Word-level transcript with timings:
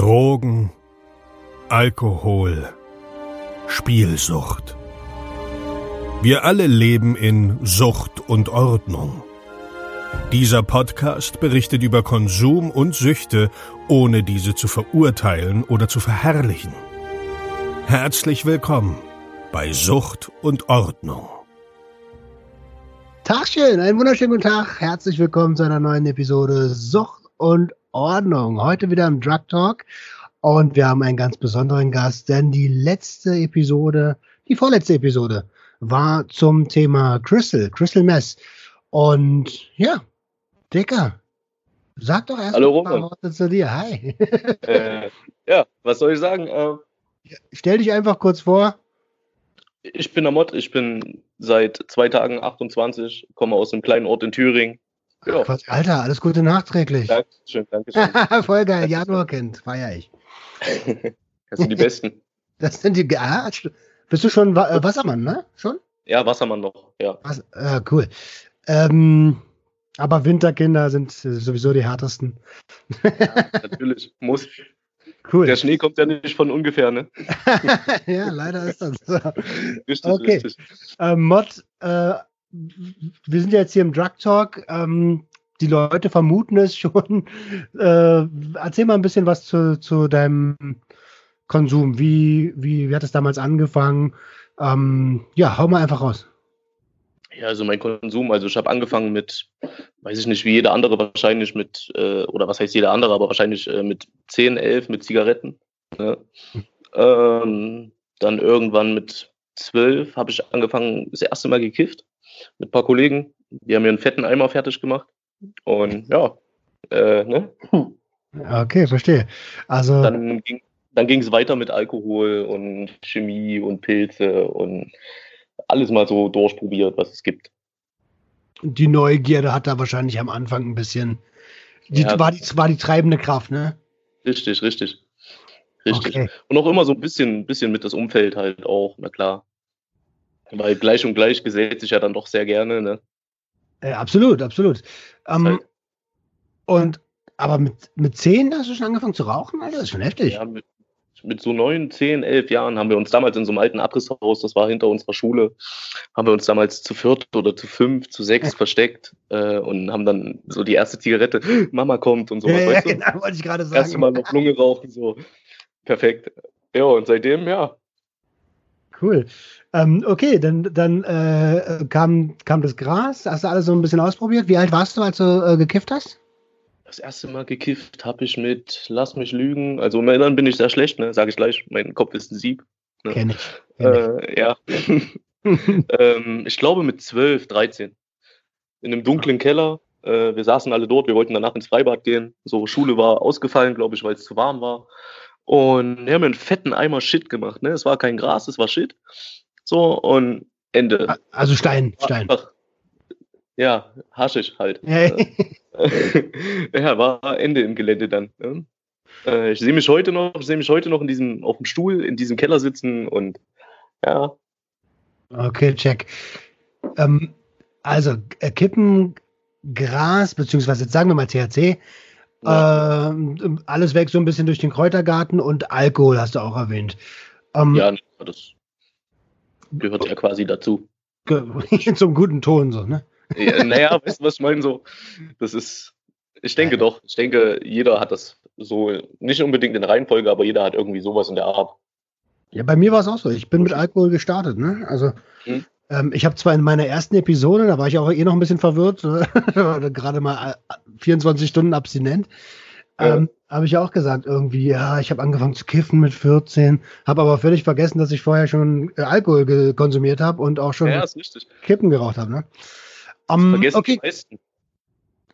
Drogen, 0.00 0.72
Alkohol, 1.68 2.70
Spielsucht. 3.66 4.74
Wir 6.22 6.42
alle 6.44 6.66
leben 6.66 7.16
in 7.16 7.58
Sucht 7.64 8.26
und 8.26 8.48
Ordnung. 8.48 9.22
Dieser 10.32 10.62
Podcast 10.62 11.38
berichtet 11.38 11.82
über 11.82 12.02
Konsum 12.02 12.70
und 12.70 12.94
Süchte, 12.94 13.50
ohne 13.88 14.22
diese 14.22 14.54
zu 14.54 14.68
verurteilen 14.68 15.64
oder 15.64 15.86
zu 15.86 16.00
verherrlichen. 16.00 16.72
Herzlich 17.84 18.46
willkommen 18.46 18.96
bei 19.52 19.70
Sucht 19.74 20.32
und 20.40 20.70
Ordnung. 20.70 21.28
Tagchen, 23.24 23.80
einen 23.80 23.98
wunderschönen 23.98 24.30
guten 24.30 24.48
Tag. 24.48 24.80
Herzlich 24.80 25.18
willkommen 25.18 25.56
zu 25.56 25.62
einer 25.62 25.78
neuen 25.78 26.06
Episode 26.06 26.70
Sucht 26.70 27.24
und 27.36 27.74
Ordnung. 27.92 28.62
Heute 28.62 28.90
wieder 28.90 29.06
im 29.06 29.20
Drug 29.20 29.46
Talk 29.48 29.84
und 30.40 30.76
wir 30.76 30.88
haben 30.88 31.02
einen 31.02 31.16
ganz 31.16 31.36
besonderen 31.36 31.90
Gast, 31.90 32.28
denn 32.28 32.50
die 32.50 32.68
letzte 32.68 33.34
Episode, 33.34 34.16
die 34.48 34.54
vorletzte 34.54 34.94
Episode 34.94 35.48
war 35.80 36.26
zum 36.28 36.68
Thema 36.68 37.18
Crystal, 37.18 37.70
Crystal 37.70 38.02
Mess. 38.02 38.36
Und 38.90 39.70
ja, 39.76 40.02
Dicker, 40.72 41.20
sag 41.96 42.26
doch 42.26 42.38
erst 42.38 42.54
Hallo, 42.54 42.78
ein 42.78 42.84
paar. 42.84 43.02
Worte 43.02 43.30
zu 43.30 43.48
dir. 43.48 43.72
Hi. 43.74 44.16
äh, 44.66 45.10
ja, 45.46 45.66
was 45.82 45.98
soll 45.98 46.12
ich 46.12 46.18
sagen? 46.18 46.46
Äh, 46.46 46.74
Stell 47.52 47.78
dich 47.78 47.92
einfach 47.92 48.18
kurz 48.18 48.40
vor. 48.40 48.76
ich 49.82 50.12
bin 50.12 50.24
der 50.24 50.32
Mod, 50.32 50.54
ich 50.54 50.70
bin 50.70 51.22
seit 51.38 51.78
zwei 51.88 52.08
Tagen 52.08 52.42
28, 52.42 53.28
komme 53.34 53.56
aus 53.56 53.72
einem 53.72 53.82
kleinen 53.82 54.06
Ort 54.06 54.22
in 54.22 54.32
Thüringen. 54.32 54.78
Ja, 55.26 55.44
Quatsch, 55.44 55.68
Alter, 55.68 56.02
alles 56.02 56.20
Gute 56.20 56.42
nachträglich. 56.42 57.08
Dankeschön, 57.08 57.66
Dankeschön. 57.70 58.08
Voll 58.44 58.64
geil, 58.64 58.88
Januarkind, 58.90 59.58
feier 59.58 59.96
ich. 59.96 60.10
Das 61.50 61.58
sind 61.60 61.70
die 61.70 61.76
Besten. 61.76 62.22
Das 62.58 62.80
sind 62.80 62.96
die. 62.96 63.06
Ah, 63.18 63.46
st- 63.48 63.70
bist 64.08 64.24
du 64.24 64.28
schon 64.30 64.56
äh, 64.56 64.82
Wassermann, 64.82 65.22
ne? 65.22 65.44
Schon? 65.56 65.78
Ja, 66.06 66.24
Wassermann 66.24 66.60
noch, 66.60 66.92
ja. 67.00 67.18
Was? 67.22 67.40
Äh, 67.52 67.80
cool. 67.90 68.08
Ähm, 68.66 69.40
aber 69.98 70.24
Winterkinder 70.24 70.88
sind 70.90 71.10
äh, 71.24 71.34
sowieso 71.34 71.72
die 71.72 71.84
härtesten. 71.84 72.38
Natürlich, 73.62 74.14
muss. 74.20 74.48
Cool. 75.32 75.46
Der 75.46 75.56
Schnee 75.56 75.76
kommt 75.76 75.98
ja 75.98 76.06
nicht 76.06 76.34
von 76.34 76.50
ungefähr, 76.50 76.90
ne? 76.90 77.08
ja, 78.06 78.30
leider 78.30 78.64
ist 78.64 78.80
das 78.80 78.96
so. 79.04 79.16
Richtig, 79.86 80.04
Okay. 80.04 80.32
richtig. 80.42 80.56
Ähm, 80.98 81.22
Mod, 81.22 81.62
äh, 81.80 82.14
wir 82.52 83.40
sind 83.40 83.52
ja 83.52 83.60
jetzt 83.60 83.72
hier 83.72 83.82
im 83.82 83.92
Drug 83.92 84.18
Talk. 84.18 84.64
Ähm, 84.68 85.26
die 85.60 85.66
Leute 85.66 86.10
vermuten 86.10 86.56
es 86.56 86.76
schon. 86.76 87.26
Äh, 87.78 88.26
erzähl 88.54 88.84
mal 88.84 88.94
ein 88.94 89.02
bisschen 89.02 89.26
was 89.26 89.44
zu, 89.46 89.78
zu 89.78 90.08
deinem 90.08 90.56
Konsum. 91.46 91.98
Wie, 91.98 92.52
wie, 92.56 92.90
wie 92.90 92.94
hat 92.94 93.04
es 93.04 93.12
damals 93.12 93.38
angefangen? 93.38 94.14
Ähm, 94.58 95.24
ja, 95.34 95.56
hau 95.56 95.68
mal 95.68 95.82
einfach 95.82 96.00
raus. 96.00 96.26
Ja, 97.34 97.46
also 97.46 97.64
mein 97.64 97.78
Konsum, 97.78 98.32
also 98.32 98.48
ich 98.48 98.56
habe 98.56 98.68
angefangen 98.68 99.12
mit, 99.12 99.48
weiß 100.02 100.18
ich 100.18 100.26
nicht, 100.26 100.44
wie 100.44 100.52
jeder 100.52 100.72
andere 100.72 100.98
wahrscheinlich 100.98 101.54
mit, 101.54 101.90
äh, 101.94 102.24
oder 102.24 102.48
was 102.48 102.60
heißt 102.60 102.74
jeder 102.74 102.90
andere, 102.90 103.14
aber 103.14 103.28
wahrscheinlich 103.28 103.68
äh, 103.68 103.82
mit 103.82 104.08
10, 104.28 104.56
11 104.56 104.88
mit 104.88 105.04
Zigaretten. 105.04 105.58
Ne? 105.98 106.18
Ähm, 106.92 107.92
dann 108.18 108.40
irgendwann 108.40 108.94
mit 108.94 109.32
12 109.54 110.16
habe 110.16 110.32
ich 110.32 110.44
angefangen, 110.52 111.08
das 111.12 111.22
erste 111.22 111.46
Mal 111.46 111.60
gekifft 111.60 112.04
mit 112.58 112.68
ein 112.68 112.72
paar 112.72 112.84
Kollegen. 112.84 113.32
Die 113.50 113.74
haben 113.74 113.82
mir 113.82 113.88
einen 113.88 113.98
fetten 113.98 114.24
Eimer 114.24 114.48
fertig 114.48 114.80
gemacht. 114.80 115.06
Und 115.64 116.08
ja, 116.08 116.36
äh, 116.90 117.24
ne? 117.24 117.52
Okay, 118.52 118.86
verstehe. 118.86 119.26
Also, 119.68 120.02
dann 120.02 120.40
ging 120.42 120.62
dann 120.92 121.06
ging 121.06 121.20
es 121.20 121.30
weiter 121.30 121.54
mit 121.56 121.70
Alkohol 121.70 122.42
und 122.42 122.90
Chemie 123.04 123.60
und 123.60 123.80
Pilze 123.80 124.44
und 124.48 124.90
alles 125.68 125.90
mal 125.90 126.06
so 126.06 126.28
durchprobiert, 126.28 126.96
was 126.96 127.12
es 127.12 127.22
gibt. 127.22 127.50
die 128.62 128.88
Neugierde 128.88 129.54
hat 129.54 129.66
da 129.66 129.78
wahrscheinlich 129.78 130.18
am 130.18 130.28
Anfang 130.28 130.68
ein 130.68 130.74
bisschen. 130.74 131.18
Die, 131.88 132.02
Ja. 132.02 132.18
war, 132.18 132.32
die, 132.32 132.40
war 132.56 132.68
die 132.68 132.76
treibende 132.76 133.18
Kraft, 133.18 133.50
ne? 133.50 133.78
Richtig, 134.26 134.62
richtig. 134.62 135.02
Richtig. 135.86 136.14
Okay. 136.16 136.28
Und 136.48 136.58
auch 136.58 136.66
immer 136.66 136.84
so 136.84 136.92
ein 136.92 137.00
bisschen, 137.00 137.46
bisschen 137.46 137.72
mit 137.72 137.84
das 137.84 137.94
Umfeld 137.94 138.36
halt 138.36 138.66
auch, 138.66 138.96
na 138.98 139.08
klar. 139.08 139.46
Weil 140.52 140.76
gleich 140.76 141.04
und 141.04 141.14
gleich 141.14 141.44
gesellt 141.44 141.80
sich 141.80 141.90
ja 141.90 142.00
dann 142.00 142.12
doch 142.12 142.26
sehr 142.26 142.46
gerne, 142.46 142.82
ne? 142.82 143.00
Äh, 143.80 143.92
absolut, 143.92 144.42
absolut. 144.42 144.82
Ähm, 145.26 145.46
Halt- 145.46 145.66
und 146.66 147.00
aber 147.36 147.58
mit, 147.58 147.74
mit 147.94 148.16
10 148.16 148.54
hast 148.54 148.68
du 148.68 148.74
schon 148.74 148.86
angefangen 148.86 149.14
zu 149.14 149.22
rauchen, 149.22 149.62
Alter? 149.62 149.76
Das 149.76 149.84
ist 149.84 149.90
schon 149.90 150.02
heftig. 150.02 150.34
Ja, 150.34 150.44
mit, 150.44 150.64
mit 151.22 151.40
so 151.40 151.52
neun, 151.52 151.90
zehn, 151.90 152.22
elf 152.22 152.50
Jahren 152.50 152.78
haben 152.78 152.90
wir 152.90 152.96
uns 152.96 153.10
damals 153.10 153.36
in 153.36 153.44
so 153.44 153.52
einem 153.52 153.58
alten 153.58 153.80
Abrisshaus, 153.80 154.40
das 154.40 154.54
war 154.54 154.68
hinter 154.68 154.88
unserer 154.88 155.14
Schule, 155.14 155.54
haben 156.16 156.26
wir 156.26 156.32
uns 156.32 156.46
damals 156.46 156.82
zu 156.82 156.94
viert 156.94 157.28
oder 157.34 157.56
zu 157.56 157.66
fünf, 157.66 158.08
zu 158.08 158.22
sechs 158.22 158.54
versteckt 158.54 159.14
äh, 159.30 159.58
und 159.58 159.90
haben 159.90 160.04
dann 160.04 160.40
so 160.46 160.64
die 160.64 160.74
erste 160.74 160.98
Zigarette, 160.98 161.40
Mama 161.72 161.98
kommt 161.98 162.30
und 162.30 162.40
sowas, 162.40 162.64
ja, 162.64 162.72
ja, 162.72 162.80
genau, 162.80 163.22
wollte 163.22 163.36
ich 163.36 163.42
gerade 163.42 163.64
sagen. 163.64 163.98
Mal 164.00 164.12
noch 164.12 164.32
Lunge 164.32 164.54
rauchen, 164.54 164.90
so. 164.90 165.16
Perfekt. 165.84 166.30
Ja, 166.74 166.84
und 166.84 167.06
seitdem, 167.06 167.48
ja, 167.48 167.76
Cool. 169.00 169.26
Ähm, 169.72 170.04
okay, 170.06 170.38
dann, 170.38 170.64
dann 170.74 171.04
äh, 171.04 171.84
kam, 171.88 172.36
kam 172.44 172.60
das 172.62 172.76
Gras. 172.76 173.26
Hast 173.26 173.44
du 173.44 173.48
alles 173.48 173.66
so 173.66 173.72
ein 173.72 173.82
bisschen 173.82 174.00
ausprobiert? 174.00 174.48
Wie 174.48 174.56
alt 174.56 174.72
warst 174.72 174.96
du, 174.96 175.02
als 175.02 175.18
du 175.18 175.24
äh, 175.24 175.56
gekifft 175.56 175.90
hast? 175.90 176.20
Das 176.84 176.98
erste 176.98 177.28
Mal 177.28 177.44
gekifft 177.44 178.04
habe 178.04 178.24
ich 178.24 178.36
mit, 178.36 178.86
lass 178.88 179.14
mich 179.14 179.30
lügen, 179.30 179.78
also 179.78 180.00
im 180.00 180.08
Erinnern 180.08 180.34
bin 180.34 180.46
ich 180.46 180.56
sehr 180.56 180.70
schlecht, 180.70 180.98
ne, 180.98 181.14
sage 181.14 181.30
ich 181.30 181.36
gleich, 181.36 181.64
mein 181.70 181.94
Kopf 181.94 182.14
ist 182.14 182.32
ein 182.32 182.38
Sieb. 182.38 182.64
Ja. 183.04 183.12
Kenn 183.12 183.30
ich. 183.30 183.62
Kenn 183.78 183.94
Äh, 183.94 184.40
ja. 184.40 184.56
ich. 184.66 185.20
ähm, 185.98 186.44
ich 186.46 186.56
glaube 186.56 186.82
mit 186.82 187.00
12, 187.00 187.46
13. 187.46 187.94
In 188.82 188.92
einem 188.92 189.04
dunklen 189.04 189.38
Keller. 189.38 189.80
Äh, 190.02 190.34
wir 190.34 190.44
saßen 190.44 190.72
alle 190.72 190.88
dort, 190.88 191.06
wir 191.06 191.14
wollten 191.14 191.34
danach 191.34 191.54
ins 191.54 191.68
Freibad 191.68 192.02
gehen. 192.04 192.34
So, 192.44 192.66
Schule 192.66 192.96
war 192.96 193.22
ausgefallen, 193.22 193.74
glaube 193.74 193.94
ich, 193.94 194.02
weil 194.02 194.14
es 194.14 194.24
zu 194.24 194.34
warm 194.34 194.60
war. 194.60 194.88
Und 195.44 196.06
wir 196.06 196.14
haben 196.14 196.24
einen 196.24 196.34
fetten 196.34 196.72
Eimer 196.72 197.00
Shit 197.00 197.28
gemacht. 197.28 197.62
Ne? 197.62 197.70
Es 197.70 197.84
war 197.84 197.96
kein 197.96 198.16
Gras, 198.16 198.46
es 198.48 198.58
war 198.58 198.68
Shit. 198.68 198.94
So, 199.64 199.98
und 199.98 200.46
Ende. 200.72 201.16
also 201.32 201.54
Stein, 201.54 201.94
Stein. 202.02 202.22
einfach- 202.22 202.50
ja, 203.56 203.92
haschig 204.12 204.54
halt. 204.58 204.80
Ja, 204.82 205.10
ja, 206.74 206.98
war 206.98 207.38
Ende 207.38 207.60
im 207.62 207.74
Gelände 207.74 208.08
dann. 208.08 208.30
Ne? 208.38 208.64
Äh, 209.26 209.52
ich 209.52 209.58
sehe 209.58 209.72
mich 209.72 209.88
heute 209.88 210.12
noch, 210.12 210.34
ich 210.38 210.46
sehe 210.46 210.56
mich 210.56 210.68
heute 210.70 210.88
noch 210.88 211.00
in 211.02 211.08
diesem, 211.08 211.44
auf 211.44 211.56
dem 211.58 211.66
Stuhl 211.66 212.04
in 212.04 212.16
diesem 212.16 212.36
Keller 212.36 212.58
sitzen 212.60 213.06
und 213.08 213.38
ja, 214.04 214.32
Okay, 215.32 215.74
check. 215.74 216.06
Ähm, 216.96 217.34
also 217.82 218.16
äh, 218.40 218.50
Kippen, 218.50 219.14
Gras, 219.74 220.34
beziehungsweise 220.34 220.84
jetzt 220.84 220.92
sagen 220.92 221.08
wir 221.08 221.14
mal 221.14 221.26
THC, 221.26 221.78
ja, 222.42 223.10
ähm, 223.10 223.60
alles 223.66 223.94
weg 223.94 224.10
so 224.10 224.18
ein 224.18 224.24
bisschen 224.24 224.46
durch 224.46 224.58
den 224.58 224.70
Kräutergarten 224.70 225.40
und 225.40 225.70
Alkohol 225.70 226.18
hast 226.18 226.34
du 226.34 226.40
auch 226.40 226.56
erwähnt. 226.56 226.96
Ähm, 227.54 227.74
ja, 227.74 227.92
das 228.24 228.52
gehört 229.72 230.04
ja 230.06 230.14
quasi 230.14 230.44
dazu. 230.44 230.88
Zum 231.94 232.14
guten 232.14 232.40
Ton 232.42 232.72
so, 232.72 232.84
ne? 232.84 233.04
Ja, 233.36 233.62
naja, 233.62 234.00
weißt 234.04 234.20
du, 234.20 234.24
was 234.24 234.34
ich 234.34 234.40
meine? 234.40 234.62
So, 234.62 234.82
das 235.38 235.54
ist, 235.54 235.92
ich 236.42 236.54
denke 236.54 236.76
Ja. 236.76 236.80
doch, 236.80 237.02
ich 237.04 237.14
denke, 237.14 237.60
jeder 237.62 238.00
hat 238.00 238.10
das 238.10 238.40
so, 238.56 238.90
nicht 239.20 239.42
unbedingt 239.42 239.76
in 239.76 239.84
Reihenfolge, 239.84 240.30
aber 240.30 240.44
jeder 240.44 240.64
hat 240.64 240.74
irgendwie 240.74 241.00
sowas 241.00 241.28
in 241.28 241.36
der 241.36 241.44
Art. 241.44 241.76
Ja, 242.50 242.64
bei 242.64 242.74
mir 242.74 242.90
war 242.90 243.00
es 243.00 243.08
auch 243.08 243.18
so. 243.18 243.30
Ich 243.30 243.48
bin 243.48 243.62
mit 243.62 243.72
Alkohol 243.72 244.10
gestartet, 244.10 244.58
ne? 244.58 244.84
Also 244.88 245.12
Mhm. 245.46 245.64
Ähm, 245.90 246.12
ich 246.14 246.24
habe 246.24 246.34
zwar 246.36 246.54
in 246.54 246.62
meiner 246.62 246.86
ersten 246.86 247.16
Episode, 247.16 247.66
da 247.66 247.76
war 247.78 247.88
ich 247.88 247.98
auch 247.98 248.10
eh 248.10 248.24
noch 248.24 248.32
ein 248.32 248.38
bisschen 248.38 248.58
verwirrt, 248.58 249.02
gerade 249.54 250.20
mal 250.20 250.52
äh, 250.68 250.74
24 250.98 251.48
Stunden 251.48 251.74
abstinent, 251.74 252.28
Ja. 253.00 253.16
ähm, 253.16 253.28
habe 253.48 253.66
ich 253.66 253.72
ja 253.72 253.82
auch 253.82 253.90
gesagt, 253.90 254.26
irgendwie, 254.26 254.68
ja, 254.68 255.00
ich 255.00 255.10
habe 255.10 255.20
angefangen 255.22 255.54
zu 255.54 255.64
kiffen 255.64 255.98
mit 256.00 256.14
14, 256.14 256.80
habe 257.06 257.20
aber 257.22 257.36
völlig 257.38 257.64
vergessen, 257.64 257.98
dass 257.98 258.12
ich 258.12 258.22
vorher 258.22 258.46
schon 258.46 258.92
äh, 258.96 259.02
Alkohol 259.02 259.74
konsumiert 259.74 260.20
habe 260.20 260.40
und 260.40 260.60
auch 260.60 260.72
schon 260.72 260.88
Ja. 260.88 261.04
Kippen 261.62 261.90
geraucht 261.90 262.16
habe, 262.16 262.30
ne? 262.30 262.44
Ähm, 263.28 263.50
Vergessen 263.50 263.76
okay, 263.76 263.92
die 263.94 264.06
meisten. 264.06 264.38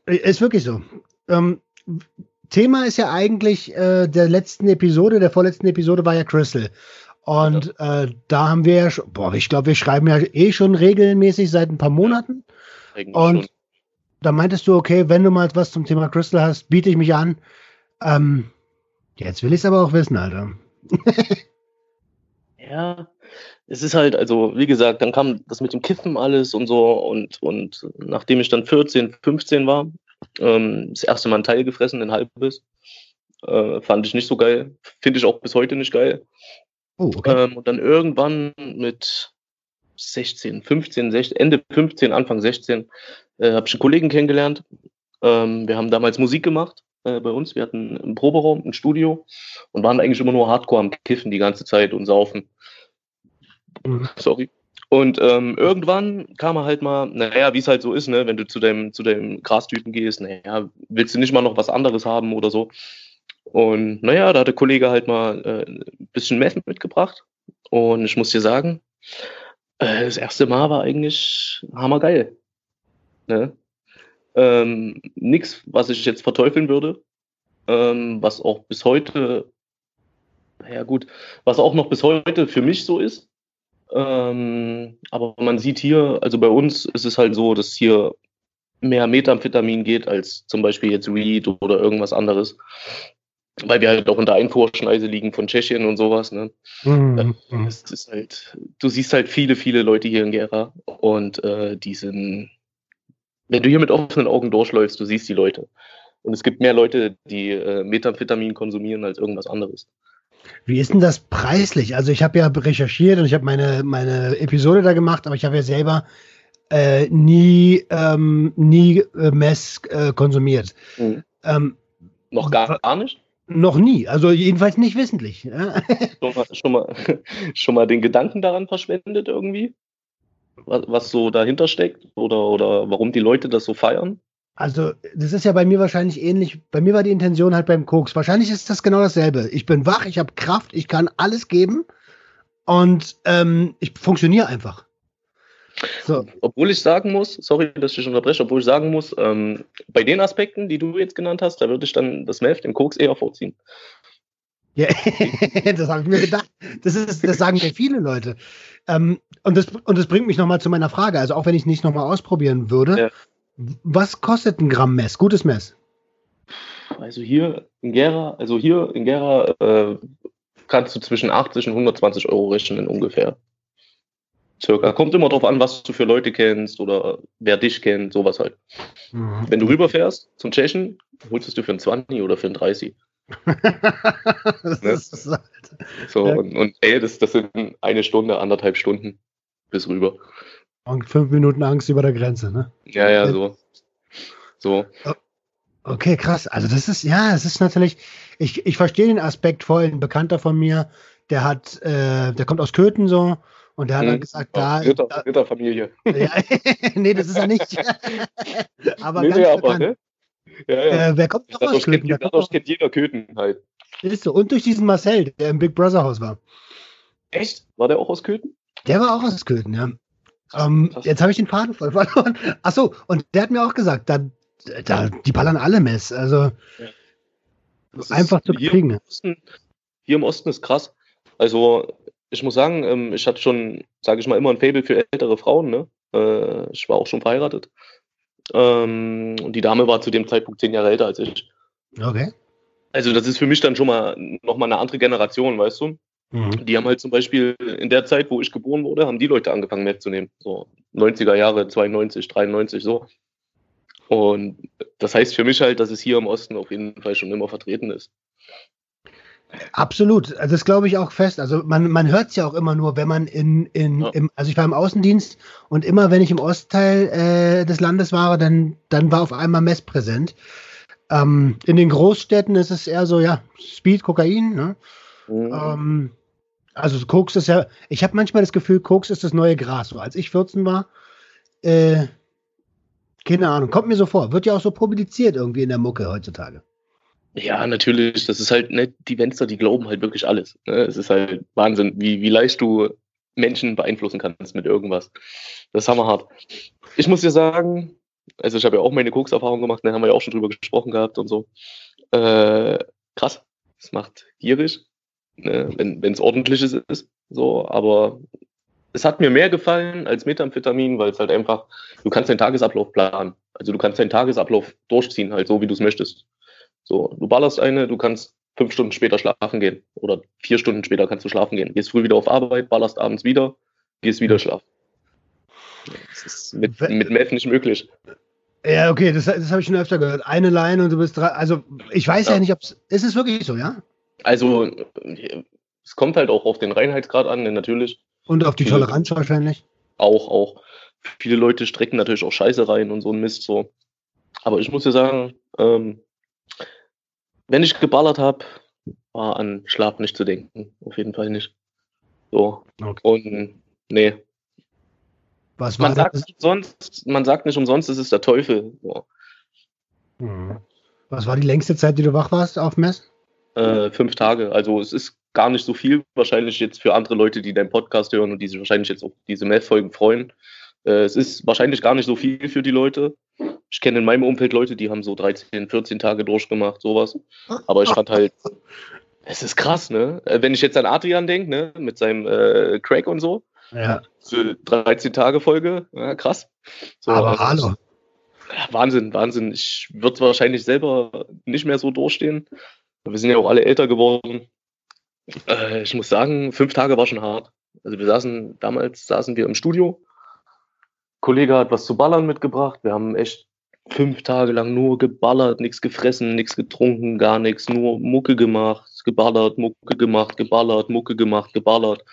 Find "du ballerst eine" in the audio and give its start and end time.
317.19-317.88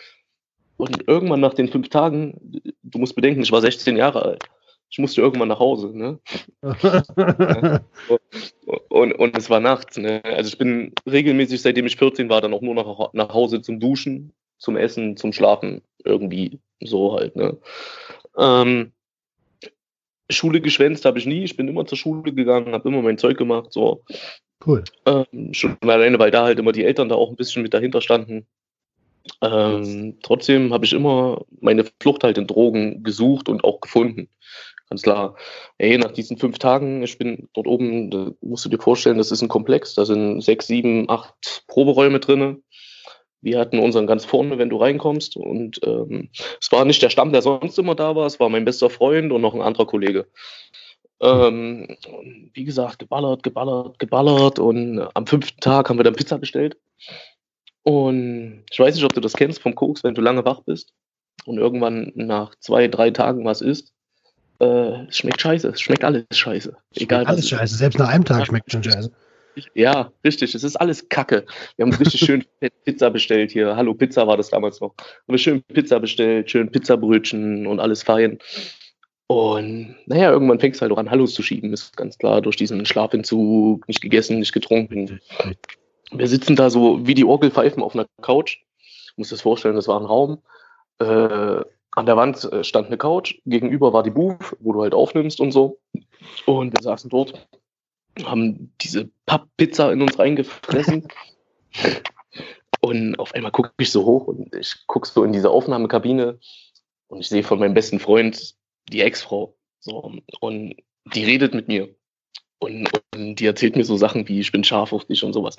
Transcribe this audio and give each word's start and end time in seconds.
Und 0.78 1.08
irgendwann 1.08 1.40
nach 1.40 1.54
den 1.54 1.70
fünf 1.70 1.90
Tagen, 1.90 2.62
du 2.84 3.00
musst 3.00 3.16
bedenken, 3.16 3.42
ich 3.42 3.52
war 3.52 3.62
16 3.62 3.96
Jahre 3.96 4.24
alt. 4.24 4.44
Ich 4.90 5.00
musste 5.00 5.22
irgendwann 5.22 5.48
nach 5.48 5.60
Hause, 5.60 5.92
ne? 5.98 6.20
und, 8.90 9.14
und 9.14 9.38
es 9.38 9.50
war 9.50 9.60
nachts, 9.60 9.98
ne? 9.98 10.22
Also 10.24 10.50
ich 10.50 10.58
bin 10.60 10.94
regelmäßig, 11.10 11.64
seitdem 11.64 11.88
ich 11.88 11.98
14 11.98 12.30
war, 12.30 12.42
dann 12.42 12.54
auch 12.54 12.62
nur 12.62 12.76
nach, 12.76 13.12
nach 13.14 13.34
Hause 13.34 13.62
zum 13.62 13.80
Duschen, 13.80 14.34
zum 14.60 14.78
Essen, 14.78 15.18
zum 15.18 15.34
Schlafen. 15.34 15.82
Irgendwie 16.06 16.60
so 16.80 17.14
halt, 17.14 17.36
ne? 17.36 17.58
Ähm, 18.38 18.92
Schule 20.30 20.62
geschwänzt 20.62 21.06
habe 21.06 21.20
ich 21.20 21.26
nie. 21.26 21.44
Ich 21.44 21.58
bin 21.58 21.68
immer 21.68 21.86
zur 21.86 21.98
Schule 21.98 22.34
gegangen, 22.34 22.74
habe 22.74 22.90
immer 22.90 23.02
mein 23.02 23.18
Zeug 23.18 23.38
gemacht. 23.38 23.74
So. 23.74 24.04
Cool. 24.66 24.84
Ähm, 25.06 25.54
schon 25.54 25.78
alleine, 25.82 26.20
weil 26.20 26.32
da 26.32 26.44
halt 26.44 26.60
immer 26.60 26.72
die 26.72 26.86
Eltern 26.86 27.10
da 27.10 27.16
auch 27.16 27.30
ein 27.30 27.36
bisschen 27.36 27.64
mit 27.64 27.74
dahinter 27.74 28.02
standen. 28.02 28.48
Ähm, 29.42 30.18
trotzdem 30.22 30.74
habe 30.74 30.86
ich 30.86 30.94
immer 30.94 31.46
meine 31.62 31.86
Flucht 32.02 32.24
halt 32.24 32.38
in 32.38 32.48
Drogen 32.48 33.04
gesucht 33.04 33.50
und 33.50 33.64
auch 33.64 33.82
gefunden. 33.82 34.30
Ganz 34.90 35.02
klar. 35.02 35.36
Ey, 35.78 35.98
nach 35.98 36.12
diesen 36.12 36.38
fünf 36.38 36.60
Tagen, 36.60 37.04
ich 37.04 37.18
bin 37.18 37.50
dort 37.54 37.68
oben, 37.68 38.12
da 38.12 38.32
musst 38.42 38.66
du 38.66 38.70
dir 38.70 38.80
vorstellen, 38.80 39.18
das 39.18 39.32
ist 39.32 39.42
ein 39.42 39.48
Komplex. 39.48 39.96
Da 39.96 40.06
sind 40.06 40.42
sechs, 40.42 40.68
sieben, 40.68 41.10
acht 41.10 41.64
Proberäume 41.68 42.20
drin. 42.20 42.64
Wir 43.44 43.60
hatten 43.60 43.80
unseren 43.80 44.08
ganz 44.08 44.24
vorne, 44.24 44.58
wenn 44.58 44.70
du 44.70 44.78
reinkommst. 44.78 45.36
Und 45.36 45.80
ähm, 45.86 46.30
es 46.62 46.72
war 46.72 46.86
nicht 46.86 47.02
der 47.02 47.10
Stamm, 47.10 47.34
der 47.34 47.42
sonst 47.42 47.78
immer 47.78 47.94
da 47.94 48.16
war. 48.16 48.26
Es 48.26 48.40
war 48.40 48.50
mein 48.50 48.66
bester 48.66 48.90
Freund 48.90 49.32
und 49.32 49.42
noch 49.42 49.54
ein 49.54 49.62
anderer 49.62 49.86
Kollege. 49.86 50.28
Ähm, 51.20 51.98
wie 52.54 52.64
gesagt, 52.64 53.00
geballert, 53.00 53.44
geballert, 53.44 54.00
geballert. 54.00 54.60
Und 54.60 55.06
am 55.14 55.28
fünften 55.28 55.60
Tag 55.60 55.90
haben 55.90 56.00
wir 56.00 56.06
dann 56.06 56.16
Pizza 56.16 56.38
bestellt. 56.38 56.78
Und 57.84 58.64
ich 58.72 58.80
weiß 58.80 58.96
nicht, 58.96 59.04
ob 59.04 59.14
du 59.14 59.20
das 59.20 59.34
kennst 59.34 59.62
vom 59.62 59.76
Koks, 59.76 60.06
wenn 60.06 60.16
du 60.16 60.22
lange 60.22 60.46
wach 60.46 60.62
bist 60.62 60.94
und 61.46 61.58
irgendwann 61.58 62.14
nach 62.16 62.56
zwei, 62.60 62.88
drei 62.88 63.12
Tagen 63.12 63.44
was 63.44 63.60
isst. 63.60 63.94
Äh, 64.60 65.08
es 65.08 65.18
schmeckt 65.18 65.42
scheiße. 65.42 65.68
Es 65.68 65.82
schmeckt 65.82 66.06
alles 66.06 66.26
scheiße. 66.32 66.78
Egal. 66.96 67.26
Alles 67.26 67.50
scheiße. 67.50 67.76
Selbst 67.76 68.00
nach 68.00 68.08
einem 68.08 68.24
Tag 68.24 68.48
schmeckt 68.48 68.72
schon 68.72 68.84
scheiße. 68.84 69.12
Ja, 69.74 70.12
richtig. 70.24 70.56
Es 70.56 70.64
ist 70.64 70.76
alles 70.76 71.10
Kacke. 71.10 71.46
Wir 71.76 71.86
haben 71.86 71.94
richtig 71.94 72.22
schön 72.22 72.44
Pizza 72.86 73.10
bestellt 73.10 73.52
hier. 73.52 73.76
Hallo 73.76 73.94
Pizza 73.94 74.28
war 74.28 74.38
das 74.38 74.50
damals 74.50 74.82
noch. 74.82 74.96
Haben 74.98 75.28
wir 75.28 75.38
schön 75.38 75.64
Pizza 75.64 76.00
bestellt, 76.00 76.50
schön 76.50 76.72
Pizzabrötchen 76.72 77.68
und 77.68 77.80
alles 77.80 78.04
fein. 78.04 78.40
Und 79.28 79.96
naja, 80.06 80.32
irgendwann 80.32 80.60
fängst 80.60 80.80
du 80.80 80.82
halt 80.84 80.92
auch 80.92 80.98
an, 80.98 81.10
Hallos 81.10 81.34
zu 81.34 81.44
schieben, 81.44 81.74
ist 81.74 81.96
ganz 81.96 82.18
klar, 82.18 82.42
durch 82.42 82.56
diesen 82.56 82.86
Schlafentzug, 82.86 83.88
nicht 83.88 84.02
gegessen, 84.02 84.40
nicht 84.40 84.54
getrunken. 84.54 85.22
Wir 86.12 86.28
sitzen 86.28 86.56
da 86.56 86.70
so 86.70 87.06
wie 87.08 87.16
die 87.16 87.26
Orgelpfeifen 87.26 87.82
auf 87.82 87.96
einer 87.96 88.06
Couch. 88.22 88.60
Ich 88.78 89.14
muss 89.16 89.30
das 89.30 89.42
vorstellen, 89.42 89.76
das 89.76 89.88
war 89.88 90.00
ein 90.00 90.06
Raum. 90.06 90.40
Äh, 91.00 91.62
an 91.96 92.06
der 92.06 92.18
Wand 92.18 92.44
äh, 92.52 92.64
stand 92.64 92.88
eine 92.88 92.98
Couch, 92.98 93.36
gegenüber 93.46 93.94
war 93.94 94.04
die 94.04 94.12
Booth, 94.12 94.56
wo 94.60 94.74
du 94.74 94.82
halt 94.82 94.94
aufnimmst 94.94 95.40
und 95.40 95.52
so. 95.52 95.80
Und 96.46 96.74
wir 96.74 96.82
saßen 96.82 97.10
dort 97.10 97.48
haben 98.24 98.74
diese 98.82 99.10
Papppizza 99.26 99.92
in 99.92 100.02
uns 100.02 100.20
reingefressen. 100.20 101.08
und 102.82 103.18
auf 103.18 103.34
einmal 103.34 103.52
gucke 103.52 103.72
ich 103.80 103.92
so 103.92 104.06
hoch 104.06 104.28
und 104.28 104.54
ich 104.56 104.86
gucke 104.88 105.08
so 105.08 105.24
in 105.24 105.34
diese 105.34 105.50
Aufnahmekabine 105.50 106.40
und 107.08 107.20
ich 107.20 107.30
sehe 107.30 107.44
von 107.44 107.60
meinem 107.60 107.74
besten 107.74 108.00
Freund 108.00 108.56
die 108.90 109.02
Ex-Frau. 109.02 109.56
So, 109.80 110.14
und 110.40 110.76
die 111.06 111.26
redet 111.26 111.54
mit 111.54 111.68
mir. 111.68 111.96
Und, 112.60 112.90
und, 113.14 113.36
die 113.36 113.46
erzählt 113.46 113.76
mir 113.76 113.84
so 113.84 113.98
Sachen 113.98 114.28
wie, 114.28 114.40
ich 114.40 114.52
bin 114.52 114.64
scharf 114.64 114.94
auf 114.94 115.06
dich 115.06 115.24
und 115.24 115.34
sowas. 115.34 115.58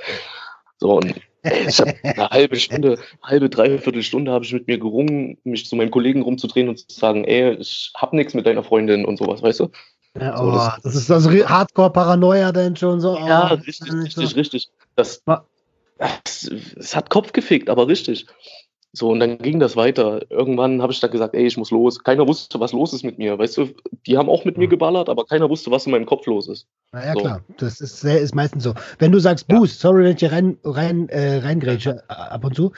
So, 0.78 0.96
und 0.96 1.14
ich 1.42 1.80
habe 1.80 1.94
eine 2.02 2.30
halbe 2.30 2.56
Stunde, 2.56 2.99
halbe, 3.23 3.50
dreiviertel 3.50 4.02
Stunde 4.02 4.32
habe 4.32 4.44
ich 4.44 4.52
mit 4.52 4.66
mir 4.66 4.78
gerungen, 4.78 5.38
mich 5.44 5.66
zu 5.66 5.76
meinem 5.76 5.90
Kollegen 5.90 6.23
rumzudrehen 6.23 6.68
und 6.68 6.78
zu 6.78 6.99
sagen, 6.99 7.25
ey, 7.25 7.54
ich 7.54 7.92
hab 7.94 8.12
nichts 8.12 8.34
mit 8.34 8.46
deiner 8.46 8.64
Freundin 8.64 9.04
und 9.04 9.18
sowas, 9.18 9.42
weißt 9.42 9.61
du? 9.61 9.70
Ja, 10.18 10.40
oh, 10.40 10.44
so, 10.44 10.52
das, 10.52 10.80
das, 10.83 10.94
ist 10.94 11.11
also 11.11 11.30
Hardcore-Paranoia 11.30 12.52
denn 12.52 12.76
schon 12.76 13.00
so. 13.00 13.16
Ja, 13.18 13.50
oh, 13.50 13.54
richtig, 13.54 13.92
richtig, 13.92 14.28
so. 14.28 14.37
richtig. 14.37 14.71
Das, 14.94 15.23
das, 15.99 16.50
das, 16.76 16.94
hat 16.94 17.11
Kopf 17.11 17.33
gefickt, 17.33 17.68
aber 17.68 17.88
richtig. 17.88 18.26
So, 18.97 19.11
und 19.11 19.18
dann 19.18 19.38
ging 19.38 19.59
das 19.59 19.75
weiter. 19.75 20.21
Irgendwann 20.30 20.80
habe 20.80 20.92
ich 20.92 21.00
dann 21.00 21.11
gesagt, 21.11 21.35
ey, 21.35 21.44
ich 21.44 21.56
muss 21.56 21.73
los. 21.73 21.99
Keiner 22.04 22.28
wusste, 22.28 22.61
was 22.61 22.73
los 22.73 22.92
ist 22.92 23.02
mit 23.02 23.18
mir. 23.18 23.37
Weißt 23.37 23.56
du, 23.56 23.71
die 24.06 24.16
haben 24.16 24.28
auch 24.28 24.44
mit 24.44 24.56
mir 24.56 24.68
geballert, 24.68 25.09
aber 25.09 25.25
keiner 25.25 25.50
wusste, 25.50 25.73
was 25.73 25.87
in 25.87 25.90
meinem 25.90 26.06
Kopf 26.06 26.26
los 26.26 26.49
ist. 26.49 26.68
Na 26.92 27.04
ja, 27.04 27.12
so. 27.14 27.18
klar. 27.18 27.40
Das 27.56 27.80
ist, 27.80 28.00
sehr, 28.00 28.21
ist 28.21 28.37
meistens 28.37 28.62
so. 28.62 28.75
Wenn 29.00 29.11
du 29.11 29.18
sagst 29.18 29.49
Boost, 29.49 29.83
ja. 29.83 29.88
sorry, 29.88 30.04
wenn 30.04 30.12
ich 30.12 30.21
hier 30.21 30.30
rein, 30.30 30.59
rein, 30.62 31.09
äh, 31.09 31.38
reingrätsche 31.38 32.09
ab 32.09 32.44
und 32.44 32.54
zu. 32.54 32.71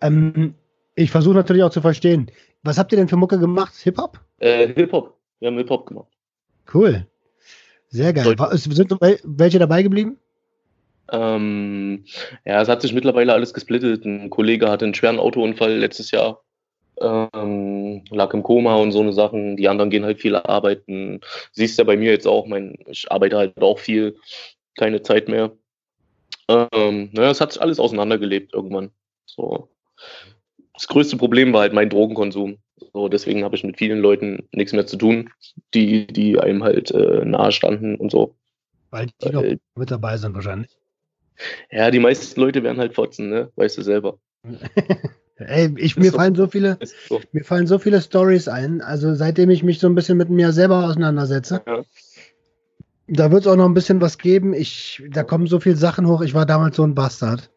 Ähm, 0.00 0.54
ich 0.94 1.10
versuche 1.10 1.34
natürlich 1.34 1.62
auch 1.62 1.70
zu 1.70 1.82
verstehen. 1.82 2.30
Was 2.62 2.78
habt 2.78 2.90
ihr 2.92 2.96
denn 2.96 3.08
für 3.08 3.16
Mucke 3.16 3.38
gemacht? 3.38 3.74
Hip-Hop? 3.82 4.18
Äh, 4.38 4.68
Hip-Hop. 4.68 5.18
Wir 5.38 5.48
haben 5.48 5.58
Hip-Hop 5.58 5.84
gemacht. 5.84 6.08
Cool. 6.72 7.06
Sehr 7.88 8.12
geil. 8.12 8.36
Sind 8.52 8.92
welche 9.00 9.58
dabei 9.58 9.82
geblieben? 9.82 10.18
Ähm, 11.10 12.04
ja, 12.44 12.60
es 12.60 12.68
hat 12.68 12.82
sich 12.82 12.92
mittlerweile 12.92 13.32
alles 13.32 13.54
gesplittet. 13.54 14.04
Ein 14.04 14.28
Kollege 14.30 14.70
hatte 14.70 14.84
einen 14.84 14.94
schweren 14.94 15.18
Autounfall 15.18 15.72
letztes 15.78 16.10
Jahr, 16.10 16.42
ähm, 17.00 18.04
lag 18.10 18.34
im 18.34 18.42
Koma 18.42 18.76
und 18.76 18.92
so 18.92 19.00
eine 19.00 19.14
Sachen. 19.14 19.56
Die 19.56 19.68
anderen 19.68 19.90
gehen 19.90 20.04
halt 20.04 20.20
viel 20.20 20.36
arbeiten. 20.36 21.20
Siehst 21.52 21.78
ja 21.78 21.84
bei 21.84 21.96
mir 21.96 22.10
jetzt 22.10 22.26
auch, 22.26 22.46
mein, 22.46 22.76
ich 22.86 23.10
arbeite 23.10 23.38
halt 23.38 23.60
auch 23.62 23.78
viel, 23.78 24.16
keine 24.76 25.00
Zeit 25.02 25.28
mehr. 25.28 25.52
Ähm, 26.48 27.10
naja, 27.12 27.30
es 27.30 27.40
hat 27.40 27.52
sich 27.52 27.62
alles 27.62 27.80
auseinandergelebt 27.80 28.52
irgendwann. 28.52 28.90
So. 29.24 29.68
Das 30.78 30.86
größte 30.86 31.16
Problem 31.16 31.52
war 31.52 31.62
halt 31.62 31.72
mein 31.72 31.90
Drogenkonsum. 31.90 32.58
So, 32.92 33.08
deswegen 33.08 33.42
habe 33.42 33.56
ich 33.56 33.64
mit 33.64 33.78
vielen 33.78 33.98
Leuten 33.98 34.48
nichts 34.52 34.72
mehr 34.72 34.86
zu 34.86 34.96
tun, 34.96 35.30
die, 35.74 36.06
die 36.06 36.38
einem 36.38 36.62
halt 36.62 36.92
äh, 36.92 37.24
nahe 37.24 37.50
standen 37.50 37.96
und 37.96 38.12
so. 38.12 38.36
Weil 38.90 39.08
die 39.20 39.30
noch 39.30 39.42
mit 39.74 39.90
dabei 39.90 40.16
sind 40.18 40.36
wahrscheinlich. 40.36 40.70
Ja, 41.72 41.90
die 41.90 41.98
meisten 41.98 42.40
Leute 42.40 42.62
werden 42.62 42.78
halt 42.78 42.94
fotzen, 42.94 43.28
ne? 43.28 43.50
Weißt 43.56 43.76
du 43.76 43.82
selber. 43.82 44.18
Ey, 45.36 45.74
ich, 45.78 45.96
mir 45.96 46.12
so. 46.12 46.16
fallen 46.16 46.36
so 46.36 46.46
viele, 46.46 46.78
so. 47.08 47.20
mir 47.32 47.44
fallen 47.44 47.66
so 47.66 47.80
viele 47.80 48.00
Stories 48.00 48.46
ein. 48.46 48.80
Also 48.80 49.14
seitdem 49.14 49.50
ich 49.50 49.64
mich 49.64 49.80
so 49.80 49.88
ein 49.88 49.96
bisschen 49.96 50.16
mit 50.16 50.30
mir 50.30 50.52
selber 50.52 50.84
auseinandersetze, 50.84 51.60
ja. 51.66 51.82
da 53.08 53.32
wird 53.32 53.42
es 53.42 53.46
auch 53.48 53.56
noch 53.56 53.66
ein 53.66 53.74
bisschen 53.74 54.00
was 54.00 54.18
geben. 54.18 54.54
Ich, 54.54 55.02
da 55.10 55.24
kommen 55.24 55.48
so 55.48 55.58
viele 55.58 55.76
Sachen 55.76 56.06
hoch. 56.06 56.22
Ich 56.22 56.34
war 56.34 56.46
damals 56.46 56.76
so 56.76 56.84
ein 56.84 56.94
Bastard. 56.94 57.50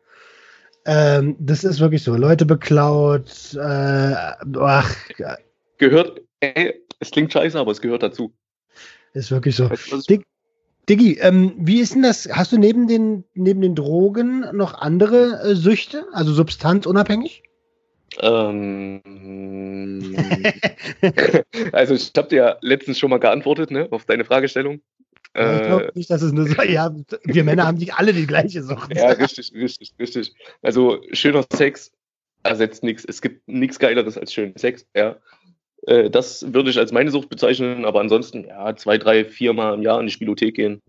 Ähm, 0.85 1.35
das 1.39 1.63
ist 1.63 1.79
wirklich 1.79 2.03
so. 2.03 2.15
Leute 2.15 2.45
beklaut. 2.45 3.53
Äh, 3.53 4.15
ach. 4.59 4.95
Gehört, 5.77 6.21
ey, 6.39 6.81
es 6.99 7.11
klingt 7.11 7.31
scheiße, 7.33 7.59
aber 7.59 7.71
es 7.71 7.81
gehört 7.81 8.03
dazu. 8.03 8.33
Ist 9.13 9.31
wirklich 9.31 9.55
so. 9.55 9.69
Dig 10.09 10.25
Diggi, 10.89 11.19
ähm, 11.19 11.53
wie 11.57 11.79
ist 11.79 11.93
denn 11.93 12.01
das? 12.01 12.27
Hast 12.31 12.51
du 12.51 12.57
neben 12.57 12.87
den, 12.87 13.23
neben 13.35 13.61
den 13.61 13.75
Drogen 13.75 14.45
noch 14.51 14.73
andere 14.73 15.41
äh, 15.43 15.55
Süchte, 15.55 16.05
also 16.11 16.33
substanzunabhängig? 16.33 17.43
Ähm, 18.19 19.01
also 21.71 21.93
ich 21.93 22.11
habe 22.17 22.27
dir 22.29 22.35
ja 22.35 22.57
letztens 22.61 22.97
schon 22.99 23.11
mal 23.11 23.19
geantwortet, 23.19 23.71
ne, 23.71 23.87
auf 23.91 24.05
deine 24.05 24.25
Fragestellung. 24.25 24.81
Ja, 25.35 25.55
ich 25.55 25.67
glaube 25.67 25.91
nicht, 25.95 26.09
dass 26.09 26.21
es 26.21 26.33
nur 26.33 26.45
so, 26.47 26.61
ja, 26.61 26.93
wir 27.23 27.43
Männer 27.43 27.65
haben 27.65 27.77
nicht 27.77 27.93
alle 27.93 28.13
die 28.13 28.27
gleiche 28.27 28.63
Sucht. 28.63 28.95
Ja, 28.95 29.11
richtig, 29.11 29.53
richtig, 29.53 29.93
richtig. 29.97 30.33
Also 30.61 31.01
schöner 31.13 31.45
Sex 31.53 31.91
ersetzt 32.43 32.83
nichts. 32.83 33.05
Es 33.05 33.21
gibt 33.21 33.47
nichts 33.47 33.79
Geileres 33.79 34.17
als 34.17 34.33
schönen 34.33 34.57
Sex, 34.57 34.85
ja. 34.95 35.17
Äh, 35.83 36.09
das 36.09 36.53
würde 36.53 36.69
ich 36.69 36.77
als 36.77 36.91
meine 36.91 37.11
Sucht 37.11 37.29
bezeichnen, 37.29 37.85
aber 37.85 38.01
ansonsten, 38.01 38.45
ja, 38.45 38.75
zwei, 38.75 38.97
drei, 38.97 39.25
vier 39.25 39.53
Mal 39.53 39.75
im 39.75 39.81
Jahr 39.81 39.99
in 39.99 40.07
die 40.07 40.11
Spielothek 40.11 40.55
gehen, 40.55 40.81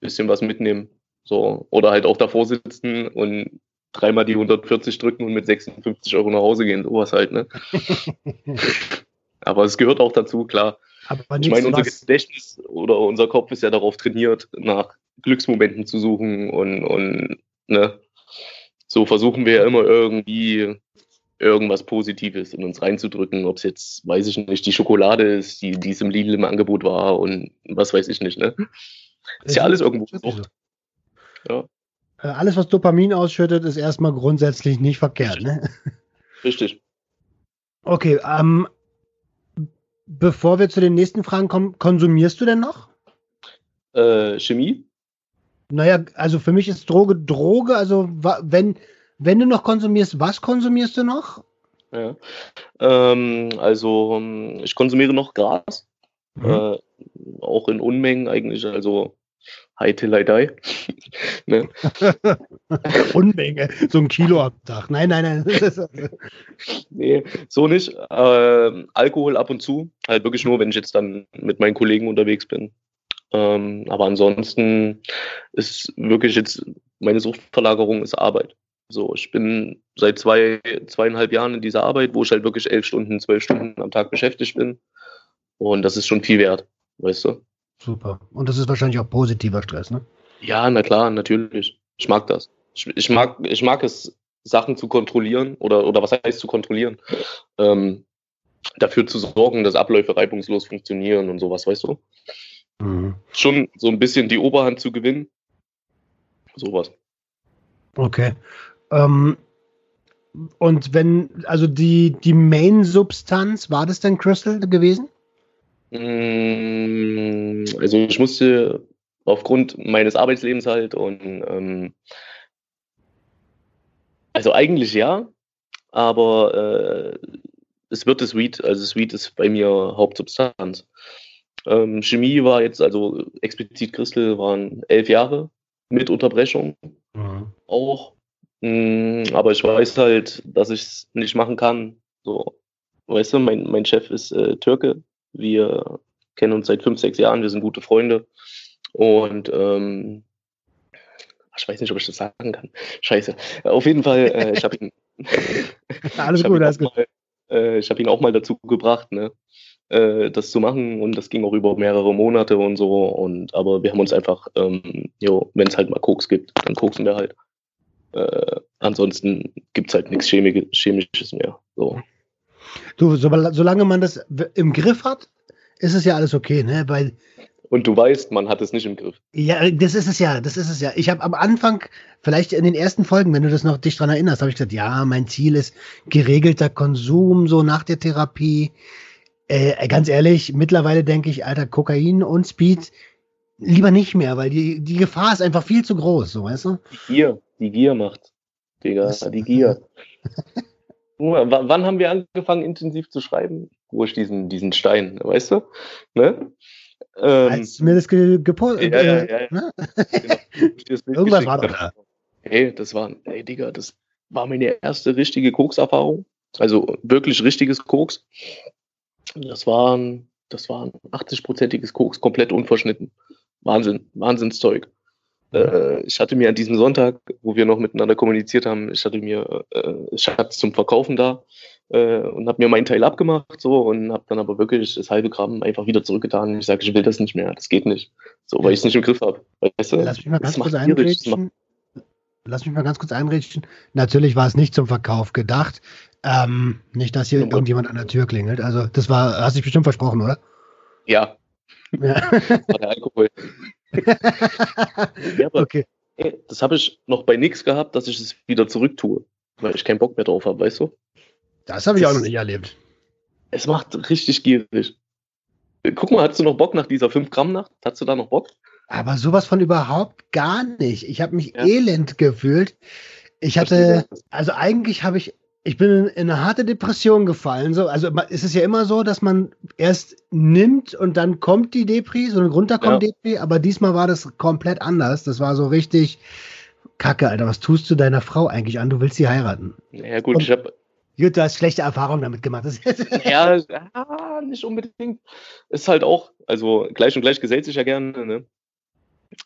bisschen 0.00 0.28
was 0.28 0.42
mitnehmen. 0.42 0.88
So, 1.24 1.66
oder 1.70 1.90
halt 1.90 2.06
auch 2.06 2.16
davor 2.16 2.46
sitzen 2.46 3.08
und 3.08 3.60
dreimal 3.92 4.24
die 4.24 4.34
140 4.34 4.98
drücken 4.98 5.24
und 5.24 5.34
mit 5.34 5.46
56 5.46 6.16
Euro 6.16 6.30
nach 6.30 6.38
Hause 6.38 6.64
gehen, 6.64 6.84
sowas 6.84 7.12
halt, 7.12 7.32
ne? 7.32 7.46
aber 9.40 9.64
es 9.64 9.76
gehört 9.76 10.00
auch 10.00 10.12
dazu, 10.12 10.44
klar. 10.44 10.78
Aber 11.08 11.38
ich 11.40 11.50
meine, 11.50 11.66
unser 11.66 11.80
was. 11.80 12.00
Gedächtnis 12.00 12.60
oder 12.66 12.98
unser 12.98 13.28
Kopf 13.28 13.50
ist 13.50 13.62
ja 13.62 13.70
darauf 13.70 13.96
trainiert, 13.96 14.48
nach 14.56 14.94
Glücksmomenten 15.22 15.86
zu 15.86 15.98
suchen 15.98 16.50
und, 16.50 16.84
und 16.84 17.38
ne, 17.66 17.98
so 18.86 19.06
versuchen 19.06 19.46
wir 19.46 19.54
ja 19.54 19.64
immer 19.66 19.82
irgendwie 19.84 20.76
irgendwas 21.38 21.84
Positives 21.84 22.52
in 22.52 22.64
uns 22.64 22.82
reinzudrücken, 22.82 23.44
ob 23.44 23.56
es 23.56 23.62
jetzt, 23.62 24.06
weiß 24.06 24.26
ich 24.26 24.36
nicht, 24.36 24.66
die 24.66 24.72
Schokolade 24.72 25.36
ist, 25.36 25.62
die, 25.62 25.72
die 25.72 25.90
es 25.90 26.00
im 26.00 26.10
Lidl 26.10 26.34
im 26.34 26.44
Angebot 26.44 26.84
war 26.84 27.18
und 27.18 27.52
was 27.68 27.94
weiß 27.94 28.08
ich 28.08 28.20
nicht, 28.20 28.38
ne? 28.38 28.54
Ist 29.44 29.56
ja 29.56 29.62
alles 29.62 29.80
irgendwo 29.80 30.06
Sucht. 30.06 30.50
Ja. 31.48 31.64
Äh, 32.20 32.28
alles, 32.28 32.56
was 32.56 32.68
Dopamin 32.68 33.12
ausschüttet, 33.12 33.64
ist 33.64 33.76
erstmal 33.76 34.12
grundsätzlich 34.12 34.80
nicht 34.80 34.98
verkehrt, 34.98 35.40
ne? 35.40 35.68
Richtig. 36.44 36.82
Okay, 37.84 38.18
ähm, 38.22 38.68
bevor 40.08 40.58
wir 40.58 40.68
zu 40.68 40.80
den 40.80 40.94
nächsten 40.94 41.22
Fragen 41.22 41.48
kommen, 41.48 41.78
konsumierst 41.78 42.40
du 42.40 42.46
denn 42.46 42.60
noch? 42.60 42.88
Äh, 43.92 44.40
Chemie? 44.40 44.84
Naja, 45.70 46.02
also 46.14 46.38
für 46.38 46.52
mich 46.52 46.68
ist 46.68 46.88
Droge 46.88 47.14
Droge, 47.14 47.76
also 47.76 48.08
wenn, 48.10 48.76
wenn 49.18 49.38
du 49.38 49.46
noch 49.46 49.62
konsumierst, 49.62 50.18
was 50.18 50.40
konsumierst 50.40 50.96
du 50.96 51.04
noch? 51.04 51.44
Ja. 51.92 52.16
Ähm, 52.80 53.50
also 53.58 54.16
ähm, 54.16 54.60
ich 54.62 54.74
konsumiere 54.74 55.12
noch 55.12 55.34
Gras, 55.34 55.86
mhm. 56.34 56.50
äh, 56.50 56.78
auch 57.40 57.68
in 57.68 57.80
Unmengen 57.80 58.28
eigentlich, 58.28 58.64
also 58.66 59.17
High 59.80 59.94
till 59.94 60.14
I 60.14 60.24
die. 60.24 60.50
ne? 61.46 61.68
Unmenge, 63.14 63.68
so 63.88 63.98
ein 63.98 64.08
Kilo 64.08 64.40
am 64.40 64.52
Tag. 64.64 64.90
Nein, 64.90 65.08
nein, 65.08 65.44
nein. 65.46 66.10
nee, 66.90 67.24
so 67.48 67.68
nicht. 67.68 67.94
Äh, 67.94 68.84
Alkohol 68.94 69.36
ab 69.36 69.50
und 69.50 69.62
zu, 69.62 69.90
halt 70.06 70.24
wirklich 70.24 70.44
nur, 70.44 70.58
wenn 70.58 70.70
ich 70.70 70.74
jetzt 70.74 70.94
dann 70.94 71.26
mit 71.32 71.60
meinen 71.60 71.74
Kollegen 71.74 72.08
unterwegs 72.08 72.46
bin. 72.46 72.72
Ähm, 73.32 73.84
aber 73.88 74.06
ansonsten 74.06 75.02
ist 75.52 75.92
wirklich 75.96 76.34
jetzt 76.34 76.64
meine 76.98 77.20
Suchtverlagerung 77.20 78.02
ist 78.02 78.14
Arbeit. 78.14 78.56
So, 78.90 79.14
ich 79.14 79.30
bin 79.30 79.82
seit 79.96 80.18
zwei, 80.18 80.60
zweieinhalb 80.86 81.32
Jahren 81.32 81.54
in 81.54 81.60
dieser 81.60 81.84
Arbeit, 81.84 82.14
wo 82.14 82.22
ich 82.22 82.30
halt 82.30 82.42
wirklich 82.42 82.70
elf 82.70 82.86
Stunden, 82.86 83.20
zwölf 83.20 83.42
Stunden 83.42 83.80
am 83.82 83.90
Tag 83.90 84.10
beschäftigt 84.10 84.56
bin. 84.56 84.80
Und 85.58 85.82
das 85.82 85.96
ist 85.96 86.06
schon 86.06 86.22
viel 86.22 86.38
wert, 86.38 86.66
weißt 86.98 87.26
du? 87.26 87.44
Super. 87.80 88.20
Und 88.32 88.48
das 88.48 88.58
ist 88.58 88.68
wahrscheinlich 88.68 88.98
auch 88.98 89.08
positiver 89.08 89.62
Stress, 89.62 89.90
ne? 89.90 90.04
Ja, 90.40 90.68
na 90.70 90.82
klar, 90.82 91.10
natürlich. 91.10 91.80
Ich 91.96 92.08
mag 92.08 92.26
das. 92.26 92.50
Ich, 92.74 92.86
ich 92.86 93.10
mag, 93.10 93.38
ich 93.42 93.62
mag 93.62 93.82
es, 93.82 94.16
Sachen 94.44 94.76
zu 94.76 94.88
kontrollieren 94.88 95.56
oder, 95.58 95.86
oder 95.86 96.02
was 96.02 96.12
heißt 96.12 96.38
zu 96.38 96.46
kontrollieren? 96.46 96.98
Ähm, 97.58 98.04
dafür 98.78 99.06
zu 99.06 99.18
sorgen, 99.18 99.64
dass 99.64 99.74
Abläufe 99.74 100.16
reibungslos 100.16 100.66
funktionieren 100.66 101.28
und 101.28 101.38
sowas, 101.38 101.66
weißt 101.66 101.84
du? 101.84 101.98
Mhm. 102.80 103.14
Schon 103.32 103.68
so 103.76 103.88
ein 103.88 103.98
bisschen 103.98 104.28
die 104.28 104.38
Oberhand 104.38 104.80
zu 104.80 104.92
gewinnen. 104.92 105.28
Sowas. 106.56 106.90
Okay. 107.96 108.32
Ähm, 108.90 109.36
und 110.58 110.94
wenn, 110.94 111.44
also 111.46 111.66
die, 111.66 112.12
die 112.12 112.32
Main-Substanz, 112.32 113.70
war 113.70 113.86
das 113.86 114.00
denn 114.00 114.18
Crystal 114.18 114.60
gewesen? 114.60 115.08
Mm, 115.90 117.64
also 117.80 117.96
ich 117.96 118.18
musste 118.18 118.86
aufgrund 119.24 119.78
meines 119.78 120.16
Arbeitslebens 120.16 120.66
halt 120.66 120.94
und 120.94 121.20
ähm, 121.22 121.94
also 124.32 124.52
eigentlich 124.52 124.92
ja, 124.94 125.28
aber 125.90 127.18
äh, 127.22 127.38
es 127.90 128.06
wird 128.06 128.20
das 128.20 128.34
Weed, 128.34 128.62
also 128.64 128.80
das 128.80 128.96
Weed 128.96 129.12
ist 129.12 129.34
bei 129.36 129.48
mir 129.48 129.68
Hauptsubstanz. 129.68 130.86
Ähm, 131.66 132.02
Chemie 132.02 132.44
war 132.44 132.62
jetzt, 132.62 132.80
also 132.80 133.24
explizit 133.42 133.92
Crystal 133.92 134.38
waren 134.38 134.82
elf 134.88 135.08
Jahre 135.08 135.50
mit 135.90 136.10
Unterbrechung 136.10 136.76
mhm. 137.14 137.52
auch. 137.66 138.12
Mh, 138.60 139.30
mm, 139.30 139.34
aber 139.34 139.52
ich 139.52 139.64
weiß 139.64 139.96
halt, 139.98 140.42
dass 140.44 140.70
ich 140.70 140.82
es 140.82 141.08
nicht 141.14 141.34
machen 141.34 141.56
kann. 141.56 141.96
So, 142.24 142.58
weißt 143.06 143.32
du, 143.32 143.38
mein, 143.38 143.64
mein 143.64 143.84
Chef 143.84 144.10
ist 144.10 144.32
äh, 144.32 144.56
Türke 144.56 145.02
wir 145.38 146.00
kennen 146.36 146.52
uns 146.52 146.66
seit 146.66 146.82
fünf, 146.82 146.98
sechs 146.98 147.18
Jahren, 147.18 147.42
wir 147.42 147.50
sind 147.50 147.60
gute 147.60 147.80
Freunde. 147.80 148.26
Und 148.92 149.50
ähm, 149.52 150.24
ich 151.56 151.68
weiß 151.68 151.80
nicht, 151.80 151.90
ob 151.90 151.98
ich 151.98 152.06
das 152.06 152.16
sagen 152.16 152.52
kann. 152.52 152.70
Scheiße. 153.00 153.34
Auf 153.64 153.86
jeden 153.86 154.02
Fall, 154.02 154.28
äh, 154.28 154.52
ich 154.52 154.64
habe 154.64 154.76
ihn. 154.80 154.92
alles 156.16 156.44
gut, 156.44 156.62
alles 156.62 156.78
gut. 156.78 156.96
Mal, 156.96 157.06
äh, 157.50 157.78
ich 157.78 157.90
habe 157.90 158.00
ihn 158.00 158.08
auch 158.08 158.20
mal 158.20 158.32
dazu 158.32 158.56
gebracht, 158.58 159.10
ne, 159.12 159.32
äh, 159.88 160.30
das 160.30 160.50
zu 160.50 160.60
machen 160.60 161.02
und 161.02 161.16
das 161.16 161.30
ging 161.30 161.44
auch 161.44 161.52
über 161.52 161.76
mehrere 161.76 162.14
Monate 162.14 162.56
und 162.56 162.76
so. 162.76 163.06
Und 163.06 163.54
aber 163.54 163.82
wir 163.82 163.90
haben 163.90 164.00
uns 164.00 164.12
einfach, 164.12 164.46
ähm, 164.54 165.10
jo, 165.20 165.50
wenn 165.54 165.66
es 165.66 165.76
halt 165.76 165.90
mal 165.90 166.00
Koks 166.00 166.28
gibt, 166.28 166.52
dann 166.64 166.74
koksen 166.74 167.04
wir 167.04 167.16
halt. 167.16 167.34
Äh, 168.12 168.60
ansonsten 168.78 169.52
gibt 169.74 169.90
es 169.90 169.94
halt 169.94 170.10
nichts 170.10 170.26
Chemisches 170.28 171.32
mehr. 171.32 171.58
So. 171.76 172.00
Du, 172.96 173.16
so, 173.16 173.30
solange 173.52 173.84
man 173.84 174.00
das 174.00 174.24
im 174.54 174.72
Griff 174.72 175.04
hat, 175.04 175.28
ist 175.78 175.94
es 175.94 176.04
ja 176.04 176.16
alles 176.16 176.34
okay, 176.34 176.62
ne? 176.62 176.84
Weil 176.88 177.12
und 177.70 177.86
du 177.86 177.96
weißt, 177.96 178.32
man 178.32 178.48
hat 178.48 178.62
es 178.62 178.72
nicht 178.72 178.86
im 178.86 178.96
Griff. 178.96 179.20
Ja, 179.32 179.70
das 179.70 179.94
ist 179.94 180.08
es 180.08 180.18
ja, 180.18 180.40
das 180.40 180.56
ist 180.56 180.70
es 180.70 180.80
ja. 180.80 180.92
Ich 180.96 181.10
habe 181.10 181.22
am 181.22 181.34
Anfang, 181.34 181.84
vielleicht 182.22 182.52
in 182.52 182.64
den 182.64 182.74
ersten 182.74 183.04
Folgen, 183.04 183.34
wenn 183.34 183.42
du 183.42 183.50
das 183.50 183.62
noch 183.62 183.76
dich 183.76 183.96
dran 183.96 184.08
erinnerst, 184.08 184.40
habe 184.40 184.48
ich 184.48 184.56
gesagt, 184.56 184.72
ja, 184.72 185.04
mein 185.04 185.26
Ziel 185.26 185.54
ist 185.54 185.74
geregelter 186.06 186.70
Konsum, 186.70 187.46
so 187.46 187.62
nach 187.62 187.82
der 187.82 187.98
Therapie. 187.98 188.72
Äh, 189.48 189.86
ganz 189.88 190.08
ehrlich, 190.08 190.54
mittlerweile 190.54 191.04
denke 191.04 191.28
ich, 191.28 191.44
Alter, 191.44 191.66
Kokain 191.66 192.22
und 192.22 192.46
Speed 192.46 192.90
lieber 193.58 193.90
nicht 193.90 194.14
mehr, 194.14 194.36
weil 194.36 194.50
die, 194.50 194.80
die 194.80 194.96
Gefahr 194.96 195.32
ist 195.32 195.42
einfach 195.42 195.62
viel 195.62 195.84
zu 195.84 195.96
groß, 195.96 196.32
so 196.32 196.44
weißt 196.44 196.64
du? 196.64 196.78
Die 196.92 197.14
Gier, 197.14 197.40
die 197.58 197.70
Gier 197.70 197.94
macht, 197.94 198.32
Digga, 198.84 199.12
die 199.30 199.42
Gier. 199.42 199.82
wann 201.18 201.84
haben 201.84 201.98
wir 201.98 202.10
angefangen, 202.10 202.62
intensiv 202.62 203.10
zu 203.10 203.20
schreiben? 203.20 203.70
Wo 203.90 204.04
ich 204.04 204.12
diesen, 204.12 204.48
diesen 204.48 204.72
Stein, 204.72 205.18
weißt 205.22 205.50
du? 205.52 205.62
Ne? 206.14 206.52
Ähm, 207.16 207.52
Als 207.52 207.80
mir 207.80 207.94
das 207.94 208.08
gepostet 208.08 208.92
ja, 208.92 209.02
ja, 209.02 209.24
ja, 209.24 209.40
ja. 209.40 209.46
Ne? 209.50 209.72
Genau. 210.12 210.36
Irgendwas 211.06 211.46
war 211.46 211.60
doch 211.60 211.72
da. 211.72 211.92
Hey, 212.42 212.74
das 212.74 212.94
war, 212.94 213.14
ey 213.24 213.44
Digga, 213.44 213.72
das 213.72 213.94
war 214.30 214.46
meine 214.46 214.76
erste 214.82 215.16
richtige 215.16 215.52
Koks-Erfahrung. 215.52 216.24
Also 216.58 216.96
wirklich 217.02 217.42
richtiges 217.42 217.84
Koks. 217.84 218.24
Das 219.34 219.66
waren, 219.66 220.28
das 220.48 220.68
waren 220.68 220.92
80-prozentiges 221.10 221.92
Koks, 221.92 222.20
komplett 222.20 222.52
unverschnitten. 222.52 223.10
Wahnsinn, 223.60 224.08
Wahnsinnszeug. 224.14 224.88
Äh, 225.52 226.02
ich 226.02 226.20
hatte 226.20 226.36
mir 226.36 226.48
an 226.48 226.54
diesem 226.54 226.76
Sonntag, 226.76 227.20
wo 227.42 227.56
wir 227.56 227.64
noch 227.64 227.78
miteinander 227.78 228.14
kommuniziert 228.14 228.66
haben, 228.66 228.92
ich 228.92 229.04
hatte 229.04 229.18
mir 229.18 229.64
äh, 229.70 230.16
Schatz 230.16 230.58
zum 230.58 230.74
Verkaufen 230.74 231.16
da 231.16 231.42
äh, 231.88 232.18
und 232.18 232.48
habe 232.48 232.62
mir 232.62 232.68
meinen 232.68 232.84
Teil 232.84 233.04
abgemacht 233.04 233.60
so 233.60 233.80
und 233.80 234.12
habe 234.12 234.24
dann 234.28 234.38
aber 234.38 234.58
wirklich 234.58 234.94
das 234.94 235.10
halbe 235.10 235.30
Gramm 235.30 235.62
einfach 235.62 235.86
wieder 235.86 236.02
zurückgetan. 236.02 236.58
Ich 236.58 236.66
sage, 236.66 236.82
ich 236.82 236.94
will 236.94 237.02
das 237.02 237.18
nicht 237.18 237.34
mehr, 237.34 237.54
das 237.54 237.68
geht 237.68 237.86
nicht, 237.86 238.12
so 238.46 238.62
weil 238.62 238.72
ich 238.72 238.80
es 238.80 238.84
nicht 238.84 238.96
im 238.96 239.02
Griff 239.02 239.20
habe. 239.20 239.44
Weißt 239.60 239.92
du? 239.92 239.96
Lass 239.96 240.18
mich 240.18 240.26
mal 240.26 240.38
ganz 240.38 240.58
kurz 240.58 240.74
einreden. 240.74 241.50
Lass 242.44 242.64
mich 242.64 242.74
mal 242.74 242.82
ganz 242.82 242.98
kurz 242.98 243.12
einrichten. 243.12 243.66
Natürlich 243.92 244.34
war 244.34 244.46
es 244.46 244.56
nicht 244.56 244.74
zum 244.74 244.86
Verkauf 244.86 245.34
gedacht. 245.34 245.82
Ähm, 246.24 246.80
nicht, 246.94 247.14
dass 247.14 247.28
hier 247.28 247.40
irgendjemand 247.40 247.88
an 247.88 247.96
der 247.96 248.06
Tür 248.06 248.26
klingelt. 248.26 248.60
Also, 248.60 248.86
das 248.86 249.10
war, 249.10 249.38
hast 249.38 249.54
du 249.54 249.58
dich 249.58 249.64
bestimmt 249.64 249.84
versprochen, 249.84 250.22
oder? 250.22 250.38
Ja. 251.06 251.36
ja. 251.92 252.32
War 252.32 252.78
der 252.78 252.88
Alkohol 252.88 253.28
ja, 253.92 255.46
aber, 255.46 255.60
okay. 255.60 255.84
Ey, 256.16 256.36
das 256.48 256.62
habe 256.62 256.74
ich 256.74 257.00
noch 257.06 257.22
bei 257.22 257.36
nichts 257.36 257.64
gehabt, 257.64 257.94
dass 257.94 258.08
ich 258.08 258.18
es 258.20 258.34
wieder 258.46 258.66
zurücktue, 258.66 259.24
weil 259.60 259.74
ich 259.74 259.84
keinen 259.84 259.98
Bock 259.98 260.16
mehr 260.16 260.24
drauf 260.24 260.46
habe, 260.46 260.60
weißt 260.60 260.80
du? 260.80 260.92
Das 261.64 261.86
habe 261.86 261.98
ich 261.98 262.02
das, 262.02 262.12
auch 262.12 262.16
noch 262.16 262.24
nicht 262.24 262.34
erlebt. 262.34 262.76
Es 263.50 263.66
macht 263.66 264.10
richtig 264.10 264.42
gierig. 264.42 264.96
Guck 265.94 266.10
mal, 266.10 266.22
hattest 266.22 266.40
du 266.40 266.44
noch 266.44 266.56
Bock 266.56 266.74
nach 266.74 266.86
dieser 266.86 267.06
5-Gramm-Nacht? 267.06 267.70
Hattest 267.84 268.02
du 268.02 268.04
da 268.04 268.16
noch 268.16 268.28
Bock? 268.28 268.48
Aber 268.88 269.16
sowas 269.16 269.46
von 269.46 269.60
überhaupt 269.60 270.32
gar 270.32 270.64
nicht. 270.64 271.04
Ich 271.04 271.20
habe 271.20 271.36
mich 271.36 271.54
ja. 271.54 271.64
elend 271.64 272.18
gefühlt. 272.18 272.76
Ich 273.40 273.58
hatte, 273.58 274.06
also 274.30 274.52
eigentlich 274.52 275.04
habe 275.04 275.18
ich, 275.18 275.34
ich 275.68 275.76
bin 275.76 276.06
in 276.06 276.30
eine 276.30 276.42
harte 276.42 276.64
Depression 276.64 277.26
gefallen. 277.26 277.74
So, 277.74 277.88
also 277.88 278.08
es 278.30 278.42
ist 278.42 278.54
ja 278.54 278.62
immer 278.62 278.86
so, 278.86 279.02
dass 279.02 279.20
man 279.20 279.52
erst 279.76 280.16
nimmt 280.30 280.94
und 280.94 281.18
dann 281.18 281.40
kommt 281.40 281.74
die 281.74 281.84
Depri, 281.84 282.30
so 282.30 282.40
eine 282.40 282.48
runterkommt 282.48 283.02
ja. 283.02 283.10
Depri, 283.10 283.36
aber 283.36 283.58
diesmal 283.58 283.92
war 283.92 284.06
das 284.06 284.38
komplett 284.38 284.80
anders. 284.80 285.24
Das 285.24 285.40
war 285.40 285.54
so 285.56 285.66
richtig 285.66 286.20
Kacke, 286.96 287.28
Alter. 287.28 287.46
Was 287.46 287.60
tust 287.60 287.90
du 287.90 287.96
deiner 287.96 288.22
Frau 288.22 288.46
eigentlich 288.46 288.80
an? 288.80 288.88
Du 288.88 289.02
willst 289.02 289.16
sie 289.16 289.28
heiraten. 289.28 289.74
Ja 289.92 290.20
gut, 290.20 290.36
und, 290.36 290.42
ich 290.42 290.50
habe 290.50 290.72
Gut, 291.20 291.36
du 291.36 291.42
hast 291.42 291.58
schlechte 291.58 291.82
Erfahrungen 291.82 292.22
damit 292.22 292.42
gemacht. 292.42 292.64
ja, 293.24 293.56
ja, 293.56 294.40
nicht 294.42 294.64
unbedingt. 294.64 295.20
Ist 295.68 295.86
halt 295.86 296.02
auch, 296.02 296.32
also 296.46 296.88
gleich 296.94 297.14
und 297.14 297.20
gleich 297.20 297.42
gesellt 297.42 297.66
sich 297.66 297.74
ja 297.74 297.82
gerne, 297.82 298.24
ne? 298.24 298.46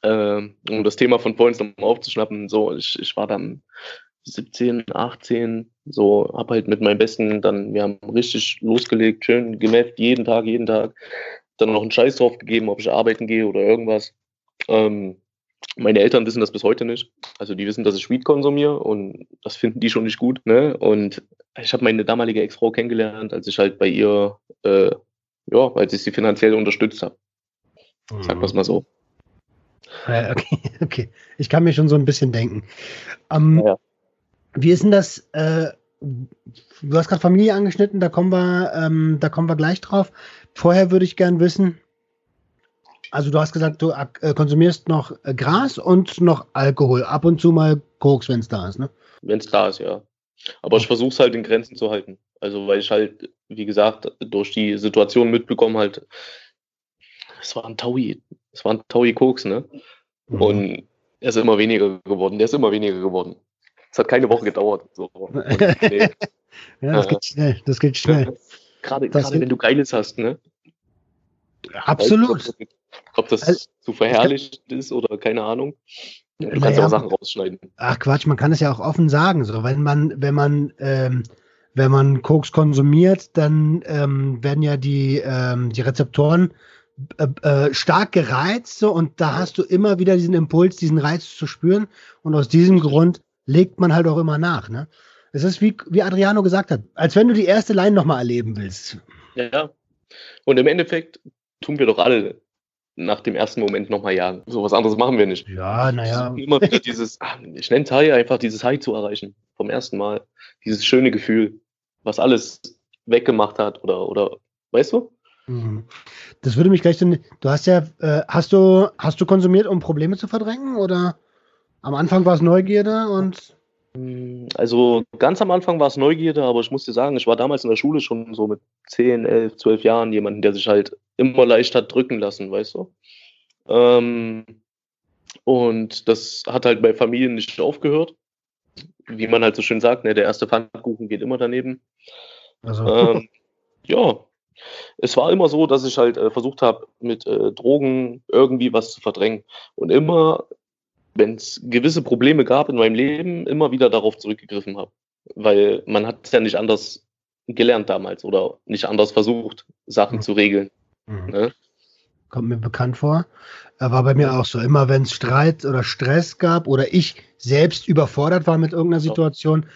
Ähm, 0.05 0.55
um 0.71 0.85
das 0.85 0.95
Thema 0.95 1.19
von 1.19 1.35
vorhin 1.35 1.59
nochmal 1.59 1.91
aufzuschnappen, 1.91 2.49
so, 2.49 2.73
ich, 2.73 2.97
ich 3.01 3.17
war 3.17 3.27
dann 3.27 3.63
17, 4.25 4.85
18, 4.93 5.71
so, 5.87 6.31
hab 6.35 6.51
halt 6.51 6.69
mit 6.69 6.81
meinem 6.81 6.99
Besten 6.99 7.43
dann, 7.43 7.75
wir 7.75 7.83
haben 7.83 7.99
richtig 8.15 8.61
losgelegt, 8.61 9.25
schön 9.25 9.59
gemäht, 9.59 9.99
jeden 9.99 10.25
Tag, 10.25 10.45
jeden 10.45 10.67
Tag. 10.67 10.95
Dann 11.59 11.73
noch 11.73 11.83
einen 11.83 11.91
Scheiß 11.91 12.17
drauf 12.17 12.39
gegeben, 12.39 12.69
ob 12.69 12.81
ich 12.81 12.91
arbeiten 12.91 13.27
gehe 13.27 13.47
oder 13.47 13.61
irgendwas. 13.61 14.15
Ähm, 14.69 15.17
meine 15.77 16.01
Eltern 16.01 16.27
wissen 16.27 16.41
das 16.41 16.53
bis 16.53 16.65
heute 16.65 16.85
nicht. 16.85 17.11
Also 17.39 17.55
die 17.55 17.67
wissen, 17.67 17.85
dass 17.85 17.97
ich 17.97 18.11
Weed 18.11 18.25
konsumiere 18.25 18.79
und 18.79 19.27
das 19.43 19.57
finden 19.57 19.81
die 19.81 19.91
schon 19.91 20.05
nicht 20.05 20.19
gut. 20.19 20.41
Ne? 20.45 20.77
Und 20.77 21.23
ich 21.61 21.73
habe 21.73 21.85
meine 21.85 22.05
damalige 22.05 22.43
Ex-Frau 22.43 22.71
kennengelernt, 22.71 23.33
als 23.33 23.47
ich 23.47 23.59
halt 23.59 23.79
bei 23.79 23.87
ihr, 23.87 24.39
äh, 24.65 24.91
ja, 25.47 25.73
als 25.75 25.93
ich 25.93 26.03
sie 26.03 26.11
finanziell 26.11 26.55
unterstützt 26.55 27.03
habe. 27.03 27.17
Mhm. 28.11 28.23
Sag 28.23 28.41
was 28.41 28.55
mal 28.55 28.65
so. 28.65 28.85
okay, 30.07 30.59
okay. 30.81 31.09
Ich 31.39 31.49
kann 31.49 31.65
mir 31.65 31.73
schon 31.73 31.89
so 31.89 31.97
ein 31.97 32.05
bisschen 32.05 32.33
denken. 32.33 32.65
Ähm, 33.31 33.59
ja, 33.59 33.73
ja. 33.73 33.79
Wie 34.55 34.71
ist 34.71 34.83
denn 34.83 34.91
das? 34.91 35.19
Äh, 35.33 35.73
du 36.01 36.97
hast 36.97 37.09
gerade 37.09 37.21
Familie 37.21 37.55
angeschnitten, 37.55 38.01
da 38.01 38.09
kommen 38.09 38.31
wir, 38.31 38.73
ähm, 38.75 39.19
da 39.21 39.29
kommen 39.29 39.49
wir 39.49 39.57
gleich 39.57 39.81
drauf. 39.81 40.13
Vorher 40.55 40.91
würde 40.91 41.05
ich 41.05 41.17
gern 41.17 41.41
wissen, 41.41 41.81
also 43.13 43.31
du 43.31 43.39
hast 43.39 43.53
gesagt, 43.53 43.83
du 43.83 43.91
äh, 43.91 44.35
konsumierst 44.35 44.89
noch 44.89 45.13
äh, 45.25 45.35
Gras 45.35 45.77
und 45.79 46.21
noch 46.21 46.47
Alkohol. 46.55 47.05
Ab 47.05 47.27
und 47.27 47.41
zu 47.41 47.53
mal 47.53 47.81
Koks, 47.99 48.29
wenn 48.31 48.41
es 48.41 48.49
da 48.49 48.69
ist, 48.69 48.79
ne? 48.79 48.91
Wenn 49.21 49.39
es 49.39 49.47
da 49.47 49.69
ist, 49.69 49.81
ja. 49.81 50.03
Aber 50.63 50.79
ich 50.79 50.87
versuche 50.87 51.11
es 51.11 51.21
halt 51.21 51.35
in 51.35 51.43
Grenzen 51.43 51.77
zu 51.77 51.91
halten. 51.91 52.19
Also 52.41 52.67
weil 52.67 52.79
ich 52.79 52.91
halt, 52.91 53.31
wie 53.49 53.67
gesagt, 53.67 54.11
durch 54.19 54.53
die 54.53 54.79
Situation 54.79 55.31
mitbekommen 55.31 55.77
halt, 55.77 56.07
es 57.41 57.55
war 57.55 57.67
ein 57.67 57.77
Taui, 57.77 58.23
es 58.51 58.65
war 58.65 58.75
ein 58.75 58.83
Taui 58.89 59.13
Koks, 59.13 59.45
ne? 59.45 59.69
Mhm. 60.29 60.43
Und 60.43 60.89
er 61.21 61.29
ist 61.29 61.37
immer 61.37 61.59
weniger 61.59 62.01
geworden. 62.01 62.39
Der 62.39 62.47
ist 62.47 62.55
immer 62.55 62.73
weniger 62.73 62.99
geworden. 62.99 63.37
Es 63.93 63.99
hat 63.99 64.09
keine 64.09 64.29
Woche 64.29 64.47
gedauert. 64.47 64.89
So. 64.95 65.05
Und, 65.13 65.35
nee. 65.35 66.09
ja, 66.81 66.93
das 66.93 67.09
geht 67.09 67.25
schnell. 67.25 67.63
Das 67.67 67.79
geht 67.79 67.97
schnell. 67.97 68.37
Gerade, 68.81 69.09
gerade 69.11 69.41
wenn 69.41 69.49
du 69.49 69.57
Geiles 69.57 69.93
hast, 69.93 70.19
ne? 70.19 70.39
Absolut. 71.85 72.53
Ob 73.15 73.29
das 73.29 73.43
also, 73.45 73.67
zu 73.81 73.93
verherrlicht 73.93 74.63
ist 74.73 74.93
oder 74.93 75.17
keine 75.19 75.45
Ahnung. 75.45 75.75
Du 76.39 76.49
kannst 76.61 76.79
ja, 76.79 76.87
auch 76.87 76.91
Sachen 76.91 77.09
rausschneiden. 77.09 77.59
Ach 77.77 77.99
Quatsch, 77.99 78.27
man 78.27 78.37
kann 78.37 78.51
es 78.51 78.61
ja 78.61 78.73
auch 78.73 78.81
offen 78.81 79.09
sagen. 79.09 79.45
So, 79.45 79.63
wenn 79.63 79.83
man, 79.83 80.15
wenn 80.17 80.35
man, 80.35 80.73
ähm, 80.79 81.23
wenn 81.75 81.91
man 81.91 82.23
Koks 82.23 82.51
konsumiert, 82.51 83.37
dann 83.37 83.83
ähm, 83.87 84.43
werden 84.43 84.63
ja 84.63 84.77
die, 84.77 85.23
ähm, 85.25 85.71
die 85.71 85.83
Rezeptoren 85.83 86.53
äh, 87.19 87.27
äh, 87.43 87.75
stark 87.75 88.13
gereizt 88.13 88.79
so, 88.79 88.93
und 88.93 89.21
da 89.21 89.37
hast 89.37 89.59
du 89.59 89.63
immer 89.63 89.99
wieder 89.99 90.17
diesen 90.17 90.35
Impuls, 90.35 90.77
diesen 90.77 90.99
Reiz 90.99 91.37
zu 91.37 91.47
spüren. 91.47 91.87
Und 92.23 92.35
aus 92.35 92.49
diesem 92.49 92.81
Grund 92.81 93.21
legt 93.47 93.81
man 93.81 93.95
halt 93.95 94.07
auch 94.07 94.19
immer 94.19 94.39
nach. 94.39 94.69
Ne? 94.69 94.89
Es 95.33 95.45
ist 95.45 95.61
wie, 95.61 95.77
wie 95.89 96.03
Adriano 96.03 96.43
gesagt 96.43 96.71
hat, 96.71 96.83
als 96.95 97.17
wenn 97.17 97.29
du 97.29 97.35
die 97.35 97.45
erste 97.45 97.73
Line 97.73 97.93
nochmal 97.93 98.19
erleben 98.19 98.57
willst. 98.57 98.99
Ja. 99.35 99.71
Und 100.45 100.59
im 100.59 100.67
Endeffekt 100.67 101.21
tun 101.61 101.79
wir 101.79 101.87
doch 101.87 101.99
alle 101.99 102.41
nach 102.97 103.21
dem 103.21 103.35
ersten 103.35 103.61
Moment 103.61 103.89
nochmal 103.89 104.15
jagen. 104.15 104.43
So 104.47 104.63
was 104.63 104.75
anderes 104.75 104.97
machen 104.99 105.17
wir 105.17 105.27
nicht. 105.27 105.49
Ja, 105.49 105.91
naja. 105.91 106.35
Immer 106.37 106.61
wieder 106.61 106.79
dieses, 106.79 107.19
ah, 107.21 107.39
ich 107.55 107.71
nenne 107.71 107.85
es 107.85 107.91
High, 107.91 108.13
einfach 108.13 108.39
dieses 108.39 108.63
High 108.63 108.81
zu 108.81 108.95
erreichen. 108.95 109.35
Vom 109.57 109.71
ersten 109.71 109.97
Mal. 109.97 110.23
Dieses 110.65 110.85
schöne 110.85 111.11
Gefühl, 111.11 111.61
was 112.03 112.19
alles 112.19 112.61
weggemacht 113.07 113.59
hat 113.59 113.83
oder, 113.83 114.09
oder, 114.09 114.37
weißt 114.73 114.93
du? 114.93 115.13
Mhm. 115.47 115.85
Das 116.43 116.57
würde 116.57 116.71
mich 116.71 116.83
gleich, 116.83 116.99
du 116.99 117.19
hast 117.45 117.67
ja, 117.67 117.87
äh, 118.01 118.23
hast 118.29 118.53
du, 118.53 118.89
hast 118.99 119.21
du 119.21 119.27
konsumiert, 119.27 119.67
um 119.67 119.81
Probleme 119.81 120.17
zu 120.17 120.29
verdrängen 120.29 120.77
oder 120.77 121.19
am 121.83 121.95
Anfang 121.95 122.25
war 122.25 122.35
es 122.35 122.43
Neugierde 122.43 123.09
und 123.09 123.57
hm, 123.95 124.49
also 124.55 125.05
ganz 125.19 125.43
am 125.43 125.51
Anfang 125.51 125.79
war 125.79 125.89
es 125.89 125.97
Neugierde, 125.97 126.45
aber 126.45 126.61
ich 126.61 126.71
muss 126.71 126.85
dir 126.85 126.93
sagen, 126.93 127.17
ich 127.17 127.27
war 127.27 127.37
damals 127.37 127.65
in 127.65 127.71
der 127.71 127.77
Schule 127.77 128.01
schon 128.01 128.35
so 128.35 128.47
mit 128.47 128.61
10, 128.89 129.27
11, 129.27 129.57
12 129.57 129.83
Jahren 129.83 130.13
jemanden, 130.13 130.43
der 130.43 130.53
sich 130.53 130.67
halt 130.67 130.97
immer 131.17 131.45
leicht 131.45 131.75
hat 131.75 131.93
drücken 131.93 132.19
lassen, 132.19 132.51
weißt 132.51 132.75
du? 132.75 132.93
Ähm, 133.69 134.47
und 135.45 136.09
das 136.09 136.45
hat 136.47 136.67
halt 136.67 136.83
bei 136.83 136.95
Familien 136.95 137.35
nicht 137.35 137.61
aufgehört. 137.61 138.15
Wie 139.09 139.27
man 139.27 139.43
halt 139.43 139.57
so 139.57 139.63
schön 139.63 139.81
sagt, 139.81 140.05
ne, 140.05 140.15
der 140.15 140.25
erste 140.25 140.47
Pfannkuchen 140.47 141.09
geht 141.09 141.21
immer 141.21 141.37
daneben. 141.37 141.81
Also. 142.63 142.87
Ähm, 142.87 143.29
ja, 143.85 144.21
es 144.99 145.17
war 145.17 145.33
immer 145.33 145.49
so, 145.49 145.67
dass 145.67 145.85
ich 145.85 145.99
halt 145.99 146.17
äh, 146.17 146.31
versucht 146.31 146.63
habe, 146.63 146.87
mit 147.01 147.27
äh, 147.27 147.53
Drogen 147.53 148.23
irgendwie 148.29 148.73
was 148.73 148.93
zu 148.93 149.01
verdrängen. 149.01 149.45
Und 149.75 149.91
immer 149.91 150.45
wenn 151.15 151.35
es 151.35 151.61
gewisse 151.65 152.03
Probleme 152.03 152.45
gab 152.45 152.69
in 152.69 152.77
meinem 152.77 152.95
Leben, 152.95 153.47
immer 153.47 153.71
wieder 153.71 153.91
darauf 153.91 154.19
zurückgegriffen 154.19 154.77
habe. 154.77 154.91
Weil 155.35 155.83
man 155.87 156.07
hat 156.07 156.21
es 156.25 156.33
ja 156.33 156.41
nicht 156.41 156.57
anders 156.57 157.07
gelernt 157.47 157.91
damals 157.91 158.25
oder 158.25 158.59
nicht 158.67 158.87
anders 158.87 159.13
versucht, 159.13 159.67
Sachen 159.87 160.17
mhm. 160.17 160.23
zu 160.23 160.33
regeln. 160.33 160.71
Mhm. 161.07 161.31
Ne? 161.31 161.53
Kommt 162.29 162.49
mir 162.49 162.57
bekannt 162.57 162.97
vor. 162.97 163.27
War 163.79 164.03
bei 164.05 164.15
mir 164.15 164.33
auch 164.33 164.45
so. 164.45 164.61
Immer 164.61 164.89
wenn 164.89 165.03
es 165.03 165.13
Streit 165.13 165.65
oder 165.65 165.83
Stress 165.83 166.39
gab 166.39 166.67
oder 166.67 166.95
ich 166.95 167.17
selbst 167.37 167.89
überfordert 167.89 168.47
war 168.47 168.59
mit 168.59 168.73
irgendeiner 168.73 169.01
Situation, 169.01 169.67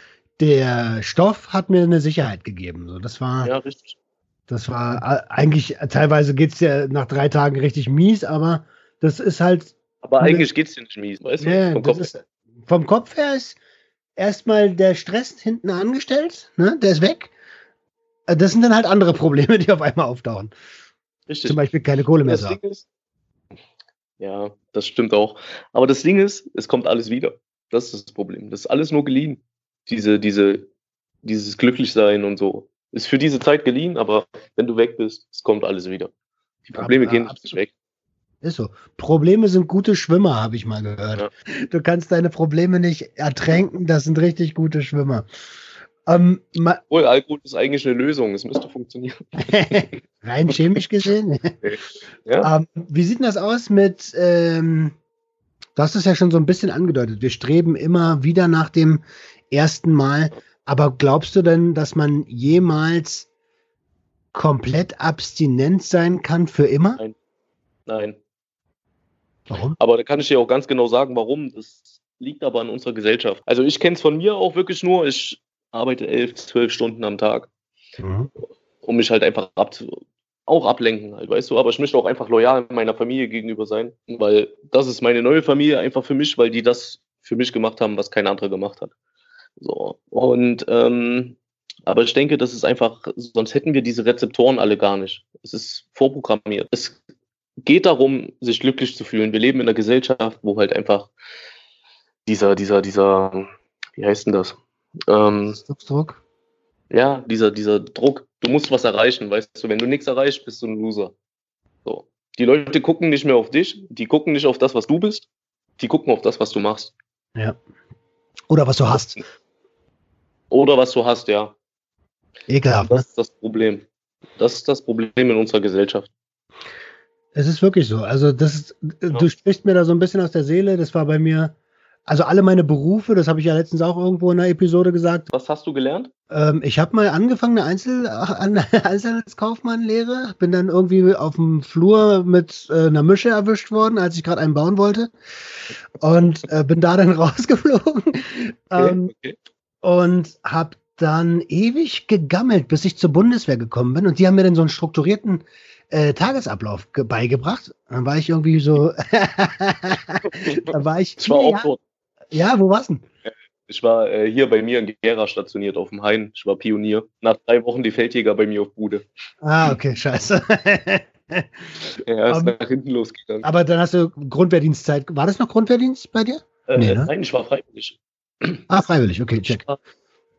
der 0.40 1.02
Stoff 1.02 1.52
hat 1.52 1.70
mir 1.70 1.82
eine 1.82 2.00
Sicherheit 2.00 2.44
gegeben. 2.44 2.88
So, 2.88 2.98
das 2.98 3.20
war. 3.20 3.46
Ja, 3.46 3.58
richtig. 3.58 3.98
Das 4.46 4.68
war 4.68 5.28
eigentlich, 5.28 5.76
teilweise 5.88 6.32
geht 6.32 6.52
es 6.52 6.60
ja 6.60 6.86
nach 6.86 7.06
drei 7.06 7.28
Tagen 7.28 7.58
richtig 7.58 7.88
mies, 7.88 8.22
aber 8.22 8.64
das 9.00 9.18
ist 9.18 9.40
halt 9.40 9.74
aber 10.06 10.22
eigentlich 10.22 10.54
geht 10.54 10.68
es 10.68 10.74
dir 10.74 10.82
nicht 10.82 10.96
mies, 10.96 11.22
weißt 11.22 11.44
du? 11.44 11.72
vom, 11.72 11.82
Kopf 11.82 11.98
ist, 11.98 12.24
vom 12.64 12.86
Kopf 12.86 13.16
her 13.16 13.34
ist 13.34 13.56
erstmal 14.14 14.74
der 14.74 14.94
Stress 14.94 15.40
hinten 15.40 15.70
angestellt, 15.70 16.52
ne? 16.56 16.78
der 16.80 16.92
ist 16.92 17.02
weg. 17.02 17.30
Äh, 18.26 18.36
das 18.36 18.52
sind 18.52 18.62
dann 18.62 18.74
halt 18.74 18.86
andere 18.86 19.12
Probleme, 19.24 19.58
die 19.58 19.70
auf 19.72 19.82
einmal 19.82 20.06
auftauchen. 20.06 20.50
Richtig. 21.28 21.48
Zum 21.48 21.56
Beispiel 21.56 21.80
keine 21.80 22.04
Kohle 22.04 22.24
mehr 22.24 22.38
haben. 22.38 22.60
Ja, 24.18 24.54
das 24.72 24.86
stimmt 24.86 25.12
auch. 25.12 25.38
Aber 25.72 25.86
das 25.86 26.02
Ding 26.02 26.20
ist, 26.20 26.48
es 26.54 26.68
kommt 26.68 26.86
alles 26.86 27.10
wieder. 27.10 27.34
Das 27.70 27.92
ist 27.92 28.06
das 28.06 28.14
Problem. 28.14 28.50
Das 28.50 28.60
ist 28.60 28.66
alles 28.66 28.92
nur 28.92 29.04
geliehen. 29.04 29.42
Diese, 29.90 30.20
diese, 30.20 30.68
dieses 31.22 31.58
Glücklichsein 31.58 32.24
und 32.24 32.36
so. 32.36 32.70
Ist 32.92 33.08
für 33.08 33.18
diese 33.18 33.40
Zeit 33.40 33.64
geliehen, 33.64 33.98
aber 33.98 34.26
wenn 34.54 34.68
du 34.68 34.76
weg 34.76 34.96
bist, 34.96 35.28
es 35.32 35.42
kommt 35.42 35.64
alles 35.64 35.90
wieder. 35.90 36.10
Die 36.66 36.72
Probleme 36.72 37.04
ja, 37.04 37.10
gehen 37.10 37.24
nicht 37.26 37.54
weg. 37.54 37.74
Ist 38.46 38.56
so. 38.56 38.68
Probleme 38.96 39.48
sind 39.48 39.66
gute 39.66 39.96
Schwimmer, 39.96 40.40
habe 40.40 40.54
ich 40.54 40.66
mal 40.66 40.80
gehört. 40.80 41.20
Ja. 41.20 41.66
Du 41.68 41.82
kannst 41.82 42.12
deine 42.12 42.30
Probleme 42.30 42.78
nicht 42.78 43.10
ertränken, 43.16 43.86
das 43.86 44.04
sind 44.04 44.20
richtig 44.20 44.54
gute 44.54 44.82
Schwimmer. 44.82 45.26
Ähm, 46.06 46.42
Obwohl, 46.56 47.06
Alkohol 47.06 47.40
ist 47.42 47.56
eigentlich 47.56 47.84
eine 47.84 47.96
Lösung, 47.96 48.34
es 48.34 48.44
müsste 48.44 48.68
funktionieren. 48.68 49.16
Rein 50.22 50.48
chemisch 50.48 50.88
gesehen. 50.88 51.40
ja. 52.24 52.58
ähm, 52.58 52.68
wie 52.74 53.02
sieht 53.02 53.18
denn 53.18 53.26
das 53.26 53.36
aus 53.36 53.68
mit, 53.68 54.14
ähm, 54.16 54.92
du 55.74 55.82
hast 55.82 55.96
es 55.96 56.04
ja 56.04 56.14
schon 56.14 56.30
so 56.30 56.36
ein 56.36 56.46
bisschen 56.46 56.70
angedeutet, 56.70 57.22
wir 57.22 57.30
streben 57.30 57.74
immer 57.74 58.22
wieder 58.22 58.46
nach 58.46 58.70
dem 58.70 59.02
ersten 59.50 59.92
Mal. 59.92 60.30
Aber 60.66 60.96
glaubst 60.96 61.34
du 61.34 61.42
denn, 61.42 61.74
dass 61.74 61.96
man 61.96 62.24
jemals 62.28 63.28
komplett 64.32 65.00
abstinent 65.00 65.82
sein 65.82 66.22
kann 66.22 66.46
für 66.46 66.66
immer? 66.66 66.94
Nein. 66.96 67.14
Nein. 67.86 68.16
Warum? 69.48 69.76
Aber 69.78 69.96
da 69.96 70.02
kann 70.02 70.20
ich 70.20 70.28
dir 70.28 70.40
auch 70.40 70.46
ganz 70.46 70.66
genau 70.66 70.86
sagen, 70.86 71.16
warum. 71.16 71.52
Das 71.52 72.00
liegt 72.18 72.42
aber 72.42 72.60
an 72.60 72.70
unserer 72.70 72.92
Gesellschaft. 72.92 73.42
Also 73.46 73.62
ich 73.62 73.80
kenne 73.80 73.94
es 73.94 74.02
von 74.02 74.16
mir 74.16 74.34
auch 74.34 74.54
wirklich 74.54 74.82
nur. 74.82 75.06
Ich 75.06 75.40
arbeite 75.70 76.06
elf, 76.06 76.34
zwölf 76.34 76.72
Stunden 76.72 77.04
am 77.04 77.18
Tag, 77.18 77.48
mhm. 77.98 78.30
um 78.80 78.96
mich 78.96 79.10
halt 79.10 79.22
einfach 79.22 79.50
ab, 79.54 79.74
auch 80.46 80.64
ablenken, 80.64 81.14
halt, 81.14 81.28
weißt 81.28 81.50
du. 81.50 81.58
Aber 81.58 81.70
ich 81.70 81.78
möchte 81.78 81.98
auch 81.98 82.06
einfach 82.06 82.28
loyal 82.28 82.66
meiner 82.70 82.94
Familie 82.94 83.28
gegenüber 83.28 83.66
sein, 83.66 83.92
weil 84.06 84.48
das 84.70 84.86
ist 84.86 85.02
meine 85.02 85.22
neue 85.22 85.42
Familie 85.42 85.78
einfach 85.78 86.04
für 86.04 86.14
mich, 86.14 86.38
weil 86.38 86.50
die 86.50 86.62
das 86.62 87.00
für 87.20 87.36
mich 87.36 87.52
gemacht 87.52 87.80
haben, 87.80 87.96
was 87.96 88.10
kein 88.10 88.26
anderer 88.26 88.48
gemacht 88.48 88.80
hat. 88.80 88.90
So 89.58 89.98
und 90.10 90.64
ähm, 90.68 91.36
aber 91.84 92.02
ich 92.02 92.14
denke, 92.14 92.38
das 92.38 92.52
ist 92.52 92.64
einfach, 92.64 93.06
sonst 93.16 93.54
hätten 93.54 93.74
wir 93.74 93.82
diese 93.82 94.04
Rezeptoren 94.04 94.58
alle 94.58 94.76
gar 94.76 94.96
nicht. 94.96 95.24
Es 95.42 95.52
ist 95.52 95.88
vorprogrammiert. 95.92 96.68
Es 96.70 97.02
geht 97.56 97.86
darum, 97.86 98.32
sich 98.40 98.60
glücklich 98.60 98.96
zu 98.96 99.04
fühlen. 99.04 99.32
Wir 99.32 99.40
leben 99.40 99.60
in 99.60 99.68
einer 99.68 99.74
Gesellschaft, 99.74 100.38
wo 100.42 100.56
halt 100.58 100.72
einfach 100.74 101.10
dieser, 102.28 102.54
dieser, 102.54 102.82
dieser, 102.82 103.48
wie 103.94 104.04
heißt 104.04 104.26
denn 104.26 104.32
das? 104.32 104.56
Ähm, 105.08 105.54
Druck. 105.86 106.22
Ja, 106.90 107.24
dieser, 107.26 107.50
dieser 107.50 107.80
Druck. 107.80 108.26
Du 108.40 108.50
musst 108.50 108.70
was 108.70 108.84
erreichen, 108.84 109.30
weißt 109.30 109.62
du. 109.62 109.68
Wenn 109.68 109.78
du 109.78 109.86
nichts 109.86 110.06
erreichst, 110.06 110.44
bist 110.44 110.62
du 110.62 110.66
ein 110.66 110.78
Loser. 110.78 111.12
So. 111.84 112.08
Die 112.38 112.44
Leute 112.44 112.80
gucken 112.80 113.08
nicht 113.08 113.24
mehr 113.24 113.36
auf 113.36 113.50
dich, 113.50 113.84
die 113.88 114.06
gucken 114.06 114.32
nicht 114.32 114.46
auf 114.46 114.58
das, 114.58 114.74
was 114.74 114.86
du 114.86 114.98
bist, 114.98 115.28
die 115.80 115.88
gucken 115.88 116.12
auf 116.12 116.22
das, 116.22 116.38
was 116.38 116.50
du 116.50 116.60
machst. 116.60 116.94
Ja. 117.34 117.56
Oder 118.48 118.66
was 118.66 118.76
du 118.76 118.86
hast. 118.86 119.18
Oder 120.48 120.76
was 120.76 120.92
du 120.92 121.04
hast, 121.04 121.28
ja. 121.28 121.54
Ekelhaft. 122.46 122.90
Das 122.90 123.06
ist 123.06 123.18
das 123.18 123.30
Problem. 123.30 123.86
Das 124.38 124.54
ist 124.54 124.68
das 124.68 124.84
Problem 124.84 125.10
in 125.16 125.36
unserer 125.36 125.60
Gesellschaft. 125.60 126.10
Es 127.36 127.46
ist 127.46 127.60
wirklich 127.60 127.86
so. 127.86 127.98
Also, 127.98 128.32
das 128.32 128.54
ist, 128.54 128.76
ja. 129.02 129.10
du 129.10 129.28
sprichst 129.28 129.66
mir 129.66 129.74
da 129.74 129.84
so 129.84 129.92
ein 129.92 129.98
bisschen 129.98 130.22
aus 130.22 130.30
der 130.30 130.42
Seele. 130.42 130.78
Das 130.78 130.94
war 130.94 131.04
bei 131.04 131.18
mir, 131.18 131.54
also 132.04 132.24
alle 132.24 132.40
meine 132.40 132.64
Berufe, 132.64 133.14
das 133.14 133.28
habe 133.28 133.40
ich 133.40 133.46
ja 133.46 133.54
letztens 133.54 133.82
auch 133.82 133.98
irgendwo 133.98 134.32
in 134.32 134.40
einer 134.40 134.48
Episode 134.48 134.90
gesagt. 134.90 135.28
Was 135.32 135.50
hast 135.50 135.66
du 135.66 135.74
gelernt? 135.74 136.10
Ähm, 136.30 136.62
ich 136.64 136.78
habe 136.78 136.96
mal 136.96 137.10
angefangen, 137.10 137.58
eine 137.58 137.68
Einzel 137.68 138.08
Einzelhandelskaufmannlehre, 138.08 140.34
bin 140.38 140.50
dann 140.50 140.70
irgendwie 140.70 141.14
auf 141.14 141.36
dem 141.36 141.62
Flur 141.62 142.24
mit 142.24 142.68
äh, 142.70 142.86
einer 142.86 143.02
Mische 143.02 143.28
erwischt 143.28 143.70
worden, 143.70 143.98
als 143.98 144.16
ich 144.16 144.24
gerade 144.24 144.40
einen 144.40 144.54
bauen 144.54 144.78
wollte. 144.78 145.10
Und 146.00 146.50
äh, 146.50 146.64
bin 146.64 146.80
da 146.80 146.96
dann 146.96 147.10
rausgeflogen. 147.12 148.02
Okay, 148.06 148.54
ähm, 148.70 149.10
okay. 149.10 149.36
Und 149.82 150.38
habe 150.42 150.70
dann 150.96 151.42
ewig 151.48 152.08
gegammelt, 152.08 152.68
bis 152.68 152.86
ich 152.86 152.96
zur 152.96 153.12
Bundeswehr 153.12 153.58
gekommen 153.58 153.92
bin. 153.92 154.06
Und 154.06 154.18
die 154.18 154.26
haben 154.26 154.36
mir 154.36 154.44
dann 154.44 154.54
so 154.54 154.62
einen 154.62 154.70
strukturierten 154.70 155.44
äh, 155.90 156.12
Tagesablauf 156.12 156.88
beigebracht. 156.92 157.74
Dann 157.88 158.06
war 158.06 158.16
ich 158.16 158.28
irgendwie 158.28 158.60
so. 158.60 158.92
da 159.12 160.84
war 160.84 161.00
ich. 161.00 161.16
Ich 161.18 161.30
war 161.30 161.38
auch 161.38 161.62
dort. 161.62 161.80
Ja, 162.30 162.58
wo 162.58 162.68
warst 162.68 162.90
du 162.90 162.94
denn? 162.94 163.04
Ich 163.68 163.82
war 163.82 164.08
äh, 164.08 164.30
hier 164.30 164.48
bei 164.48 164.62
mir 164.62 164.78
in 164.78 164.94
Gera 165.02 165.26
stationiert 165.26 165.76
auf 165.76 165.90
dem 165.90 166.02
Hain. 166.02 166.30
Ich 166.34 166.46
war 166.46 166.56
Pionier. 166.56 167.04
Nach 167.20 167.36
drei 167.46 167.64
Wochen 167.64 167.82
die 167.82 167.90
Feldjäger 167.90 168.34
bei 168.34 168.46
mir 168.46 168.62
auf 168.62 168.74
Bude. 168.74 169.02
Ah, 169.40 169.72
okay, 169.72 169.96
scheiße. 169.96 170.40
ja, 172.06 172.30
ist 172.30 172.38
um, 172.38 172.44
nach 172.44 172.68
hinten 172.68 172.90
losgegangen. 172.90 173.42
Aber 173.42 173.64
dann 173.64 173.80
hast 173.80 173.94
du 173.94 174.10
Grundwehrdienstzeit. 174.10 175.06
War 175.10 175.26
das 175.26 175.40
noch 175.40 175.48
Grundwehrdienst 175.48 176.12
bei 176.12 176.22
dir? 176.22 176.40
Äh, 176.68 176.78
nee, 176.78 176.94
ne? 176.94 177.06
Nein, 177.06 177.22
ich 177.22 177.32
war 177.32 177.44
freiwillig. 177.44 177.98
Ah, 178.68 178.82
freiwillig, 178.82 179.20
okay, 179.20 179.40
check. 179.40 179.64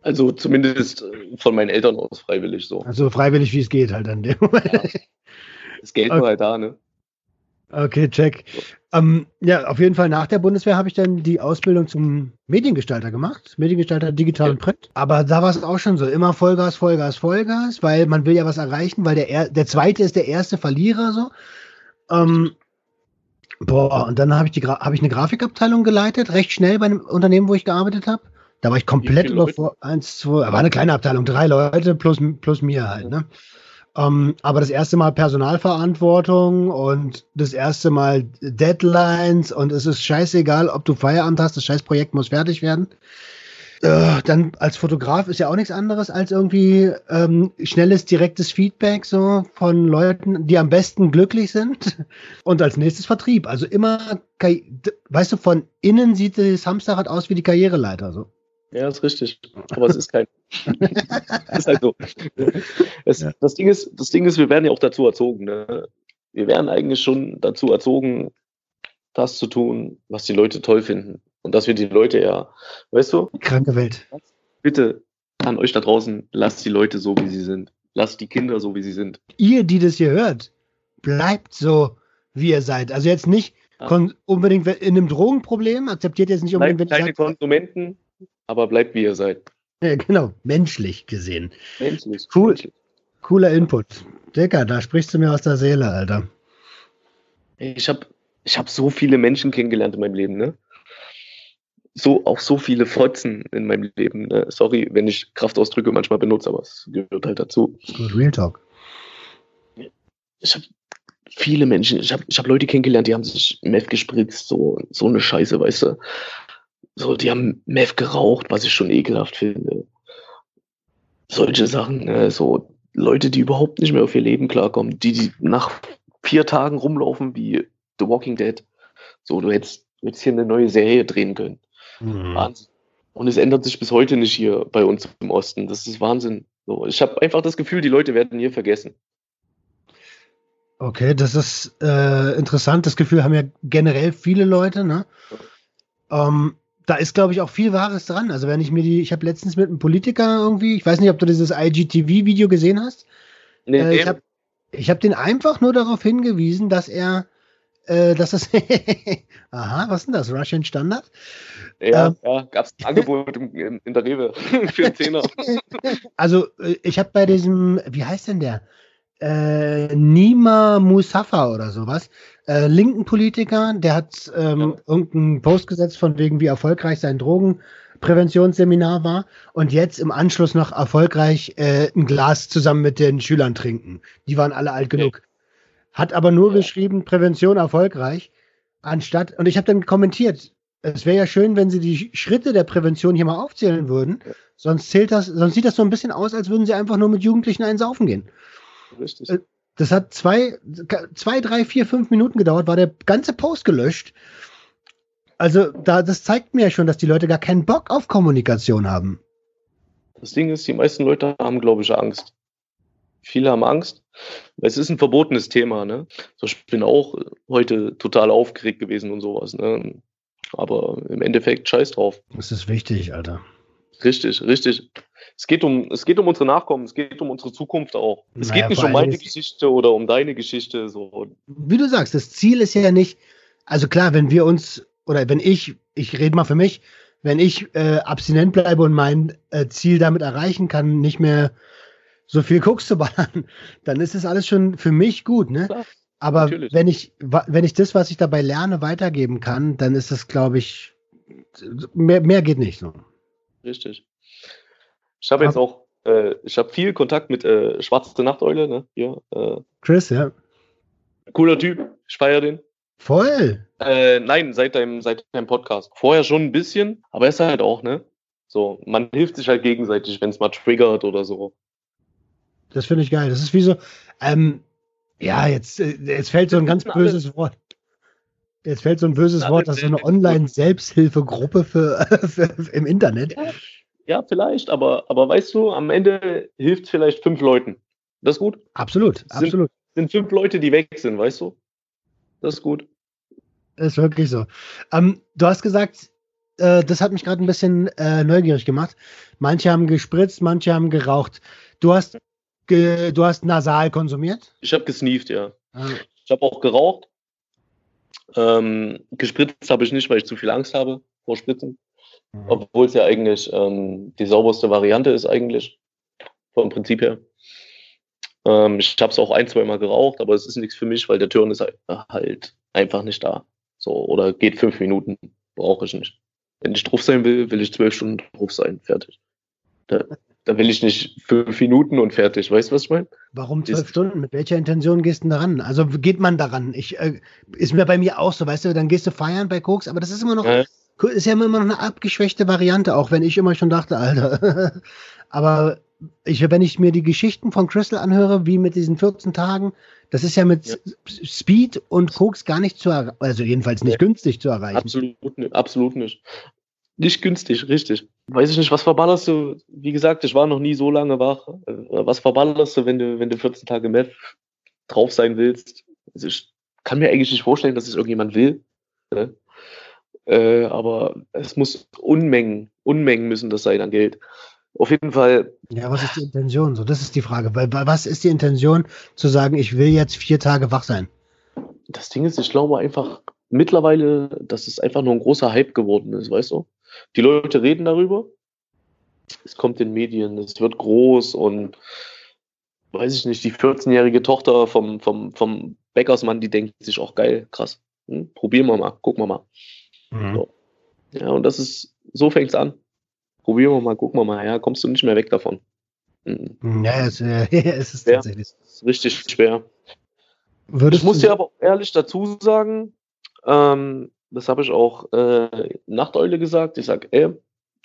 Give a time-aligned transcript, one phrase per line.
[0.08, 2.80] Also zumindest äh, von meinen Eltern aus freiwillig so.
[2.80, 4.72] Also freiwillig, wie es geht halt an dem Moment.
[4.72, 4.82] Ja.
[5.82, 6.22] Das Geld okay.
[6.22, 6.76] war halt da, ne?
[7.74, 8.46] Okay, check.
[8.94, 13.12] Ähm, ja, auf jeden Fall nach der Bundeswehr habe ich dann die Ausbildung zum Mediengestalter
[13.12, 13.56] gemacht.
[13.58, 14.90] Mediengestalter digital und Print.
[14.94, 18.46] Aber da war es auch schon so, immer Vollgas, Vollgas, Vollgas, weil man will ja
[18.46, 21.32] was erreichen, weil der, der zweite ist der erste Verlierer so.
[22.10, 22.52] Ähm,
[23.60, 27.50] boah, und dann habe ich, hab ich eine Grafikabteilung geleitet, recht schnell bei einem Unternehmen,
[27.50, 28.22] wo ich gearbeitet habe.
[28.62, 32.62] Da war ich komplett über eins, zwei, war eine kleine Abteilung, drei Leute plus, plus
[32.62, 33.26] mir halt, ne?
[33.94, 40.04] Um, ähm, aber das erste Mal Personalverantwortung und das erste Mal Deadlines und es ist
[40.04, 42.90] scheißegal, ob du Feierabend hast, das Scheißprojekt muss fertig werden.
[43.82, 49.06] Äh, dann als Fotograf ist ja auch nichts anderes als irgendwie ähm, schnelles, direktes Feedback
[49.06, 51.98] so von Leuten, die am besten glücklich sind.
[52.44, 53.48] Und als nächstes Vertrieb.
[53.48, 54.20] Also immer,
[55.10, 58.32] weißt du, von innen sieht das Hamsterrad aus wie die Karriereleiter so.
[58.72, 59.40] Ja, ist richtig.
[59.72, 60.28] Aber es ist kein.
[61.52, 61.96] ist halt so.
[63.06, 63.32] Es, ja.
[63.40, 65.46] das, Ding ist, das Ding ist, wir werden ja auch dazu erzogen.
[65.46, 65.88] Ne?
[66.34, 68.32] Wir werden eigentlich schon dazu erzogen,
[69.14, 71.22] das zu tun, was die Leute toll finden.
[71.42, 72.50] Und dass wir die Leute ja,
[72.92, 73.30] weißt du?
[73.40, 74.06] Kranke Welt.
[74.62, 75.04] Bitte
[75.40, 77.72] an euch da draußen, lasst die Leute so, wie sie sind.
[77.94, 79.22] Lasst die Kinder so, wie sie sind.
[79.38, 80.52] Ihr, die das hier hört,
[81.02, 81.98] bleibt so,
[82.34, 82.92] wie ihr seid.
[82.92, 84.08] Also jetzt nicht ja.
[84.26, 86.78] unbedingt in einem Drogenproblem, akzeptiert jetzt nicht unbedingt.
[86.78, 87.98] Bleibt keine Konsumenten,
[88.48, 89.42] aber bleibt wie ihr seid.
[89.84, 91.52] Ja, genau, menschlich gesehen.
[91.80, 92.28] Menschlich.
[92.34, 92.50] Cool.
[92.50, 92.74] Menschlich.
[93.22, 94.06] Cooler Input.
[94.36, 96.28] Dicker, da sprichst du mir aus der Seele, Alter.
[97.58, 98.08] Ich habe
[98.44, 100.54] ich hab so viele Menschen kennengelernt in meinem Leben, ne?
[101.94, 104.28] So, auch so viele Fotzen in meinem Leben.
[104.28, 104.46] Ne?
[104.50, 107.78] Sorry, wenn ich Kraftausdrücke manchmal benutze, aber es gehört halt dazu.
[107.98, 108.62] Good Real Talk.
[110.40, 110.66] Ich habe
[111.32, 115.08] viele Menschen, ich habe ich hab Leute kennengelernt, die haben sich Meth gespritzt, so, so
[115.08, 115.98] eine Scheiße, weißt du.
[117.00, 119.86] So, die haben Meth geraucht, was ich schon ekelhaft finde.
[121.30, 122.32] Solche Sachen, ne?
[122.32, 125.72] so Leute, die überhaupt nicht mehr auf ihr Leben klarkommen, die, die nach
[126.24, 127.68] vier Tagen rumlaufen wie
[128.00, 128.66] The Walking Dead.
[129.24, 131.60] So, du hättest, du hättest hier eine neue Serie drehen können.
[132.00, 132.34] Mhm.
[132.34, 132.68] Wahnsinn.
[133.14, 135.68] Und es ändert sich bis heute nicht hier bei uns im Osten.
[135.68, 136.46] Das ist Wahnsinn.
[136.66, 138.96] So, ich habe einfach das Gefühl, die Leute werden hier vergessen.
[140.80, 142.88] Okay, das ist äh, interessant.
[142.88, 144.84] Das Gefühl haben ja generell viele Leute.
[144.84, 145.06] Ne?
[146.10, 146.56] Ähm,
[146.88, 148.32] da ist, glaube ich, auch viel Wahres dran.
[148.32, 151.10] Also wenn ich mir die, ich habe letztens mit einem Politiker irgendwie, ich weiß nicht,
[151.10, 153.06] ob du dieses IGTV-Video gesehen hast.
[153.66, 154.22] Nee, äh, ich habe
[154.74, 157.28] hab den einfach nur darauf hingewiesen, dass er,
[157.88, 158.50] äh, dass das,
[159.52, 161.12] aha, was ist denn das, Russian Standard?
[161.82, 164.34] Ja, ähm, ja gab es ein Angebot in, in, der Rewe
[164.72, 165.24] für einen Zehner.
[166.16, 168.62] Also äh, ich habe bei diesem, wie heißt denn der?
[169.20, 172.10] Äh, Nima Musafa oder sowas
[172.48, 174.74] äh, linken Politiker, der hat ähm, ja.
[174.88, 180.72] irgendeinen Post gesetzt von wegen, wie erfolgreich sein Drogenpräventionsseminar war und jetzt im Anschluss noch
[180.72, 184.02] erfolgreich äh, ein Glas zusammen mit den Schülern trinken.
[184.28, 185.22] Die waren alle alt genug.
[185.92, 186.58] Hat aber nur ja.
[186.58, 188.32] geschrieben, Prävention erfolgreich,
[188.82, 190.54] anstatt, und ich habe dann kommentiert,
[190.84, 194.20] es wäre ja schön, wenn sie die Schritte der Prävention hier mal aufzählen würden.
[194.56, 197.10] Sonst zählt das, sonst sieht das so ein bisschen aus, als würden sie einfach nur
[197.10, 198.30] mit Jugendlichen einsaufen gehen.
[199.00, 199.30] Richtig.
[199.30, 199.40] Äh,
[199.76, 200.58] das hat zwei,
[201.14, 204.14] zwei, drei, vier, fünf Minuten gedauert, war der ganze Post gelöscht.
[205.38, 208.90] Also, da, das zeigt mir ja schon, dass die Leute gar keinen Bock auf Kommunikation
[208.90, 209.20] haben.
[210.20, 212.34] Das Ding ist, die meisten Leute haben, glaube ich, Angst.
[213.22, 214.04] viele haben Angst.
[214.60, 216.08] Es ist ein verbotenes Thema, ne?
[216.42, 217.16] Ich bin auch
[217.48, 220.02] heute total aufgeregt gewesen und sowas, ne?
[220.54, 222.24] Aber im Endeffekt scheiß drauf.
[222.36, 223.42] Das ist wichtig, Alter.
[224.04, 224.90] Richtig, richtig.
[225.36, 228.26] Es geht um, es geht um unsere Nachkommen, es geht um unsere Zukunft auch.
[228.40, 230.90] Es naja, geht nicht um meine Geschichte oder um deine Geschichte.
[230.90, 231.28] So.
[231.46, 233.20] Wie du sagst, das Ziel ist ja nicht,
[233.66, 236.82] also klar, wenn wir uns, oder wenn ich, ich rede mal für mich,
[237.24, 241.52] wenn ich äh, abstinent bleibe und mein äh, Ziel damit erreichen kann, nicht mehr
[242.26, 243.46] so viel Koks zu ballern,
[243.84, 245.66] dann ist es alles schon für mich gut, ne?
[245.68, 245.86] Klar,
[246.20, 250.28] Aber wenn ich, wenn ich das, was ich dabei lerne, weitergeben kann, dann ist das,
[250.28, 250.94] glaube ich,
[251.94, 252.94] mehr, mehr geht nicht so.
[253.68, 254.08] Richtig.
[255.20, 258.88] Ich habe jetzt auch, äh, ich habe viel Kontakt mit äh, Schwarze Nachteule, ne?
[258.96, 260.32] Hier, äh, Chris, ja.
[261.34, 262.60] Cooler Typ, ich feiere den.
[262.98, 263.68] Voll.
[263.80, 265.92] Äh, nein, seit deinem, seit deinem Podcast.
[265.96, 268.04] Vorher schon ein bisschen, aber er ist halt auch, ne?
[268.48, 271.54] So, man hilft sich halt gegenseitig, wenn es mal triggert oder so.
[272.70, 273.30] Das finde ich geil.
[273.30, 273.76] Das ist wie so,
[274.22, 274.64] ähm,
[275.20, 277.58] ja, jetzt, äh, jetzt fällt so ein ganz böses Wort.
[278.68, 283.34] Jetzt fällt so ein böses Wort, das ist so eine Online-Selbsthilfegruppe für, für, im Internet.
[283.34, 283.54] Ja,
[284.08, 287.78] ja, vielleicht, aber, aber weißt du, am Ende hilft es vielleicht fünf Leuten.
[288.22, 288.60] Das ist gut.
[288.74, 289.72] Absolut, sind, absolut.
[289.96, 291.56] Sind fünf Leute, die weg sind, weißt du?
[292.42, 292.86] Das ist gut.
[293.78, 294.46] Das ist wirklich so.
[294.92, 296.12] Ähm, du hast gesagt,
[296.58, 298.98] äh, das hat mich gerade ein bisschen äh, neugierig gemacht.
[299.40, 301.40] Manche haben gespritzt, manche haben geraucht.
[301.80, 302.18] Du hast,
[302.66, 304.54] ge du hast nasal konsumiert?
[304.60, 305.54] Ich habe gesneeft, ja.
[305.72, 305.88] Ah.
[306.26, 307.08] Ich habe auch geraucht.
[308.36, 311.78] Ähm, gespritzt habe ich nicht, weil ich zu viel Angst habe vor Spritzen.
[312.34, 312.46] Mhm.
[312.50, 315.80] Obwohl es ja eigentlich ähm, die sauberste Variante ist, eigentlich.
[316.54, 317.20] Vom Prinzip her.
[318.46, 321.08] Ähm, ich habe es auch ein, zwei Mal geraucht, aber es ist nichts für mich,
[321.08, 323.46] weil der Turn ist halt einfach nicht da.
[323.78, 325.18] So, oder geht fünf Minuten,
[325.56, 326.20] brauche ich nicht.
[326.62, 329.20] Wenn ich drauf sein will, will ich zwölf Stunden drauf sein, fertig.
[329.88, 330.04] Da,
[330.48, 332.50] da will ich nicht fünf Minuten und fertig.
[332.50, 333.08] Weißt du, was ich meine?
[333.34, 334.22] Warum zwölf Stunden?
[334.22, 335.60] Mit welcher Intention gehst du daran?
[335.60, 336.74] Also geht man daran?
[336.74, 337.20] Ich, äh,
[337.58, 340.00] ist mir bei mir auch so, weißt du, dann gehst du feiern bei Koks, aber
[340.00, 340.64] das ist immer noch, ja.
[341.10, 344.82] ist ja immer noch eine abgeschwächte Variante, auch wenn ich immer schon dachte, Alter.
[345.30, 345.80] aber
[346.24, 349.74] ich, wenn ich mir die Geschichten von Crystal anhöre, wie mit diesen 14 Tagen,
[350.12, 350.76] das ist ja mit ja.
[351.06, 353.98] Speed und Koks gar nicht zu erreichen, also jedenfalls nicht ja.
[353.98, 354.78] günstig zu erreichen.
[354.78, 355.18] Absolut,
[355.52, 356.22] absolut nicht.
[356.98, 358.08] Nicht günstig, richtig.
[358.28, 359.58] Weiß ich nicht, was verballerst du?
[359.68, 361.48] Wie gesagt, ich war noch nie so lange wach.
[361.68, 364.12] Äh, was verballerst du, wenn du, wenn du 14 Tage Meth
[364.88, 365.86] drauf sein willst?
[366.16, 366.52] Also ich
[366.84, 368.64] kann mir eigentlich nicht vorstellen, dass es irgendjemand will.
[369.14, 369.36] Ne?
[370.26, 374.20] Äh, aber es muss Unmengen, Unmengen müssen das sein an Geld.
[374.80, 375.54] Auf jeden Fall.
[375.72, 376.76] Ja, was ist die Intention?
[376.76, 377.54] So, das ist die Frage.
[377.56, 381.08] Weil, was ist die Intention zu sagen, ich will jetzt vier Tage wach sein?
[381.88, 386.14] Das Ding ist, ich glaube einfach mittlerweile, dass es einfach nur ein großer Hype geworden
[386.14, 386.66] ist, weißt du?
[387.16, 388.26] Die Leute reden darüber.
[389.44, 391.78] Es kommt in Medien, es wird groß und
[392.92, 397.48] weiß ich nicht, die 14-jährige Tochter vom, vom, vom Bäckersmann, die denkt sich auch geil,
[397.52, 397.82] krass.
[398.08, 399.46] Hm, probieren wir mal, gucken wir mal.
[400.12, 400.36] Mhm.
[400.36, 400.54] So.
[401.12, 402.74] Ja, und das ist, so fängt es an
[403.48, 405.62] probieren wir mal, gucken wir mal, ja, kommst du nicht mehr weg davon.
[406.26, 406.84] Mhm.
[406.84, 408.16] Ja, es, äh, es ist schwer.
[408.16, 408.48] tatsächlich.
[408.62, 409.64] Es ist richtig schwer.
[410.68, 412.94] Würdest ich muss dir aber ehrlich dazu sagen,
[413.46, 416.78] ähm, das habe ich auch äh, Nachteule gesagt.
[416.78, 417.30] Ich sage, ey,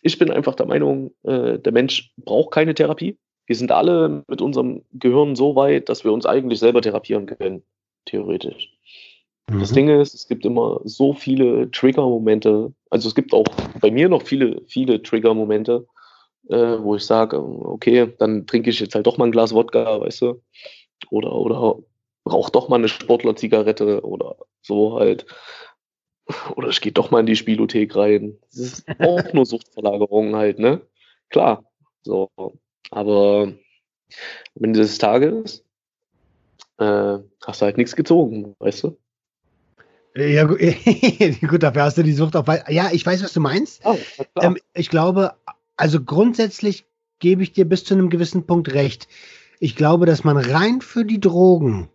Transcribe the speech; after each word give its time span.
ich 0.03 0.19
bin 0.19 0.31
einfach 0.31 0.55
der 0.55 0.67
Meinung, 0.67 1.13
äh, 1.23 1.59
der 1.59 1.73
Mensch 1.73 2.13
braucht 2.17 2.53
keine 2.53 2.75
Therapie. 2.75 3.17
Wir 3.47 3.57
sind 3.57 3.73
alle 3.73 4.25
mit 4.29 4.41
unserem 4.41 4.83
Gehirn 4.93 5.37
so 5.37 5.57
weit, 5.57 5.89
dass 5.89 6.05
wir 6.05 6.13
uns 6.13 6.27
eigentlich 6.27 6.59
selber 6.59 6.83
therapieren 6.83 7.27
können, 7.27 7.63
theoretisch. 8.05 8.73
Mhm. 9.49 9.61
Das 9.61 9.73
Ding 9.73 9.89
ist, 9.89 10.15
es 10.15 10.29
gibt 10.29 10.45
immer 10.45 10.81
so 10.85 11.13
viele 11.13 11.71
Trigger-Momente. 11.71 12.73
Also 12.91 13.09
es 13.09 13.15
gibt 13.15 13.33
auch 13.33 13.47
bei 13.81 13.91
mir 13.91 14.09
noch 14.09 14.23
viele, 14.23 14.63
viele 14.67 15.03
Trigger-Momente, 15.03 15.87
äh, 16.49 16.79
wo 16.81 16.97
ich 16.97 17.05
sage, 17.05 17.43
okay, 17.43 18.13
dann 18.19 18.47
trinke 18.47 18.71
ich 18.71 18.81
jetzt 18.81 18.95
halt 18.95 19.07
doch 19.07 19.19
mal 19.19 19.27
ein 19.27 19.33
Glas 19.33 19.55
Wodka, 19.55 20.01
weißt 20.01 20.23
du? 20.23 20.43
Oder, 21.11 21.33
oder 21.33 21.79
rauch 22.29 22.51
doch 22.51 22.69
mal 22.69 22.77
eine 22.77 22.89
Sportler-Zigarette 22.89 24.03
oder 24.03 24.37
so 24.63 24.99
halt. 24.99 25.27
Oder 26.57 26.69
ich 26.69 26.81
gehe 26.81 26.93
doch 26.93 27.11
mal 27.11 27.21
in 27.21 27.27
die 27.27 27.37
Spielothek 27.37 27.97
rein. 27.97 28.39
Das 28.51 28.61
ist 28.61 28.85
auch 28.99 29.33
nur 29.33 29.47
Suchtverlagerung 29.47 30.37
halt, 30.37 30.59
ne? 30.59 30.81
Klar. 31.31 31.65
So. 32.03 32.31
Aber 32.91 33.53
am 34.57 34.65
Ende 34.65 34.81
des 34.81 34.99
Tages 34.99 35.65
äh, 36.79 37.19
hast 37.45 37.61
du 37.61 37.65
halt 37.65 37.77
nichts 37.77 37.97
gezogen, 37.97 38.55
weißt 38.59 38.85
du? 38.85 38.99
Ja, 40.15 40.45
gut, 41.49 41.63
dafür 41.63 41.85
hast 41.85 41.97
du 41.97 42.03
die 42.03 42.13
Sucht 42.13 42.37
auf. 42.37 42.47
Ja, 42.69 42.91
ich 42.93 43.07
weiß, 43.07 43.23
was 43.23 43.33
du 43.33 43.41
meinst. 43.41 43.81
Oh, 43.85 43.97
ähm, 44.41 44.59
ich 44.75 44.91
glaube, 44.91 45.35
also 45.77 46.03
grundsätzlich 46.03 46.85
gebe 47.19 47.43
ich 47.43 47.53
dir 47.53 47.65
bis 47.65 47.85
zu 47.85 47.95
einem 47.95 48.11
gewissen 48.11 48.47
Punkt 48.47 48.75
recht. 48.75 49.09
Ich 49.59 49.75
glaube, 49.75 50.07
dass 50.07 50.25
man 50.25 50.37
rein 50.37 50.81
für 50.81 51.05
die 51.05 51.21
Drogen 51.21 51.89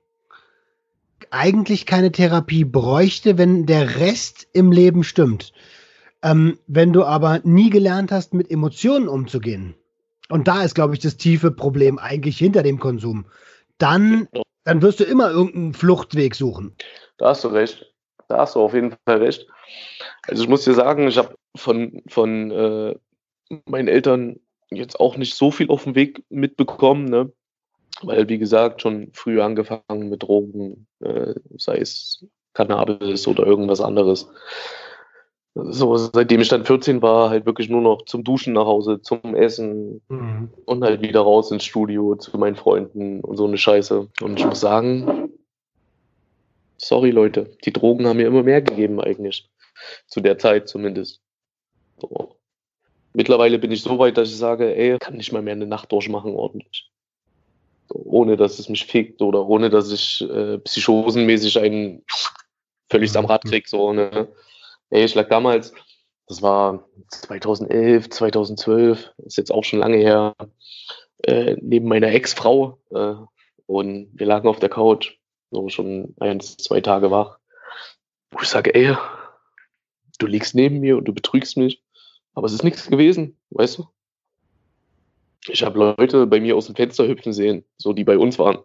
eigentlich 1.32 1.86
keine 1.86 2.12
Therapie 2.12 2.66
bräuchte, 2.66 3.38
wenn 3.38 3.66
der 3.66 4.00
Rest 4.00 4.48
im 4.54 4.72
Leben 4.72 5.04
stimmt. 5.04 5.54
Ähm, 6.24 6.58
wenn 6.68 6.94
du 6.94 7.04
aber 7.04 7.42
nie 7.44 7.70
gelernt 7.70 8.12
hast, 8.12 8.34
mit 8.34 8.50
Emotionen 8.50 9.08
umzugehen, 9.08 9.76
und 10.30 10.48
da 10.48 10.64
ist, 10.64 10.76
glaube 10.76 10.94
ich, 10.94 11.00
das 11.00 11.18
tiefe 11.18 11.52
Problem 11.52 12.00
eigentlich 12.00 12.38
hinter 12.38 12.64
dem 12.64 12.80
Konsum, 12.80 13.26
dann, 13.78 14.28
dann 14.64 14.82
wirst 14.82 15.00
du 15.00 15.04
immer 15.04 15.30
irgendeinen 15.30 15.74
Fluchtweg 15.74 16.36
suchen. 16.36 16.76
Da 17.18 17.30
hast 17.30 17.44
du 17.44 17.50
recht. 17.50 17.94
Da 18.28 18.40
hast 18.40 18.56
du 18.56 18.62
auf 18.62 18.74
jeden 18.74 18.96
Fall 19.06 19.18
recht. 19.24 19.48
Also 20.28 20.44
ich 20.44 20.50
muss 20.50 20.66
dir 20.66 20.74
sagen, 20.74 21.08
ich 21.08 21.18
habe 21.18 21.36
von, 21.56 22.02
von 22.08 22.52
äh, 22.52 22.96
meinen 23.66 23.88
Eltern 23.88 24.40
jetzt 24.70 25.00
auch 25.00 25.16
nicht 25.16 25.36
so 25.36 25.52
viel 25.52 25.70
auf 25.70 25.86
dem 25.86 25.96
Weg 25.96 26.24
mitbekommen, 26.30 27.06
ne? 27.06 27.32
weil 28.02 28.28
wie 28.28 28.38
gesagt 28.38 28.82
schon 28.82 29.12
früh 29.14 29.42
angefangen 29.42 30.10
mit 30.10 30.24
Drogen, 30.24 30.87
äh, 31.02 31.34
sei 31.58 31.78
es 31.78 32.26
Cannabis 32.54 33.28
oder 33.28 33.46
irgendwas 33.46 33.82
anderes. 33.82 34.30
So, 35.54 35.98
seitdem 35.98 36.42
ich 36.42 36.50
dann 36.50 36.66
14 36.66 37.02
war, 37.02 37.30
halt 37.32 37.46
wirklich 37.46 37.70
nur 37.70 37.82
noch 37.82 38.04
zum 38.04 38.24
Duschen 38.24 38.54
nach 38.54 38.66
Hause, 38.66 39.02
zum 39.02 39.36
Essen 39.36 40.02
mhm. 40.08 40.50
und 40.66 40.84
halt 40.84 41.02
wieder 41.02 41.22
raus 41.22 41.52
ins 41.52 41.66
Studio 41.66 42.16
zu 42.16 42.38
meinen 42.38 42.56
Freunden 42.56 43.22
und 43.22 43.38
so 43.38 43.46
eine 43.46 43.58
Scheiße. 43.58 44.08
Und 44.22 44.40
ich 44.40 44.46
muss 44.46 44.60
sagen, 44.60 45.30
sorry 46.78 47.10
Leute, 47.12 47.58
die 47.66 47.74
Drogen 47.74 48.08
haben 48.08 48.18
mir 48.18 48.28
immer 48.28 48.44
mehr 48.44 48.62
gegeben 48.62 49.02
eigentlich. 49.02 49.50
Zu 50.08 50.22
der 50.22 50.38
Zeit 50.38 50.68
zumindest. 50.68 51.22
So. 52.00 52.36
Mittlerweile 53.14 53.58
bin 53.58 53.72
ich 53.72 53.82
so 53.82 53.98
weit, 53.98 54.18
dass 54.18 54.30
ich 54.30 54.38
sage, 54.38 54.76
ey, 54.76 54.98
kann 55.00 55.18
nicht 55.18 55.32
mal 55.32 55.42
mehr 55.42 55.54
eine 55.54 55.66
Nacht 55.66 55.92
durchmachen 55.92 56.36
ordentlich. 56.36 56.92
Ohne 57.90 58.38
dass 58.38 58.60
es 58.60 58.70
mich 58.70 58.86
fickt 58.86 59.22
oder 59.22 59.48
ohne 59.48 59.70
dass 59.70 59.92
ich 59.92 60.22
äh, 60.30 60.58
psychosenmäßig 60.60 61.60
einen 61.60 62.04
völlig 62.90 63.16
am 63.16 63.26
Rad 63.26 63.44
krieg. 63.46 63.68
So, 63.68 63.94
ne? 63.94 64.28
Ey, 64.90 65.06
ich 65.06 65.16
lag 65.16 65.30
damals, 65.30 65.74
das 66.28 66.42
war 66.42 66.88
2011, 67.10 68.10
2012, 68.10 69.14
ist 69.26 69.38
jetzt 69.38 69.52
auch 69.52 69.64
schon 69.64 69.80
lange 69.80 69.98
her, 69.98 70.36
äh, 71.24 71.56
neben 71.62 71.88
meiner 71.88 72.08
Ex-Frau 72.08 72.80
äh, 72.92 73.16
und 73.66 74.10
wir 74.14 74.26
lagen 74.26 74.48
auf 74.48 74.60
der 74.60 74.70
Couch, 74.70 75.18
so 75.52 75.70
schon 75.70 76.16
ein, 76.20 76.40
zwei 76.40 76.82
Tage 76.82 77.12
wach, 77.12 77.40
ich 78.42 78.50
sage, 78.50 78.74
ey, 78.76 78.96
du 80.20 80.28
liegst 80.28 80.56
neben 80.56 80.80
mir 80.80 80.98
und 80.98 81.06
du 81.06 81.14
betrügst 81.14 81.58
mich, 81.58 81.84
aber 82.34 82.48
es 82.48 82.54
ist 82.54 82.64
nichts 82.64 82.88
gewesen, 82.88 83.38
weißt 83.50 83.80
du? 83.80 83.88
Ich 85.48 85.64
habe 85.64 85.80
Leute 85.80 86.28
bei 86.28 86.40
mir 86.40 86.56
aus 86.56 86.66
dem 86.66 86.76
Fenster 86.76 87.08
hüpfen 87.08 87.34
sehen, 87.34 87.64
so 87.78 87.94
die 87.94 88.04
bei 88.04 88.18
uns 88.18 88.38
waren, 88.38 88.60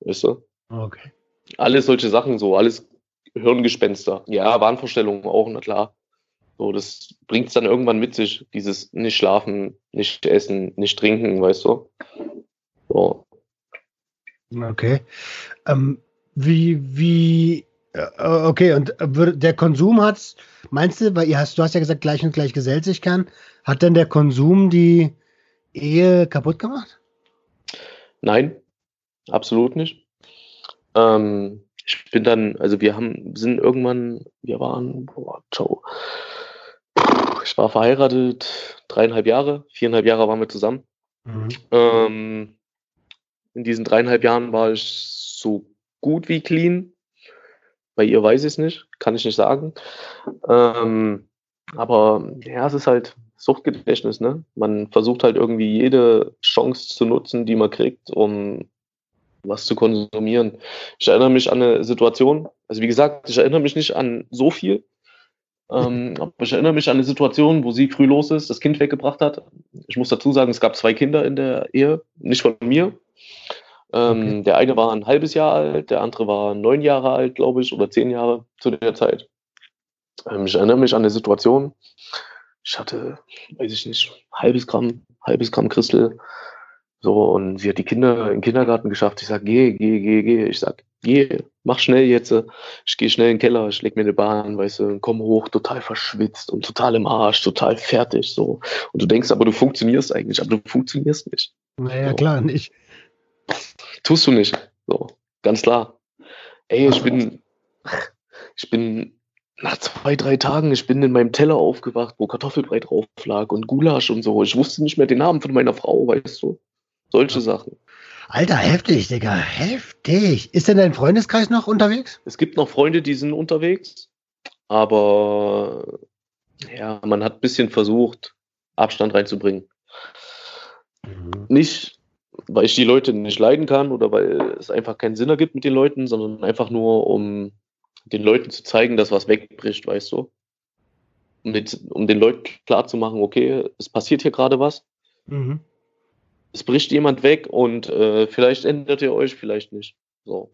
weißt 0.00 0.24
du? 0.24 0.46
Okay. 0.68 1.12
Alles 1.58 1.86
solche 1.86 2.08
Sachen, 2.08 2.38
so 2.38 2.56
alles 2.56 2.88
Hirngespenster. 3.34 4.24
Ja, 4.26 4.60
Wahnvorstellungen 4.60 5.24
auch, 5.24 5.48
na 5.48 5.60
klar. 5.60 5.94
So, 6.56 6.72
das 6.72 7.14
bringt 7.26 7.48
es 7.48 7.54
dann 7.54 7.64
irgendwann 7.64 7.98
mit 7.98 8.14
sich, 8.14 8.46
dieses 8.54 8.92
nicht 8.92 9.16
schlafen, 9.16 9.76
nicht 9.92 10.24
essen, 10.24 10.72
nicht 10.76 10.98
trinken, 10.98 11.42
weißt 11.42 11.64
du? 11.64 11.90
So. 12.88 13.26
Okay. 14.54 15.00
Ähm, 15.66 15.98
wie, 16.36 16.78
wie, 16.96 17.66
äh, 17.92 18.06
okay, 18.18 18.74
und 18.74 18.94
der 19.00 19.54
Konsum 19.54 20.00
hat, 20.00 20.36
meinst 20.70 21.00
du, 21.00 21.14
weil 21.16 21.28
ihr 21.28 21.38
hast, 21.38 21.58
du 21.58 21.62
hast 21.62 21.74
ja 21.74 21.80
gesagt, 21.80 22.02
gleich 22.02 22.22
und 22.22 22.32
gleich 22.32 22.52
gesellt 22.52 22.84
sich 22.84 23.02
kann, 23.02 23.26
hat 23.64 23.82
denn 23.82 23.94
der 23.94 24.06
Konsum 24.06 24.70
die 24.70 25.12
Ehe 25.74 26.26
kaputt 26.26 26.58
gemacht? 26.58 27.00
Nein, 28.20 28.56
absolut 29.28 29.76
nicht. 29.76 30.06
Ähm, 30.94 31.64
ich 31.84 32.10
bin 32.10 32.24
dann, 32.24 32.56
also 32.56 32.80
wir 32.80 32.96
haben, 32.96 33.36
sind 33.36 33.58
irgendwann, 33.58 34.24
wir 34.42 34.60
waren, 34.60 35.06
boah, 35.06 35.42
ciao. 35.52 35.82
Ich 37.44 37.58
war 37.58 37.68
verheiratet, 37.68 38.82
dreieinhalb 38.88 39.26
Jahre, 39.26 39.66
viereinhalb 39.72 40.06
Jahre 40.06 40.26
waren 40.26 40.40
wir 40.40 40.48
zusammen. 40.48 40.84
Mhm. 41.24 41.48
Ähm, 41.70 42.56
in 43.52 43.64
diesen 43.64 43.84
dreieinhalb 43.84 44.24
Jahren 44.24 44.52
war 44.52 44.72
ich 44.72 44.82
so 44.82 45.66
gut 46.00 46.28
wie 46.28 46.40
clean. 46.40 46.92
Bei 47.96 48.04
ihr 48.04 48.22
weiß 48.22 48.42
ich 48.42 48.48
es 48.48 48.58
nicht, 48.58 48.88
kann 48.98 49.14
ich 49.14 49.24
nicht 49.24 49.36
sagen. 49.36 49.74
Ähm, 50.48 51.28
aber 51.76 52.32
ja, 52.44 52.66
es 52.66 52.74
ist 52.74 52.86
halt 52.86 53.16
Suchtgedächtnis, 53.44 54.20
ne? 54.20 54.42
Man 54.54 54.88
versucht 54.90 55.22
halt 55.22 55.36
irgendwie 55.36 55.70
jede 55.70 56.34
Chance 56.40 56.88
zu 56.88 57.04
nutzen, 57.04 57.44
die 57.44 57.56
man 57.56 57.68
kriegt, 57.68 58.10
um 58.10 58.70
was 59.42 59.66
zu 59.66 59.74
konsumieren. 59.74 60.52
Ich 60.98 61.08
erinnere 61.08 61.28
mich 61.28 61.52
an 61.52 61.60
eine 61.60 61.84
Situation, 61.84 62.48
also 62.68 62.80
wie 62.80 62.86
gesagt, 62.86 63.28
ich 63.28 63.36
erinnere 63.36 63.60
mich 63.60 63.76
nicht 63.76 63.94
an 63.94 64.26
so 64.30 64.50
viel, 64.50 64.82
ähm, 65.70 66.14
aber 66.20 66.32
ich 66.40 66.54
erinnere 66.54 66.72
mich 66.72 66.88
an 66.88 66.96
eine 66.96 67.04
Situation, 67.04 67.64
wo 67.64 67.70
sie 67.70 67.88
früh 67.88 68.06
los 68.06 68.30
ist, 68.30 68.48
das 68.48 68.60
Kind 68.60 68.80
weggebracht 68.80 69.20
hat. 69.20 69.42
Ich 69.88 69.98
muss 69.98 70.08
dazu 70.08 70.32
sagen, 70.32 70.50
es 70.50 70.60
gab 70.60 70.74
zwei 70.74 70.94
Kinder 70.94 71.22
in 71.26 71.36
der 71.36 71.68
Ehe, 71.74 72.00
nicht 72.16 72.40
von 72.40 72.56
mir. 72.62 72.98
Ähm, 73.92 74.22
okay. 74.22 74.42
Der 74.44 74.56
eine 74.56 74.74
war 74.78 74.90
ein 74.90 75.04
halbes 75.04 75.34
Jahr 75.34 75.52
alt, 75.52 75.90
der 75.90 76.00
andere 76.00 76.26
war 76.26 76.54
neun 76.54 76.80
Jahre 76.80 77.12
alt, 77.12 77.34
glaube 77.34 77.60
ich, 77.60 77.74
oder 77.74 77.90
zehn 77.90 78.10
Jahre 78.10 78.46
zu 78.58 78.70
der 78.70 78.94
Zeit. 78.94 79.28
Ähm, 80.30 80.46
ich 80.46 80.54
erinnere 80.54 80.78
mich 80.78 80.94
an 80.94 81.02
eine 81.02 81.10
Situation, 81.10 81.74
ich 82.64 82.78
hatte, 82.78 83.18
weiß 83.56 83.72
ich 83.72 83.86
nicht, 83.86 84.12
halbes 84.32 84.66
Gramm, 84.66 85.02
halbes 85.22 85.52
Gramm 85.52 85.68
Christel 85.68 86.18
so, 87.04 87.22
und 87.32 87.58
sie 87.58 87.68
hat 87.68 87.76
die 87.76 87.84
Kinder 87.84 88.32
im 88.32 88.40
Kindergarten 88.40 88.88
geschafft. 88.88 89.20
Ich 89.20 89.28
sag, 89.28 89.44
geh, 89.44 89.72
geh, 89.72 90.00
geh, 90.00 90.22
geh. 90.22 90.46
Ich 90.46 90.60
sag, 90.60 90.84
geh, 91.02 91.36
mach 91.62 91.78
schnell 91.78 92.04
jetzt. 92.04 92.32
Ich 92.86 92.96
gehe 92.96 93.10
schnell 93.10 93.28
in 93.28 93.34
den 93.34 93.40
Keller, 93.40 93.68
ich 93.68 93.82
leg 93.82 93.94
mir 93.94 94.04
eine 94.04 94.14
Bahn, 94.14 94.56
weißt 94.56 94.78
du, 94.78 95.00
komm 95.00 95.20
hoch, 95.20 95.50
total 95.50 95.82
verschwitzt 95.82 96.50
und 96.50 96.64
total 96.64 96.94
im 96.94 97.06
Arsch, 97.06 97.42
total 97.42 97.76
fertig. 97.76 98.32
So. 98.32 98.60
Und 98.94 99.02
du 99.02 99.04
denkst 99.04 99.30
aber, 99.32 99.44
du 99.44 99.52
funktionierst 99.52 100.16
eigentlich, 100.16 100.40
aber 100.40 100.56
du 100.56 100.62
funktionierst 100.66 101.30
nicht. 101.30 101.52
Naja, 101.76 102.08
so. 102.08 102.16
klar, 102.16 102.40
nicht. 102.40 102.72
Tust 104.02 104.26
du 104.26 104.30
nicht. 104.30 104.56
So, 104.86 105.08
ganz 105.42 105.60
klar. 105.60 106.00
Ey, 106.68 106.88
ich 106.88 107.02
bin, 107.02 107.42
ich 108.56 108.70
bin 108.70 109.20
nach 109.62 109.76
zwei, 109.78 110.16
drei 110.16 110.36
Tagen, 110.36 110.72
ich 110.72 110.86
bin 110.86 111.02
in 111.02 111.12
meinem 111.12 111.32
Teller 111.32 111.56
aufgewacht, 111.56 112.16
wo 112.18 112.26
Kartoffelbrei 112.26 112.80
drauf 112.80 113.06
lag 113.24 113.50
und 113.52 113.66
Gulasch 113.66 114.10
und 114.10 114.22
so. 114.22 114.42
Ich 114.42 114.56
wusste 114.56 114.82
nicht 114.82 114.98
mehr 114.98 115.06
den 115.06 115.18
Namen 115.18 115.40
von 115.40 115.52
meiner 115.52 115.74
Frau, 115.74 116.06
weißt 116.06 116.42
du. 116.42 116.58
Solche 117.10 117.40
Sachen. 117.40 117.76
Alter, 118.28 118.56
heftig, 118.56 119.08
Digga, 119.08 119.34
heftig. 119.34 120.52
Ist 120.54 120.66
denn 120.66 120.78
dein 120.78 120.94
Freundeskreis 120.94 121.50
noch 121.50 121.66
unterwegs? 121.66 122.20
Es 122.24 122.38
gibt 122.38 122.56
noch 122.56 122.68
Freunde, 122.68 123.02
die 123.02 123.14
sind 123.14 123.32
unterwegs, 123.32 124.08
aber 124.66 125.98
ja, 126.76 127.00
man 127.04 127.22
hat 127.22 127.34
ein 127.34 127.40
bisschen 127.40 127.70
versucht, 127.70 128.34
Abstand 128.76 129.14
reinzubringen. 129.14 129.68
Mhm. 131.06 131.46
Nicht, 131.48 132.00
weil 132.48 132.64
ich 132.64 132.74
die 132.74 132.84
Leute 132.84 133.12
nicht 133.12 133.38
leiden 133.38 133.66
kann 133.66 133.92
oder 133.92 134.10
weil 134.10 134.56
es 134.58 134.70
einfach 134.70 134.98
keinen 134.98 135.16
Sinn 135.16 135.28
ergibt 135.28 135.54
mit 135.54 135.64
den 135.64 135.74
Leuten, 135.74 136.06
sondern 136.06 136.42
einfach 136.42 136.70
nur, 136.70 137.06
um 137.06 137.52
den 138.04 138.22
Leuten 138.22 138.50
zu 138.50 138.62
zeigen, 138.62 138.96
dass 138.96 139.10
was 139.10 139.28
wegbricht, 139.28 139.86
weißt 139.86 140.12
du? 140.12 140.30
Um 141.42 141.52
den, 141.52 141.66
um 141.90 142.06
den 142.06 142.18
Leuten 142.18 142.44
klarzumachen, 142.66 143.20
okay, 143.20 143.68
es 143.78 143.88
passiert 143.88 144.22
hier 144.22 144.30
gerade 144.30 144.58
was. 144.58 144.84
Mhm 145.26 145.60
es 146.54 146.62
bricht 146.62 146.92
jemand 146.92 147.22
weg 147.22 147.48
und 147.50 147.90
äh, 147.90 148.26
vielleicht 148.28 148.64
ändert 148.64 149.02
ihr 149.02 149.12
euch, 149.12 149.34
vielleicht 149.34 149.72
nicht. 149.72 149.96
So. 150.24 150.50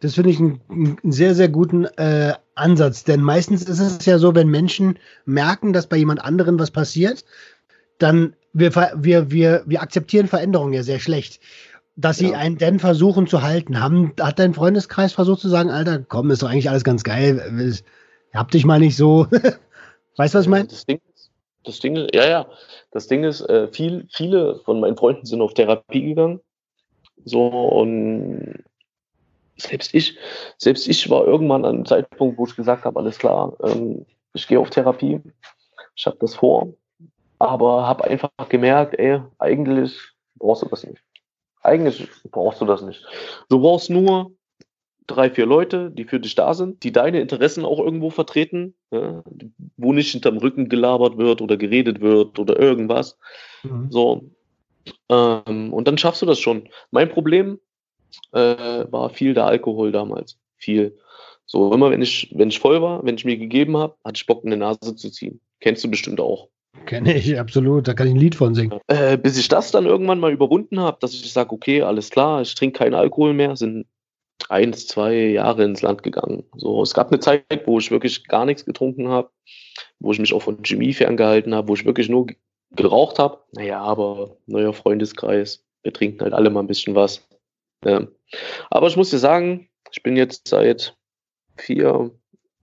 Das 0.00 0.14
finde 0.14 0.30
ich 0.30 0.38
einen, 0.38 0.60
einen, 0.68 1.12
sehr, 1.12 1.34
sehr 1.34 1.48
guten 1.48 1.86
äh, 1.96 2.34
Ansatz, 2.54 3.02
denn 3.02 3.22
meistens 3.22 3.64
ist 3.64 3.80
es 3.80 4.04
ja 4.04 4.18
so, 4.18 4.34
wenn 4.34 4.48
Menschen 4.48 4.98
merken, 5.24 5.72
dass 5.72 5.88
bei 5.88 5.96
jemand 5.96 6.22
anderem 6.22 6.58
was 6.58 6.70
passiert, 6.70 7.24
dann 7.98 8.36
wir, 8.52 8.74
wir, 8.96 9.30
wir, 9.30 9.64
wir 9.66 9.82
akzeptieren 9.82 10.28
Veränderungen 10.28 10.74
ja 10.74 10.82
sehr 10.82 11.00
schlecht. 11.00 11.40
Dass 12.00 12.18
sie 12.18 12.30
ja. 12.30 12.38
einen 12.38 12.58
denn 12.58 12.78
versuchen 12.78 13.26
zu 13.26 13.42
halten. 13.42 13.80
Haben, 13.80 14.12
hat 14.20 14.38
dein 14.38 14.54
Freundeskreis 14.54 15.12
versucht 15.12 15.40
zu 15.40 15.48
sagen, 15.48 15.70
Alter, 15.70 15.98
komm, 15.98 16.30
ist 16.30 16.42
doch 16.42 16.48
eigentlich 16.48 16.70
alles 16.70 16.84
ganz 16.84 17.02
geil. 17.02 17.74
Hab 18.32 18.52
dich 18.52 18.64
mal 18.64 18.78
nicht 18.78 18.96
so. 18.96 19.26
weißt 20.16 20.34
du, 20.34 20.38
was 20.38 20.44
ich 20.44 20.50
meine? 20.50 20.68
Das 20.68 20.86
Ding, 20.86 21.00
das 21.64 21.80
Ding 21.80 21.96
ist, 21.96 22.14
ja, 22.14 22.28
ja, 22.28 22.46
das 22.92 23.08
Ding 23.08 23.24
ist, 23.24 23.40
äh, 23.40 23.66
viel, 23.66 24.06
viele 24.12 24.60
von 24.64 24.78
meinen 24.78 24.96
Freunden 24.96 25.26
sind 25.26 25.42
auf 25.42 25.54
Therapie 25.54 26.02
gegangen. 26.02 26.40
So, 27.24 27.48
und 27.48 28.62
selbst 29.56 29.92
ich, 29.92 30.16
selbst 30.56 30.86
ich 30.86 31.10
war 31.10 31.26
irgendwann 31.26 31.64
an 31.64 31.76
einem 31.76 31.84
Zeitpunkt, 31.84 32.38
wo 32.38 32.46
ich 32.46 32.54
gesagt 32.54 32.84
habe, 32.84 32.98
alles 32.98 33.18
klar, 33.18 33.54
ähm, 33.64 34.06
ich 34.34 34.46
gehe 34.46 34.60
auf 34.60 34.70
Therapie, 34.70 35.20
ich 35.96 36.06
habe 36.06 36.16
das 36.20 36.36
vor, 36.36 36.72
aber 37.38 37.86
habe 37.86 38.04
einfach 38.04 38.30
gemerkt, 38.48 38.98
ey, 38.98 39.20
eigentlich 39.38 39.98
brauchst 40.36 40.62
du 40.62 40.66
das 40.66 40.86
nicht. 40.86 41.02
Eigentlich 41.62 42.08
brauchst 42.30 42.60
du 42.60 42.64
das 42.64 42.82
nicht. 42.82 43.04
Du 43.48 43.60
brauchst 43.60 43.90
nur 43.90 44.32
drei, 45.06 45.30
vier 45.30 45.46
Leute, 45.46 45.90
die 45.90 46.04
für 46.04 46.20
dich 46.20 46.34
da 46.34 46.54
sind, 46.54 46.84
die 46.84 46.92
deine 46.92 47.20
Interessen 47.20 47.64
auch 47.64 47.80
irgendwo 47.80 48.10
vertreten, 48.10 48.74
ja, 48.90 49.24
wo 49.76 49.92
nicht 49.92 50.12
hinterm 50.12 50.38
Rücken 50.38 50.68
gelabert 50.68 51.18
wird 51.18 51.40
oder 51.40 51.56
geredet 51.56 52.00
wird 52.00 52.38
oder 52.38 52.58
irgendwas. 52.58 53.18
Mhm. 53.64 53.90
So. 53.90 54.30
Ähm, 55.08 55.72
und 55.72 55.88
dann 55.88 55.98
schaffst 55.98 56.22
du 56.22 56.26
das 56.26 56.38
schon. 56.38 56.68
Mein 56.90 57.08
Problem 57.08 57.58
äh, 58.32 58.84
war 58.90 59.10
viel 59.10 59.34
der 59.34 59.46
Alkohol 59.46 59.92
damals. 59.92 60.38
Viel. 60.56 60.96
So, 61.46 61.72
immer 61.72 61.90
wenn 61.90 62.02
ich, 62.02 62.30
wenn 62.34 62.50
ich 62.50 62.58
voll 62.58 62.82
war, 62.82 63.04
wenn 63.04 63.16
ich 63.16 63.24
mir 63.24 63.38
gegeben 63.38 63.76
habe, 63.76 63.96
hatte 64.04 64.16
ich 64.16 64.26
Bock, 64.26 64.44
eine 64.44 64.56
Nase 64.56 64.94
zu 64.94 65.10
ziehen. 65.10 65.40
Kennst 65.60 65.82
du 65.82 65.90
bestimmt 65.90 66.20
auch. 66.20 66.48
Kenne 66.86 67.14
ich, 67.16 67.38
absolut. 67.38 67.88
Da 67.88 67.94
kann 67.94 68.06
ich 68.06 68.14
ein 68.14 68.20
Lied 68.20 68.34
von 68.34 68.54
singen. 68.54 68.80
Äh, 68.86 69.16
bis 69.18 69.38
ich 69.38 69.48
das 69.48 69.70
dann 69.70 69.86
irgendwann 69.86 70.20
mal 70.20 70.32
überwunden 70.32 70.80
habe, 70.80 70.98
dass 71.00 71.12
ich 71.12 71.32
sage, 71.32 71.52
okay, 71.52 71.82
alles 71.82 72.10
klar, 72.10 72.42
ich 72.42 72.54
trinke 72.54 72.78
keinen 72.78 72.94
Alkohol 72.94 73.34
mehr, 73.34 73.56
sind 73.56 73.86
eins, 74.48 74.86
zwei 74.86 75.14
Jahre 75.14 75.64
ins 75.64 75.82
Land 75.82 76.02
gegangen. 76.02 76.44
So, 76.56 76.82
es 76.82 76.94
gab 76.94 77.10
eine 77.10 77.20
Zeit, 77.20 77.66
wo 77.66 77.78
ich 77.78 77.90
wirklich 77.90 78.24
gar 78.24 78.44
nichts 78.44 78.64
getrunken 78.64 79.08
habe, 79.08 79.30
wo 79.98 80.12
ich 80.12 80.18
mich 80.18 80.32
auch 80.32 80.42
von 80.42 80.62
Chemie 80.62 80.92
ferngehalten 80.92 81.54
habe, 81.54 81.68
wo 81.68 81.74
ich 81.74 81.84
wirklich 81.84 82.08
nur 82.08 82.26
geraucht 82.72 83.18
habe. 83.18 83.38
Naja, 83.52 83.80
aber 83.80 84.36
neuer 84.46 84.72
Freundeskreis, 84.72 85.64
wir 85.82 85.92
trinken 85.92 86.22
halt 86.22 86.32
alle 86.32 86.50
mal 86.50 86.60
ein 86.60 86.66
bisschen 86.66 86.94
was. 86.94 87.26
Ja. 87.84 88.06
Aber 88.70 88.86
ich 88.86 88.96
muss 88.96 89.10
dir 89.10 89.18
sagen, 89.18 89.68
ich 89.90 90.02
bin 90.02 90.16
jetzt 90.16 90.48
seit 90.48 90.96
vier, 91.56 92.10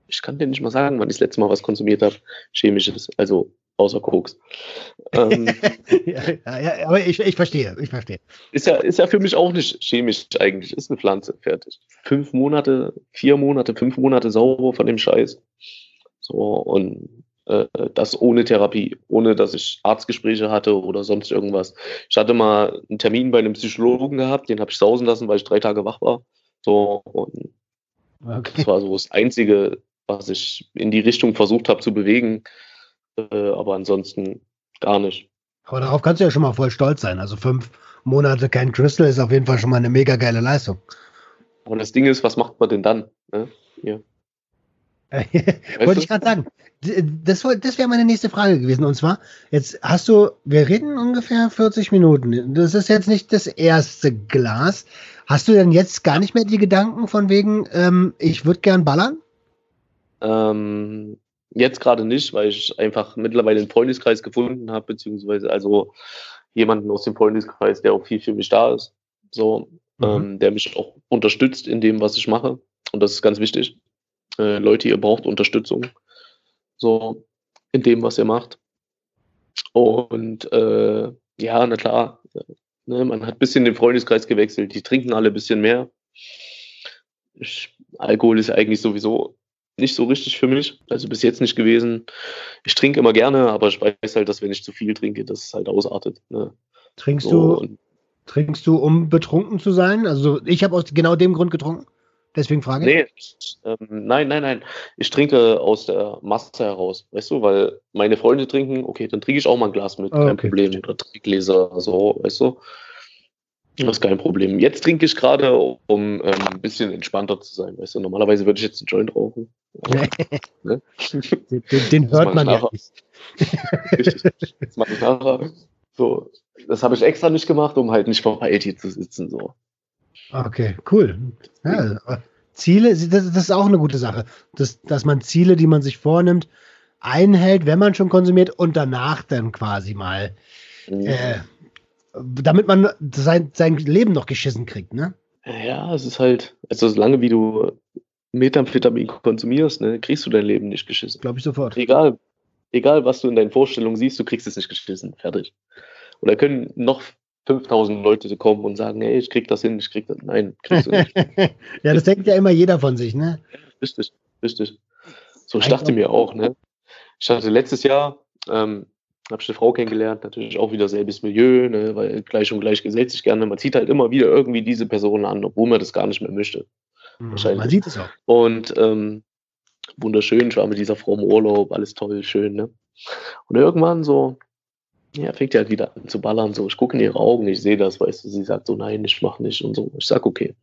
ich 0.08 0.22
kann 0.22 0.38
dir 0.38 0.48
nicht 0.48 0.62
mal 0.62 0.72
sagen, 0.72 1.00
wann 1.00 1.10
ich 1.10 1.16
das 1.16 1.22
letzte 1.22 1.42
Mal 1.42 1.50
was 1.50 1.64
konsumiert 1.64 2.02
habe, 2.02 2.16
chemisches, 2.54 3.10
also 3.18 3.52
außer 3.78 4.00
Koks. 4.00 4.38
Ähm, 5.12 5.48
ja, 6.06 6.60
ja, 6.60 6.88
aber 6.88 7.00
ich, 7.00 7.20
ich 7.20 7.36
verstehe, 7.36 7.78
ich 7.80 7.90
verstehe. 7.90 8.20
Ist 8.52 8.68
ja, 8.68 8.76
ist 8.76 9.00
ja 9.00 9.08
für 9.08 9.20
mich 9.20 9.36
auch 9.36 9.54
nicht 9.54 9.82
chemisch 9.82 10.26
eigentlich, 10.40 10.76
ist 10.76 10.90
eine 10.90 10.98
Pflanze, 10.98 11.38
fertig. 11.42 11.80
Fünf 12.04 12.34
Monate, 12.34 12.94
vier 13.12 13.38
Monate, 13.38 13.76
fünf 13.76 13.98
Monate 13.98 14.30
sauber 14.30 14.74
von 14.74 14.88
dem 14.88 14.98
Scheiß. 14.98 15.42
So, 16.20 16.36
und 16.36 17.24
äh, 17.46 17.68
das 17.94 18.20
ohne 18.20 18.44
Therapie, 18.44 18.98
ohne 19.08 19.36
dass 19.36 19.54
ich 19.54 19.80
Arztgespräche 19.84 20.50
hatte 20.50 20.78
oder 20.82 21.04
sonst 21.04 21.32
irgendwas. 21.32 21.76
Ich 22.10 22.18
hatte 22.18 22.34
mal 22.34 22.82
einen 22.90 23.00
Termin 23.00 23.32
bei 23.32 23.40
einem 23.40 23.54
Psychologen 23.54 24.18
gehabt, 24.18 24.50
den 24.50 24.60
habe 24.60 24.72
ich 24.72 24.78
sausen 24.78 25.06
lassen, 25.06 25.28
weil 25.28 25.38
ich 25.38 25.44
drei 25.44 25.60
Tage 25.60 25.86
wach 25.86 26.02
war. 26.02 26.24
So, 26.62 27.02
und 27.06 27.54
okay. 28.26 28.52
das 28.56 28.68
war 28.68 28.82
so 28.82 28.92
das 28.94 29.12
Einzige, 29.12 29.82
was 30.08 30.30
ich 30.30 30.70
in 30.74 30.92
die 30.92 31.00
Richtung 31.00 31.36
versucht 31.36 31.70
habe 31.70 31.82
zu 31.82 31.94
bewegen. 31.94 32.44
Äh, 33.18 33.50
aber 33.50 33.76
ansonsten 33.76 34.42
gar 34.80 35.00
nicht. 35.00 35.30
Aber 35.64 35.80
darauf 35.80 36.02
kannst 36.02 36.20
du 36.20 36.26
ja 36.26 36.32
schon 36.32 36.42
mal 36.42 36.54
voll 36.54 36.72
stolz 36.72 37.02
sein. 37.02 37.20
Also 37.20 37.36
fünf 37.36 37.70
Monate 38.04 38.50
kein 38.50 38.72
Crystal 38.72 39.08
ist 39.08 39.20
auf 39.20 39.32
jeden 39.32 39.46
Fall 39.46 39.58
schon 39.58 39.70
mal 39.70 39.78
eine 39.78 39.90
mega 39.90 40.16
geile 40.16 40.42
Leistung. 40.42 40.78
Und 41.66 41.80
das 41.80 41.92
Ding 41.92 42.06
ist, 42.06 42.24
was 42.24 42.38
macht 42.38 42.60
man 42.60 42.70
denn 42.70 42.84
dann? 42.84 43.06
Ne? 43.32 43.48
Ja. 43.82 44.00
Wollte 45.86 46.00
ich 46.00 46.08
gerade 46.08 46.26
sagen. 46.26 46.46
Das, 46.82 47.42
das 47.42 47.78
wäre 47.80 47.88
meine 47.88 48.06
nächste 48.06 48.30
Frage 48.30 48.60
gewesen. 48.60 48.84
Und 48.84 48.94
zwar, 48.96 49.20
jetzt 49.50 49.80
hast 49.82 50.08
du, 50.08 50.30
wir 50.44 50.68
reden 50.68 50.98
ungefähr 50.98 51.50
40 51.50 51.92
Minuten. 51.92 52.54
Das 52.54 52.76
ist 52.76 52.90
jetzt 52.90 53.08
nicht 53.08 53.34
das 53.34 53.48
erste 53.48 54.14
Glas. 54.14 54.86
Hast 55.26 55.48
du 55.48 55.54
denn 55.54 55.72
jetzt 55.72 56.04
gar 56.04 56.20
nicht 56.20 56.36
mehr 56.36 56.46
die 56.46 56.60
Gedanken 56.60 57.08
von 57.08 57.30
wegen, 57.30 57.68
ähm, 57.72 58.14
ich 58.20 58.46
würde 58.46 58.60
gern 58.60 58.86
ballern? 58.86 59.18
Ähm, 60.22 61.18
jetzt 61.56 61.80
gerade 61.80 62.06
nicht, 62.06 62.34
weil 62.34 62.50
ich 62.50 62.78
einfach 62.78 63.16
mittlerweile 63.16 63.60
einen 63.60 63.70
Freundeskreis 63.70 64.22
gefunden 64.22 64.72
habe, 64.72 64.86
beziehungsweise 64.86 65.50
also 65.50 65.94
jemanden 66.54 66.92
aus 66.92 67.04
dem 67.04 67.16
Freundeskreis, 67.16 67.82
der 67.82 67.94
auch 67.94 68.06
viel 68.06 68.20
für 68.20 68.34
mich 68.34 68.50
da 68.50 68.74
ist. 68.74 68.94
So, 69.32 69.70
mhm. 69.98 70.06
ähm, 70.06 70.40
der 70.40 70.52
mich 70.52 70.76
auch 70.78 70.96
unterstützt 71.10 71.68
in 71.68 71.82
dem, 71.82 72.02
was 72.02 72.18
ich 72.18 72.28
mache. 72.28 72.60
Und 72.92 73.00
das 73.02 73.14
ist 73.14 73.22
ganz 73.22 73.40
wichtig. 73.40 73.78
Äh, 74.38 74.60
Leute, 74.60 74.90
ihr 74.90 75.00
braucht 75.00 75.26
Unterstützung. 75.26 75.88
So, 76.78 77.26
in 77.72 77.82
dem, 77.82 78.02
was 78.04 78.18
ihr 78.18 78.26
macht. 78.26 78.60
Und 79.74 80.52
äh, 80.52 81.12
ja, 81.40 81.68
na 81.68 81.76
klar, 81.76 82.22
ne, 82.86 83.06
man 83.06 83.26
hat 83.26 83.36
ein 83.36 83.40
bisschen 83.40 83.66
den 83.66 83.76
Freundeskreis 83.76 84.28
gewechselt. 84.28 84.74
Die 84.74 84.82
trinken 84.82 85.14
alle 85.14 85.30
ein 85.30 85.34
bisschen 85.34 85.62
mehr. 85.62 85.90
Ich, 87.34 87.76
Alkohol 87.98 88.40
ist 88.40 88.50
eigentlich 88.50 88.82
sowieso 88.82 89.38
nicht 89.78 89.96
so 89.96 90.06
richtig 90.06 90.38
für 90.38 90.48
mich. 90.48 90.80
Also 90.90 91.08
bis 91.08 91.22
jetzt 91.22 91.42
nicht 91.42 91.56
gewesen. 91.56 92.06
Ich 92.64 92.76
trinke 92.76 93.00
immer 93.00 93.14
gerne, 93.14 93.50
aber 93.50 93.68
ich 93.68 93.82
weiß 93.82 94.16
halt, 94.16 94.30
dass 94.30 94.42
wenn 94.42 94.52
ich 94.52 94.64
zu 94.64 94.72
viel 94.72 94.94
trinke, 94.94 95.26
dass 95.26 95.46
es 95.46 95.54
halt 95.54 95.68
ausartet. 95.68 96.22
Ne? 96.30 96.54
Trinkst 96.96 97.28
so, 97.28 97.62
du, 97.62 97.78
trinkst 98.26 98.66
du, 98.66 98.78
um 98.78 99.10
betrunken 99.10 99.60
zu 99.60 99.72
sein? 99.72 100.08
Also 100.08 100.42
ich 100.46 100.64
habe 100.64 100.76
aus 100.76 100.86
genau 100.94 101.16
dem 101.16 101.34
Grund 101.34 101.52
getrunken. 101.52 101.86
Deswegen 102.36 102.62
frage 102.62 102.90
ich. 102.90 102.96
Nee, 103.64 103.72
ähm, 103.72 104.08
nein, 104.08 104.28
nein, 104.28 104.42
nein. 104.42 104.64
Ich 104.98 105.10
trinke 105.10 105.60
aus 105.60 105.86
der 105.86 106.18
Masse 106.22 106.66
heraus, 106.66 107.08
weißt 107.12 107.32
du, 107.32 107.42
weil 107.42 107.80
meine 107.94 108.18
Freunde 108.18 108.46
trinken, 108.46 108.84
okay, 108.84 109.08
dann 109.08 109.22
trinke 109.22 109.40
ich 109.40 109.48
auch 109.48 109.56
mal 109.58 109.68
ein 109.68 109.72
Glas 109.72 109.98
mit, 109.98 110.12
kein 110.12 110.32
okay. 110.32 110.50
Problem. 110.50 110.72
Oder 110.84 110.98
Trinkgläser, 110.98 111.72
so, 111.80 112.20
weißt 112.22 112.42
du. 112.42 112.58
Das 113.78 113.98
ist 113.98 114.02
kein 114.02 114.18
Problem. 114.18 114.60
Jetzt 114.60 114.84
trinke 114.84 115.06
ich 115.06 115.16
gerade, 115.16 115.54
um 115.54 116.22
ähm, 116.24 116.48
ein 116.52 116.62
bisschen 116.62 116.92
entspannter 116.92 117.42
zu 117.42 117.56
sein. 117.56 117.78
Weißt 117.78 117.96
du, 117.96 118.00
normalerweise 118.00 118.46
würde 118.46 118.58
ich 118.58 118.64
jetzt 118.64 118.82
einen 118.82 118.88
Joint 118.88 119.16
rauchen. 119.16 119.50
ne? 120.64 120.82
den, 121.52 121.90
den 121.92 122.12
hört 122.12 122.34
man 122.34 122.48
ja 122.48 122.68
nicht. 122.72 123.04
Das 124.60 124.78
mache 124.78 124.94
ich 124.94 125.02
nachher. 125.02 125.52
So, 125.94 126.32
das 126.68 126.84
habe 126.84 126.96
ich 126.96 127.02
extra 127.02 127.30
nicht 127.30 127.48
gemacht, 127.48 127.78
um 127.78 127.92
halt 127.92 128.08
nicht 128.08 128.22
verpeilt 128.22 128.64
hier 128.64 128.78
zu 128.78 128.90
sitzen. 128.90 129.30
So. 129.30 129.54
Okay, 130.32 130.76
cool. 130.92 131.18
Ja, 131.64 132.00
Ziele, 132.54 132.90
das, 132.90 133.10
das, 133.10 133.36
ist 133.36 133.52
auch 133.52 133.66
eine 133.66 133.78
gute 133.78 133.98
Sache, 133.98 134.26
dass, 134.54 134.82
dass 134.82 135.06
man 135.06 135.22
Ziele, 135.22 135.56
die 135.56 135.68
man 135.68 135.82
sich 135.82 135.98
vornimmt, 135.98 136.48
einhält, 137.00 137.66
wenn 137.66 137.80
man 137.80 137.94
schon 137.94 138.10
konsumiert 138.10 138.50
und 138.50 138.76
danach 138.76 139.24
dann 139.24 139.52
quasi 139.52 139.94
mal 139.94 140.36
mhm. 140.88 141.06
äh, 141.06 141.36
damit 142.24 142.68
man 142.68 142.90
sein, 143.14 143.52
sein 143.54 143.78
Leben 143.78 144.14
noch 144.14 144.26
geschissen 144.26 144.66
kriegt, 144.66 144.94
ne? 144.94 145.14
Ja, 145.46 145.94
es 145.94 146.06
ist 146.06 146.20
halt, 146.20 146.56
also 146.70 146.90
solange 146.90 147.22
wie 147.22 147.30
du 147.30 147.72
Methamphetamin 148.32 149.08
konsumierst, 149.08 149.82
ne, 149.82 150.00
kriegst 150.00 150.26
du 150.26 150.30
dein 150.30 150.46
Leben 150.46 150.70
nicht 150.70 150.88
geschissen. 150.88 151.22
Glaube 151.22 151.38
ich 151.38 151.44
sofort. 151.44 151.78
Egal, 151.78 152.18
egal 152.72 153.06
was 153.06 153.22
du 153.22 153.30
in 153.30 153.36
deinen 153.36 153.52
Vorstellungen 153.52 153.96
siehst, 153.96 154.20
du 154.20 154.26
kriegst 154.26 154.48
es 154.48 154.56
nicht 154.56 154.70
geschissen. 154.70 155.16
Fertig. 155.18 155.54
Und 156.20 156.30
da 156.30 156.36
können 156.36 156.72
noch 156.76 157.02
5000 157.46 158.04
Leute 158.04 158.36
kommen 158.38 158.66
und 158.66 158.76
sagen, 158.76 159.02
hey, 159.02 159.18
ich 159.18 159.30
krieg 159.30 159.48
das 159.48 159.62
hin, 159.62 159.78
ich 159.78 159.92
krieg 159.92 160.08
das. 160.08 160.18
Nein, 160.24 160.56
kriegst 160.64 160.88
du 160.88 160.92
nicht. 160.92 161.14
ja, 161.84 161.94
das 161.94 162.04
denkt 162.04 162.28
ja 162.28 162.36
immer 162.36 162.50
jeder 162.50 162.80
von 162.80 162.98
sich, 162.98 163.14
ne? 163.14 163.40
Richtig, 163.82 164.12
richtig. 164.42 164.80
So, 165.46 165.60
ich 165.60 165.68
dachte 165.68 165.92
mir 165.92 166.10
auch, 166.10 166.34
ne? 166.34 166.56
Ich 167.20 167.30
hatte 167.30 167.50
letztes 167.50 167.84
Jahr, 167.84 168.18
ähm, 168.50 168.88
habe 169.32 169.42
ich 169.42 169.50
eine 169.50 169.56
Frau 169.56 169.74
kennengelernt, 169.74 170.24
natürlich 170.24 170.58
auch 170.60 170.72
wieder 170.72 170.88
selbes 170.88 171.24
Milieu, 171.24 171.70
ne, 171.70 171.96
weil 171.96 172.22
gleich 172.22 172.52
und 172.52 172.60
gleich 172.60 172.84
gesellt 172.84 173.12
sich 173.12 173.24
gerne. 173.24 173.46
Man 173.46 173.58
zieht 173.58 173.76
halt 173.76 173.90
immer 173.90 174.12
wieder 174.12 174.28
irgendwie 174.28 174.62
diese 174.62 174.86
Person 174.86 175.26
an, 175.26 175.44
obwohl 175.44 175.68
man 175.68 175.80
das 175.80 175.94
gar 175.94 176.06
nicht 176.06 176.22
mehr 176.22 176.32
möchte. 176.32 176.66
Mhm, 177.20 177.36
man 177.58 177.70
sieht 177.70 177.88
es 177.88 177.98
auch. 177.98 178.10
Und 178.26 178.74
ähm, 178.78 179.24
wunderschön, 179.98 180.50
ich 180.50 180.58
war 180.58 180.68
mit 180.68 180.78
dieser 180.78 180.96
Frau 180.96 181.16
im 181.16 181.24
Urlaub, 181.24 181.72
alles 181.72 181.94
toll, 181.94 182.22
schön, 182.24 182.54
ne? 182.54 182.70
Und 183.48 183.56
irgendwann 183.56 184.04
so, 184.04 184.38
ja, 185.16 185.34
fängt 185.34 185.54
ja 185.54 185.62
halt 185.62 185.70
wieder 185.70 185.96
an 185.96 186.08
zu 186.08 186.22
ballern, 186.22 186.54
so, 186.54 186.68
ich 186.68 186.78
gucke 186.78 186.98
in 186.98 187.04
ihre 187.04 187.20
Augen, 187.20 187.48
ich 187.48 187.62
sehe 187.62 187.78
das, 187.78 188.00
weißt 188.00 188.24
du, 188.24 188.30
sie 188.30 188.44
sagt 188.44 188.68
so, 188.68 188.76
nein, 188.76 189.04
ich 189.06 189.22
mach 189.22 189.40
nicht 189.40 189.64
und 189.64 189.76
so. 189.76 189.92
Ich 189.98 190.06
sag, 190.06 190.26
okay. 190.26 190.56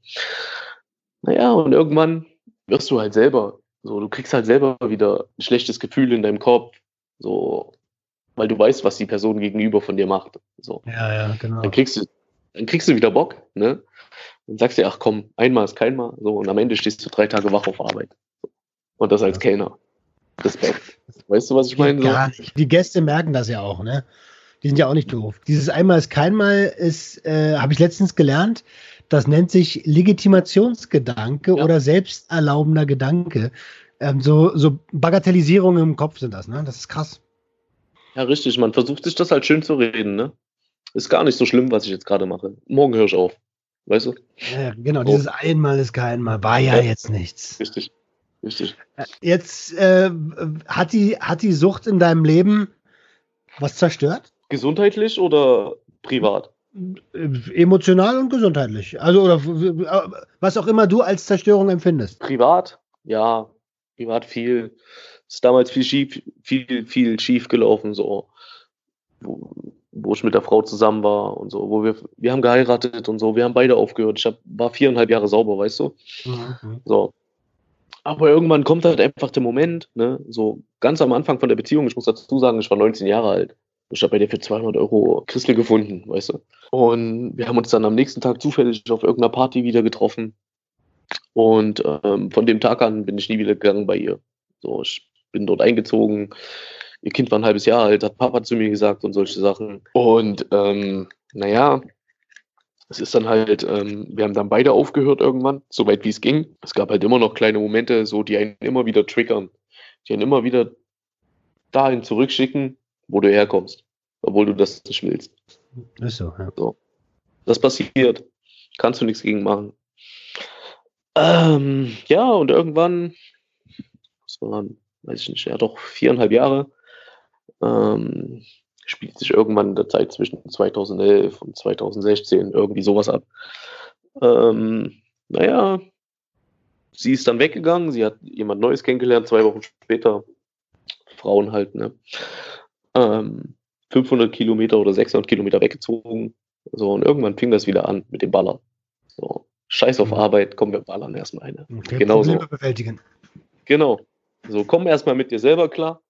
Naja, 1.22 1.52
und 1.52 1.72
irgendwann 1.72 2.26
wirst 2.66 2.90
du 2.90 3.00
halt 3.00 3.14
selber, 3.14 3.58
so, 3.82 4.00
du 4.00 4.08
kriegst 4.08 4.32
halt 4.32 4.46
selber 4.46 4.76
wieder 4.86 5.26
ein 5.38 5.42
schlechtes 5.42 5.80
Gefühl 5.80 6.12
in 6.12 6.22
deinem 6.22 6.38
Kopf, 6.38 6.76
so, 7.18 7.72
weil 8.36 8.48
du 8.48 8.58
weißt, 8.58 8.84
was 8.84 8.96
die 8.96 9.06
Person 9.06 9.40
gegenüber 9.40 9.80
von 9.80 9.96
dir 9.96 10.06
macht. 10.06 10.38
So. 10.58 10.82
Ja, 10.86 11.12
ja, 11.12 11.36
genau. 11.38 11.62
Dann 11.62 11.70
kriegst 11.70 11.96
du, 11.96 12.04
dann 12.54 12.66
kriegst 12.66 12.88
du 12.88 12.96
wieder 12.96 13.10
Bock, 13.10 13.36
ne? 13.54 13.82
Dann 14.46 14.58
sagst 14.58 14.78
du, 14.78 14.86
ach 14.86 14.98
komm, 14.98 15.30
einmal 15.36 15.64
ist 15.64 15.76
keinmal. 15.76 16.14
So, 16.20 16.36
und 16.36 16.48
am 16.48 16.58
Ende 16.58 16.76
stehst 16.76 17.04
du 17.04 17.10
drei 17.10 17.26
Tage 17.26 17.52
wach 17.52 17.66
auf 17.66 17.80
Arbeit. 17.80 18.10
Und 18.96 19.12
das 19.12 19.22
als 19.22 19.36
ja. 19.36 19.40
Kellner. 19.40 19.78
Respekt. 20.40 20.98
Weißt 21.28 21.50
du, 21.50 21.54
was 21.54 21.68
ich 21.68 21.78
meine? 21.78 22.02
Ja, 22.02 22.30
die 22.56 22.68
Gäste 22.68 23.00
merken 23.00 23.32
das 23.32 23.48
ja 23.48 23.60
auch, 23.60 23.82
ne? 23.82 24.04
Die 24.62 24.68
sind 24.68 24.78
ja 24.78 24.86
auch 24.86 24.94
nicht 24.94 25.12
doof. 25.12 25.40
Dieses 25.46 25.68
einmal 25.68 25.98
ist 25.98 26.08
keinmal 26.08 26.72
ist, 26.76 27.24
äh, 27.26 27.56
habe 27.56 27.72
ich 27.72 27.78
letztens 27.78 28.14
gelernt, 28.14 28.64
das 29.08 29.26
nennt 29.26 29.50
sich 29.50 29.82
Legitimationsgedanke 29.84 31.56
ja. 31.56 31.64
oder 31.64 31.80
selbsterlaubender 31.80 32.86
Gedanke. 32.86 33.50
Ähm, 34.00 34.20
so, 34.20 34.56
so 34.56 34.78
Bagatellisierungen 34.92 35.82
im 35.82 35.96
Kopf 35.96 36.18
sind 36.18 36.32
das, 36.32 36.48
ne? 36.48 36.62
Das 36.64 36.76
ist 36.76 36.88
krass. 36.88 37.20
Ja, 38.14 38.22
richtig. 38.24 38.58
Man 38.58 38.72
versucht 38.72 39.04
sich 39.04 39.14
das 39.14 39.30
halt 39.30 39.46
schön 39.46 39.62
zu 39.62 39.74
reden, 39.74 40.16
ne? 40.16 40.32
Ist 40.94 41.08
gar 41.08 41.24
nicht 41.24 41.36
so 41.36 41.46
schlimm, 41.46 41.70
was 41.70 41.84
ich 41.84 41.90
jetzt 41.90 42.04
gerade 42.04 42.26
mache. 42.26 42.56
Morgen 42.66 42.94
höre 42.94 43.06
ich 43.06 43.14
auf. 43.14 43.34
Weißt 43.86 44.06
du? 44.06 44.14
Ja, 44.36 44.74
genau. 44.76 45.00
Oh. 45.00 45.04
Dieses 45.04 45.26
einmal 45.26 45.78
ist 45.78 45.92
kein 45.92 46.22
Mal. 46.22 46.42
War 46.42 46.58
ja, 46.58 46.76
ja. 46.76 46.82
jetzt 46.82 47.10
nichts. 47.10 47.58
Richtig. 47.58 47.90
Richtig. 48.42 48.76
Äh, 48.96 49.04
jetzt 49.20 49.72
äh, 49.74 50.10
hat, 50.66 50.92
die, 50.92 51.16
hat 51.16 51.42
die 51.42 51.52
Sucht 51.52 51.86
in 51.86 51.98
deinem 51.98 52.24
Leben 52.24 52.68
was 53.58 53.76
zerstört? 53.76 54.32
Gesundheitlich 54.48 55.18
oder 55.18 55.76
privat? 56.02 56.52
Emotional 57.12 58.18
und 58.18 58.30
gesundheitlich. 58.30 59.00
Also, 59.00 59.22
oder 59.22 59.36
äh, 59.36 60.22
was 60.40 60.56
auch 60.56 60.66
immer 60.66 60.86
du 60.86 61.02
als 61.02 61.26
Zerstörung 61.26 61.68
empfindest. 61.68 62.18
Privat, 62.18 62.80
ja. 63.04 63.48
Privat 63.96 64.24
viel 64.24 64.74
ist 65.34 65.44
damals 65.44 65.70
viel 65.70 65.84
schief, 65.84 66.22
viel, 66.42 66.86
viel 66.86 67.18
schief 67.18 67.48
gelaufen, 67.48 67.94
so, 67.94 68.28
wo, 69.20 69.50
wo 69.92 70.14
ich 70.14 70.24
mit 70.24 70.34
der 70.34 70.42
Frau 70.42 70.62
zusammen 70.62 71.02
war 71.02 71.36
und 71.36 71.50
so, 71.50 71.70
wo 71.70 71.82
wir, 71.82 71.96
wir 72.16 72.32
haben 72.32 72.42
geheiratet 72.42 73.08
und 73.08 73.18
so, 73.18 73.34
wir 73.34 73.44
haben 73.44 73.54
beide 73.54 73.76
aufgehört. 73.76 74.18
Ich 74.18 74.26
hab, 74.26 74.38
war 74.44 74.70
viereinhalb 74.70 75.10
Jahre 75.10 75.28
sauber, 75.28 75.56
weißt 75.58 75.80
du? 75.80 75.94
Mhm. 76.24 76.80
So. 76.84 77.12
Aber 78.04 78.28
irgendwann 78.28 78.64
kommt 78.64 78.84
halt 78.84 79.00
einfach 79.00 79.30
der 79.30 79.42
Moment, 79.42 79.88
ne, 79.94 80.20
so 80.28 80.60
ganz 80.80 81.00
am 81.00 81.12
Anfang 81.12 81.38
von 81.38 81.48
der 81.48 81.56
Beziehung, 81.56 81.86
ich 81.86 81.94
muss 81.94 82.04
dazu 82.04 82.38
sagen, 82.38 82.60
ich 82.60 82.70
war 82.70 82.76
19 82.76 83.06
Jahre 83.06 83.30
alt. 83.30 83.56
Ich 83.90 84.02
habe 84.02 84.10
bei 84.10 84.18
dir 84.18 84.28
für 84.28 84.38
200 84.38 84.76
Euro 84.76 85.22
Christel 85.26 85.54
gefunden, 85.54 86.02
weißt 86.06 86.30
du? 86.30 86.40
Und 86.70 87.36
wir 87.36 87.46
haben 87.46 87.58
uns 87.58 87.68
dann 87.70 87.84
am 87.84 87.94
nächsten 87.94 88.20
Tag 88.20 88.40
zufällig 88.40 88.90
auf 88.90 89.02
irgendeiner 89.02 89.30
Party 89.30 89.64
wieder 89.64 89.82
getroffen. 89.82 90.34
Und 91.34 91.82
ähm, 92.02 92.30
von 92.30 92.46
dem 92.46 92.58
Tag 92.58 92.82
an 92.82 93.04
bin 93.04 93.18
ich 93.18 93.28
nie 93.28 93.38
wieder 93.38 93.54
gegangen 93.54 93.86
bei 93.86 93.96
ihr. 93.96 94.18
So, 94.62 94.82
ich 94.82 95.11
bin 95.32 95.46
dort 95.46 95.60
eingezogen. 95.60 96.30
Ihr 97.02 97.10
Kind 97.10 97.30
war 97.30 97.38
ein 97.38 97.44
halbes 97.44 97.66
Jahr 97.66 97.84
alt, 97.84 98.04
hat 98.04 98.18
Papa 98.18 98.42
zu 98.42 98.54
mir 98.54 98.70
gesagt 98.70 99.04
und 99.04 99.12
solche 99.12 99.40
Sachen. 99.40 99.82
Und 99.92 100.46
ähm, 100.52 101.08
naja, 101.32 101.80
es 102.88 103.00
ist 103.00 103.14
dann 103.14 103.26
halt, 103.26 103.64
ähm, 103.64 104.06
wir 104.10 104.24
haben 104.24 104.34
dann 104.34 104.48
beide 104.48 104.72
aufgehört 104.72 105.20
irgendwann, 105.20 105.62
soweit 105.70 106.04
wie 106.04 106.10
es 106.10 106.20
ging. 106.20 106.56
Es 106.60 106.74
gab 106.74 106.90
halt 106.90 107.02
immer 107.02 107.18
noch 107.18 107.34
kleine 107.34 107.58
Momente, 107.58 108.06
so 108.06 108.22
die 108.22 108.36
einen 108.36 108.56
immer 108.60 108.86
wieder 108.86 109.06
triggern, 109.06 109.50
die 110.06 110.12
einen 110.12 110.22
immer 110.22 110.44
wieder 110.44 110.70
dahin 111.72 112.02
zurückschicken, 112.02 112.76
wo 113.08 113.20
du 113.20 113.30
herkommst, 113.30 113.84
obwohl 114.20 114.46
du 114.46 114.54
das 114.54 114.84
nicht 114.84 115.02
willst. 115.02 115.32
Ist 116.00 116.18
so, 116.18 116.32
ja. 116.38 116.52
So. 116.56 116.76
Das 117.46 117.58
passiert. 117.58 118.24
Kannst 118.78 119.00
du 119.00 119.04
nichts 119.04 119.22
gegen 119.22 119.42
machen. 119.42 119.72
Ähm, 121.14 121.96
ja, 122.06 122.30
und 122.30 122.50
irgendwann, 122.50 123.14
das 124.26 124.40
waren, 124.40 124.78
weiß 125.02 125.20
ich 125.20 125.28
nicht, 125.28 125.44
ja 125.46 125.56
doch 125.56 125.78
viereinhalb 125.78 126.32
Jahre, 126.32 126.70
ähm, 127.62 128.42
spielt 128.84 129.18
sich 129.18 129.30
irgendwann 129.30 129.70
in 129.70 129.76
der 129.76 129.88
Zeit 129.88 130.12
zwischen 130.12 130.48
2011 130.48 131.40
und 131.42 131.56
2016 131.56 132.52
irgendwie 132.52 132.82
sowas 132.82 133.08
ab. 133.08 133.24
Ähm, 134.20 135.02
naja, 135.28 135.80
sie 136.92 137.12
ist 137.12 137.26
dann 137.26 137.38
weggegangen, 137.38 137.92
sie 137.92 138.04
hat 138.04 138.16
jemand 138.20 138.60
Neues 138.60 138.82
kennengelernt, 138.82 139.28
zwei 139.28 139.44
Wochen 139.44 139.62
später, 139.62 140.24
Frauen 141.16 141.52
halt, 141.52 141.74
ne? 141.74 141.92
Ähm, 142.94 143.54
500 143.90 144.32
Kilometer 144.32 144.78
oder 144.78 144.92
600 144.92 145.28
Kilometer 145.28 145.60
weggezogen. 145.60 146.34
So, 146.72 146.92
und 146.92 147.04
irgendwann 147.04 147.36
fing 147.36 147.50
das 147.50 147.66
wieder 147.66 147.88
an 147.88 148.04
mit 148.10 148.22
dem 148.22 148.30
Baller. 148.30 148.60
So, 149.08 149.46
scheiß 149.68 150.00
auf 150.00 150.08
mhm. 150.08 150.14
Arbeit, 150.14 150.56
kommen 150.56 150.72
wir 150.72 150.80
ballern 150.80 151.14
erstmal 151.14 151.48
eine. 151.48 151.66
Okay, 151.76 151.98
genau 151.98 152.22
so. 152.22 152.38
bewältigen. 152.38 153.00
Genau. 153.64 154.00
So, 154.48 154.64
komm 154.64 154.86
erstmal 154.86 155.14
mit 155.14 155.30
dir 155.30 155.38
selber 155.38 155.68
klar. 155.68 156.02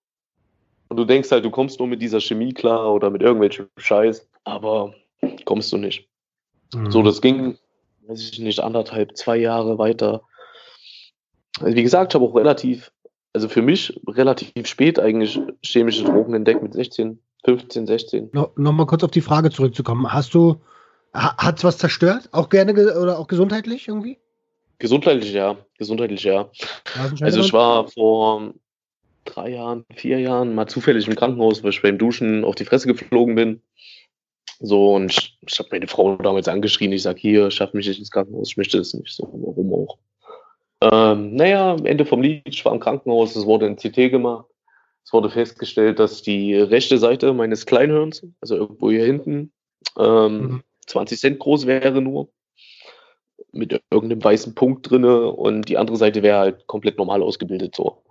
Und 0.89 0.97
du 0.97 1.05
denkst 1.05 1.31
halt, 1.31 1.45
du 1.45 1.51
kommst 1.51 1.79
nur 1.79 1.89
mit 1.89 2.03
dieser 2.03 2.21
Chemie 2.21 2.53
klar 2.53 2.93
oder 2.93 3.11
mit 3.11 3.23
irgendwelchem 3.23 3.69
Scheiß, 3.79 4.29
aber 4.45 4.95
kommst 5.45 5.73
du 5.73 5.79
nicht. 5.79 6.09
Mhm. 6.75 6.91
So, 6.91 7.03
das 7.03 7.21
ging, 7.21 7.59
weiß 8.07 8.21
ich 8.21 8.39
nicht, 8.39 8.61
anderthalb, 8.61 9.17
zwei 9.17 9.37
Jahre 9.37 9.79
weiter. 9.79 10.23
Also 11.61 11.77
wie 11.77 11.83
gesagt, 11.83 12.13
ich 12.13 12.15
habe 12.15 12.25
auch 12.25 12.35
relativ, 12.35 12.91
also 13.33 13.49
für 13.49 13.63
mich 13.63 13.99
relativ 14.07 14.67
spät 14.67 14.99
eigentlich 14.99 15.41
chemische 15.63 16.05
Drogen 16.05 16.35
entdeckt 16.35 16.63
mit 16.63 16.73
16, 16.75 17.19
15, 17.45 17.87
16. 17.87 18.31
No, 18.33 18.51
Nochmal 18.57 18.87
kurz 18.87 19.05
auf 19.05 19.11
die 19.11 19.21
Frage 19.21 19.51
zurückzukommen. 19.51 20.13
Hast 20.13 20.35
du, 20.35 20.61
hat 21.13 21.59
es 21.59 21.65
was 21.65 21.79
zerstört? 21.79 22.29
Auch 22.33 22.49
gerne 22.49 22.73
oder 22.73 23.19
auch 23.19 23.27
gesundheitlich 23.27 23.89
irgendwie? 23.89 24.19
Gesundheitlich 24.83 25.33
ja, 25.33 25.57
gesundheitlich 25.79 26.25
ja. 26.25 26.51
Also 27.21 27.39
ich 27.39 27.53
war 27.53 27.87
vor 27.87 28.53
drei 29.25 29.51
Jahren, 29.51 29.85
vier 29.95 30.19
Jahren 30.19 30.57
mal 30.57 30.67
zufällig 30.67 31.07
im 31.07 31.15
Krankenhaus, 31.15 31.63
weil 31.63 31.71
ich 31.71 31.83
beim 31.83 31.99
Duschen 31.99 32.45
auf 32.45 32.57
die 32.57 32.65
Fresse 32.65 32.89
geflogen 32.89 33.37
bin. 33.37 33.63
So, 34.59 34.97
und 34.97 35.13
ich, 35.13 35.39
ich 35.47 35.57
habe 35.61 35.69
meine 35.71 35.87
Frau 35.87 36.17
damals 36.17 36.49
angeschrien, 36.49 36.91
ich 36.91 37.03
sag 37.03 37.17
hier, 37.17 37.53
schaff 37.53 37.73
mich 37.75 37.87
nicht 37.87 38.01
ins 38.01 38.11
Krankenhaus, 38.11 38.49
ich 38.49 38.57
möchte 38.57 38.77
das 38.77 38.93
nicht 38.93 39.15
so, 39.15 39.23
warum 39.33 39.73
auch. 39.73 39.99
Ähm, 40.81 41.37
naja, 41.37 41.75
am 41.75 41.87
Ende 41.87 42.05
vom 42.05 42.21
Lied, 42.21 42.43
ich 42.47 42.65
war 42.65 42.75
im 42.75 42.81
Krankenhaus, 42.81 43.37
es 43.37 43.47
wurde 43.47 43.67
ein 43.67 43.77
CT 43.77 44.11
gemacht. 44.11 44.47
Es 45.05 45.13
wurde 45.13 45.31
festgestellt, 45.31 46.01
dass 46.01 46.23
die 46.23 46.57
rechte 46.57 46.99
Seite 46.99 47.33
meines 47.35 47.67
Kleinhirns, 47.67 48.27
also 48.41 48.57
irgendwo 48.57 48.91
hier 48.91 49.05
hinten, 49.05 49.53
ähm, 49.97 50.41
mhm. 50.41 50.63
20 50.89 51.21
Cent 51.21 51.39
groß 51.39 51.69
wäre 51.69 52.03
nur, 52.03 52.31
mit 53.53 53.81
irgendeinem 53.91 54.25
weißen 54.25 54.55
Punkt 54.55 54.91
drinne 54.91 55.29
und 55.29 55.69
die 55.69 55.79
andere 55.79 55.97
Seite 55.97 56.23
wäre 56.23 56.39
halt 56.39 56.67
komplett 56.67 56.99
normal 56.99 57.23
ausgebildet 57.23 57.77
so. 57.77 58.03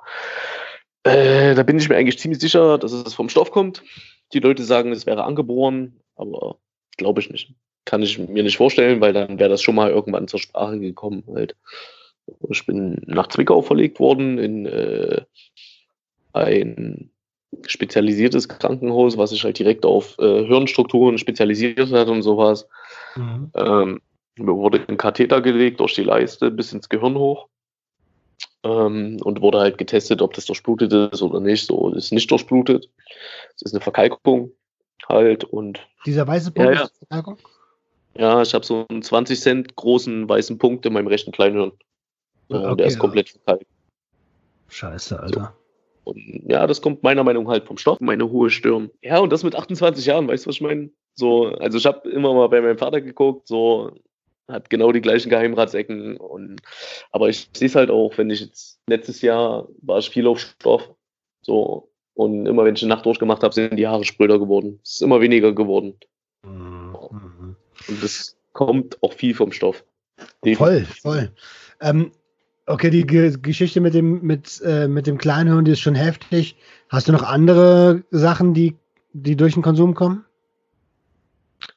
Äh, 1.04 1.56
da 1.56 1.64
bin 1.64 1.78
ich 1.78 1.90
mir 1.90 1.98
eigentlich 1.98 2.20
ziemlich 2.20 2.40
sicher, 2.40 2.78
dass 2.78 2.92
es 2.92 3.14
vom 3.14 3.30
Stoff 3.30 3.52
kommt. 3.52 3.84
Die 4.34 4.40
Leute 4.40 4.64
sagen, 4.64 4.92
es 4.92 5.06
wäre 5.06 5.24
angeboren, 5.24 6.00
aber 6.16 6.58
glaube 6.98 7.22
ich 7.22 7.30
nicht. 7.30 7.54
Kann 7.86 8.04
ich 8.04 8.20
mir 8.20 8.44
nicht 8.44 8.58
vorstellen, 8.58 9.02
weil 9.02 9.14
dann 9.14 9.40
wäre 9.40 9.50
das 9.50 9.64
schon 9.64 9.76
mal 9.76 9.90
irgendwann 9.90 10.28
zur 10.28 10.40
Sprache 10.40 10.80
gekommen. 10.80 11.24
Halt. 11.34 11.56
Ich 12.50 12.66
bin 12.68 13.02
nach 13.08 13.28
Zwickau 13.28 13.64
verlegt 13.64 14.00
worden 14.00 14.38
in 14.38 14.68
äh, 14.68 15.22
ein 16.34 17.10
spezialisiertes 17.66 18.48
Krankenhaus, 18.48 19.18
was 19.18 19.32
sich 19.32 19.44
halt 19.44 19.60
direkt 19.60 19.86
auf 19.86 20.18
äh, 20.20 20.46
Hirnstrukturen 20.46 21.18
spezialisiert 21.18 21.92
hat 21.92 22.08
und 22.08 22.22
sowas. 22.22 22.68
Mhm. 23.16 23.52
Ähm, 23.56 24.02
mir 24.38 24.56
wurde 24.56 24.84
ein 24.88 24.98
Katheter 24.98 25.42
gelegt 25.42 25.80
durch 25.80 25.96
die 25.96 26.04
Leiste 26.04 26.52
bis 26.52 26.74
ins 26.74 26.90
Gehirn 26.90 27.16
hoch 27.16 27.48
ähm, 28.64 29.18
und 29.24 29.42
wurde 29.42 29.60
halt 29.60 29.78
getestet, 29.78 30.22
ob 30.22 30.34
das 30.34 30.46
durchblutet 30.46 30.94
ist 30.94 31.22
oder 31.22 31.40
nicht. 31.40 31.66
So 31.66 31.90
ist 31.94 32.12
nicht 32.12 32.30
durchblutet. 32.32 32.90
Es 33.56 33.64
ist 33.64 33.74
eine 33.74 33.82
Verkalkung 33.82 34.52
halt 35.08 35.44
und. 35.44 35.80
Dieser 36.06 36.28
weiße 36.28 36.52
Punkt 36.52 36.74
ja, 36.74 36.80
ja. 36.80 36.86
ist 36.86 36.98
Verkalkung? 36.98 37.38
Ja, 38.16 38.42
ich 38.42 38.54
habe 38.54 38.66
so 38.66 38.86
einen 38.90 39.02
20 39.02 39.40
Cent 39.40 39.76
großen 39.76 40.28
weißen 40.28 40.58
Punkt 40.58 40.86
in 40.86 40.94
meinem 40.94 41.08
rechten 41.08 41.32
Kleinhirn. 41.32 41.72
Äh, 42.50 42.56
okay, 42.56 42.76
der 42.78 42.86
ist 42.88 43.00
komplett 43.00 43.30
ja. 43.30 43.34
verkalkt. 43.36 43.68
Scheiße, 44.68 45.20
Alter. 45.20 45.54
So. 46.04 46.12
Und 46.12 46.44
ja, 46.48 46.66
das 46.66 46.82
kommt 46.82 47.04
meiner 47.04 47.24
Meinung 47.24 47.44
nach 47.44 47.52
halt 47.52 47.68
vom 47.68 47.78
Stoff, 47.78 48.00
meine 48.00 48.30
hohe 48.30 48.50
Stirn. 48.50 48.90
Ja, 49.02 49.20
und 49.20 49.32
das 49.32 49.44
mit 49.44 49.56
28 49.56 50.06
Jahren, 50.06 50.28
weißt 50.28 50.46
du, 50.46 50.50
was 50.50 50.56
ich 50.56 50.62
meine? 50.62 50.90
So, 51.14 51.48
also 51.48 51.78
ich 51.78 51.86
habe 51.86 52.10
immer 52.10 52.34
mal 52.34 52.48
bei 52.50 52.62
meinem 52.62 52.78
Vater 52.78 53.02
geguckt, 53.02 53.48
so 53.48 53.92
hat 54.52 54.70
genau 54.70 54.92
die 54.92 55.02
gleichen 55.02 55.30
Geheimratsecken. 55.30 56.18
Und, 56.18 56.62
aber 57.12 57.30
ich 57.30 57.50
sehe 57.54 57.68
es 57.68 57.76
halt 57.76 57.90
auch, 57.90 58.18
wenn 58.18 58.30
ich 58.30 58.42
jetzt 58.42 58.80
letztes 58.88 59.22
Jahr 59.22 59.68
war 59.82 60.00
ich 60.00 60.10
viel 60.10 60.28
auf 60.28 60.40
Stoff. 60.40 60.94
So. 61.42 61.90
Und 62.14 62.46
immer 62.46 62.66
wenn 62.66 62.76
ich 62.76 62.84
eine 62.84 62.94
Nacht 62.94 63.06
durchgemacht 63.06 63.44
habe, 63.44 63.54
sind 63.54 63.78
die 63.78 63.88
Haare 63.88 64.04
spröder 64.04 64.38
geworden. 64.38 64.80
Es 64.84 64.96
ist 64.96 65.02
immer 65.02 65.22
weniger 65.22 65.54
geworden. 65.54 65.96
Mhm. 66.44 66.96
Und 67.88 68.04
das 68.04 68.38
kommt 68.54 69.02
auch 69.02 69.14
viel 69.14 69.34
vom 69.34 69.52
Stoff. 69.52 69.84
Voll, 70.56 70.86
voll. 70.86 71.32
Ähm, 71.80 72.12
okay, 72.66 72.90
die 72.90 73.06
G 73.06 73.32
Geschichte 73.42 73.82
mit 73.82 73.94
dem, 73.94 74.22
mit, 74.22 74.62
äh, 74.64 74.88
mit 74.88 75.08
dem 75.08 75.18
Kleinhirn, 75.18 75.66
die 75.66 75.72
ist 75.72 75.80
schon 75.80 75.96
heftig. 75.96 76.56
Hast 76.90 77.08
du 77.08 77.12
noch 77.12 77.24
andere 77.24 78.04
Sachen, 78.12 78.54
die, 78.54 78.76
die 79.14 79.36
durch 79.36 79.54
den 79.54 79.64
Konsum 79.64 79.96
kommen? 79.96 80.26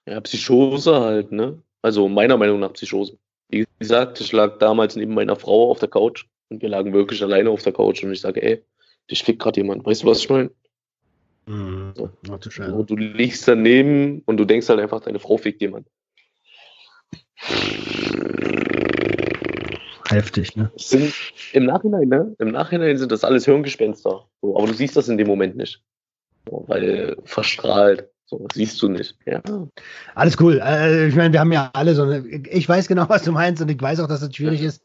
Ja, 0.07 0.21
Psychose 0.21 1.01
halt, 1.01 1.33
ne? 1.33 1.63
Also 1.85 2.09
meiner 2.09 2.39
Meinung 2.39 2.61
nach 2.61 2.73
Psychosen. 2.73 3.19
Wie 3.51 3.67
gesagt, 3.79 4.19
ich 4.19 4.33
lag 4.33 4.57
damals 4.59 4.97
neben 4.97 5.13
meiner 5.13 5.37
Frau 5.37 5.71
auf 5.71 5.81
der 5.81 5.91
Couch 5.91 6.25
und 6.49 6.63
wir 6.63 6.71
lagen 6.71 6.95
wirklich 6.95 7.23
alleine 7.23 7.51
auf 7.51 7.63
der 7.63 7.75
Couch 7.75 8.03
und 8.03 8.11
ich 8.11 8.23
sage, 8.23 8.43
ey, 8.43 8.65
dich 9.11 9.23
fickt 9.23 9.43
gerade 9.43 9.61
jemand. 9.61 9.85
Weißt 9.85 10.03
du, 10.03 10.07
was 10.07 10.21
ich 10.21 10.31
meine? 10.31 10.51
Mhm. 11.45 11.93
So. 11.95 12.09
Und 12.73 12.89
du 12.89 12.97
liegst 12.97 13.47
daneben 13.47 14.23
und 14.25 14.39
du 14.39 14.47
denkst 14.47 14.67
halt 14.71 14.81
einfach, 14.81 15.03
deine 15.03 15.19
Frau 15.19 15.37
fickt 15.37 15.61
jemand. 15.61 15.87
Heftig, 20.09 20.57
ne? 20.57 20.73
Sind, 20.77 21.13
Im 21.53 21.67
Nachhinein, 21.67 22.09
ne? 22.09 22.35
Im 22.39 22.53
Nachhinein 22.53 22.97
sind 22.97 23.13
das 23.13 23.25
alles 23.25 23.45
Hirngespenster. 23.45 24.27
So, 24.41 24.57
aber 24.57 24.69
du 24.69 24.73
siehst 24.73 24.97
das 24.97 25.11
in 25.11 25.19
dem 25.19 25.27
Moment 25.27 25.55
nicht. 25.57 25.83
So, 26.49 26.65
weil 26.67 27.19
verstrahlt. 27.25 28.09
So, 28.27 28.47
siehst 28.53 28.81
du 28.83 28.89
nicht. 28.89 29.17
Ja. 29.27 29.43
Alles 30.15 30.41
cool. 30.41 30.61
Äh, 30.65 31.09
ich 31.09 31.15
meine, 31.15 31.33
wir 31.33 31.41
haben 31.41 31.53
ja 31.53 31.71
alle 31.75 31.95
so 31.95 32.03
eine, 32.03 32.27
ich 32.27 32.69
weiß 32.69 32.89
genau, 32.89 33.07
was 33.09 33.23
du 33.23 33.33
meinst 33.33 33.61
und 33.63 33.71
ich 33.71 33.81
weiß 33.81 34.01
auch, 34.01 34.09
dass 34.09 34.21
das 34.21 34.35
schwierig 34.35 34.61
ja. 34.61 34.69
ist. 34.69 34.83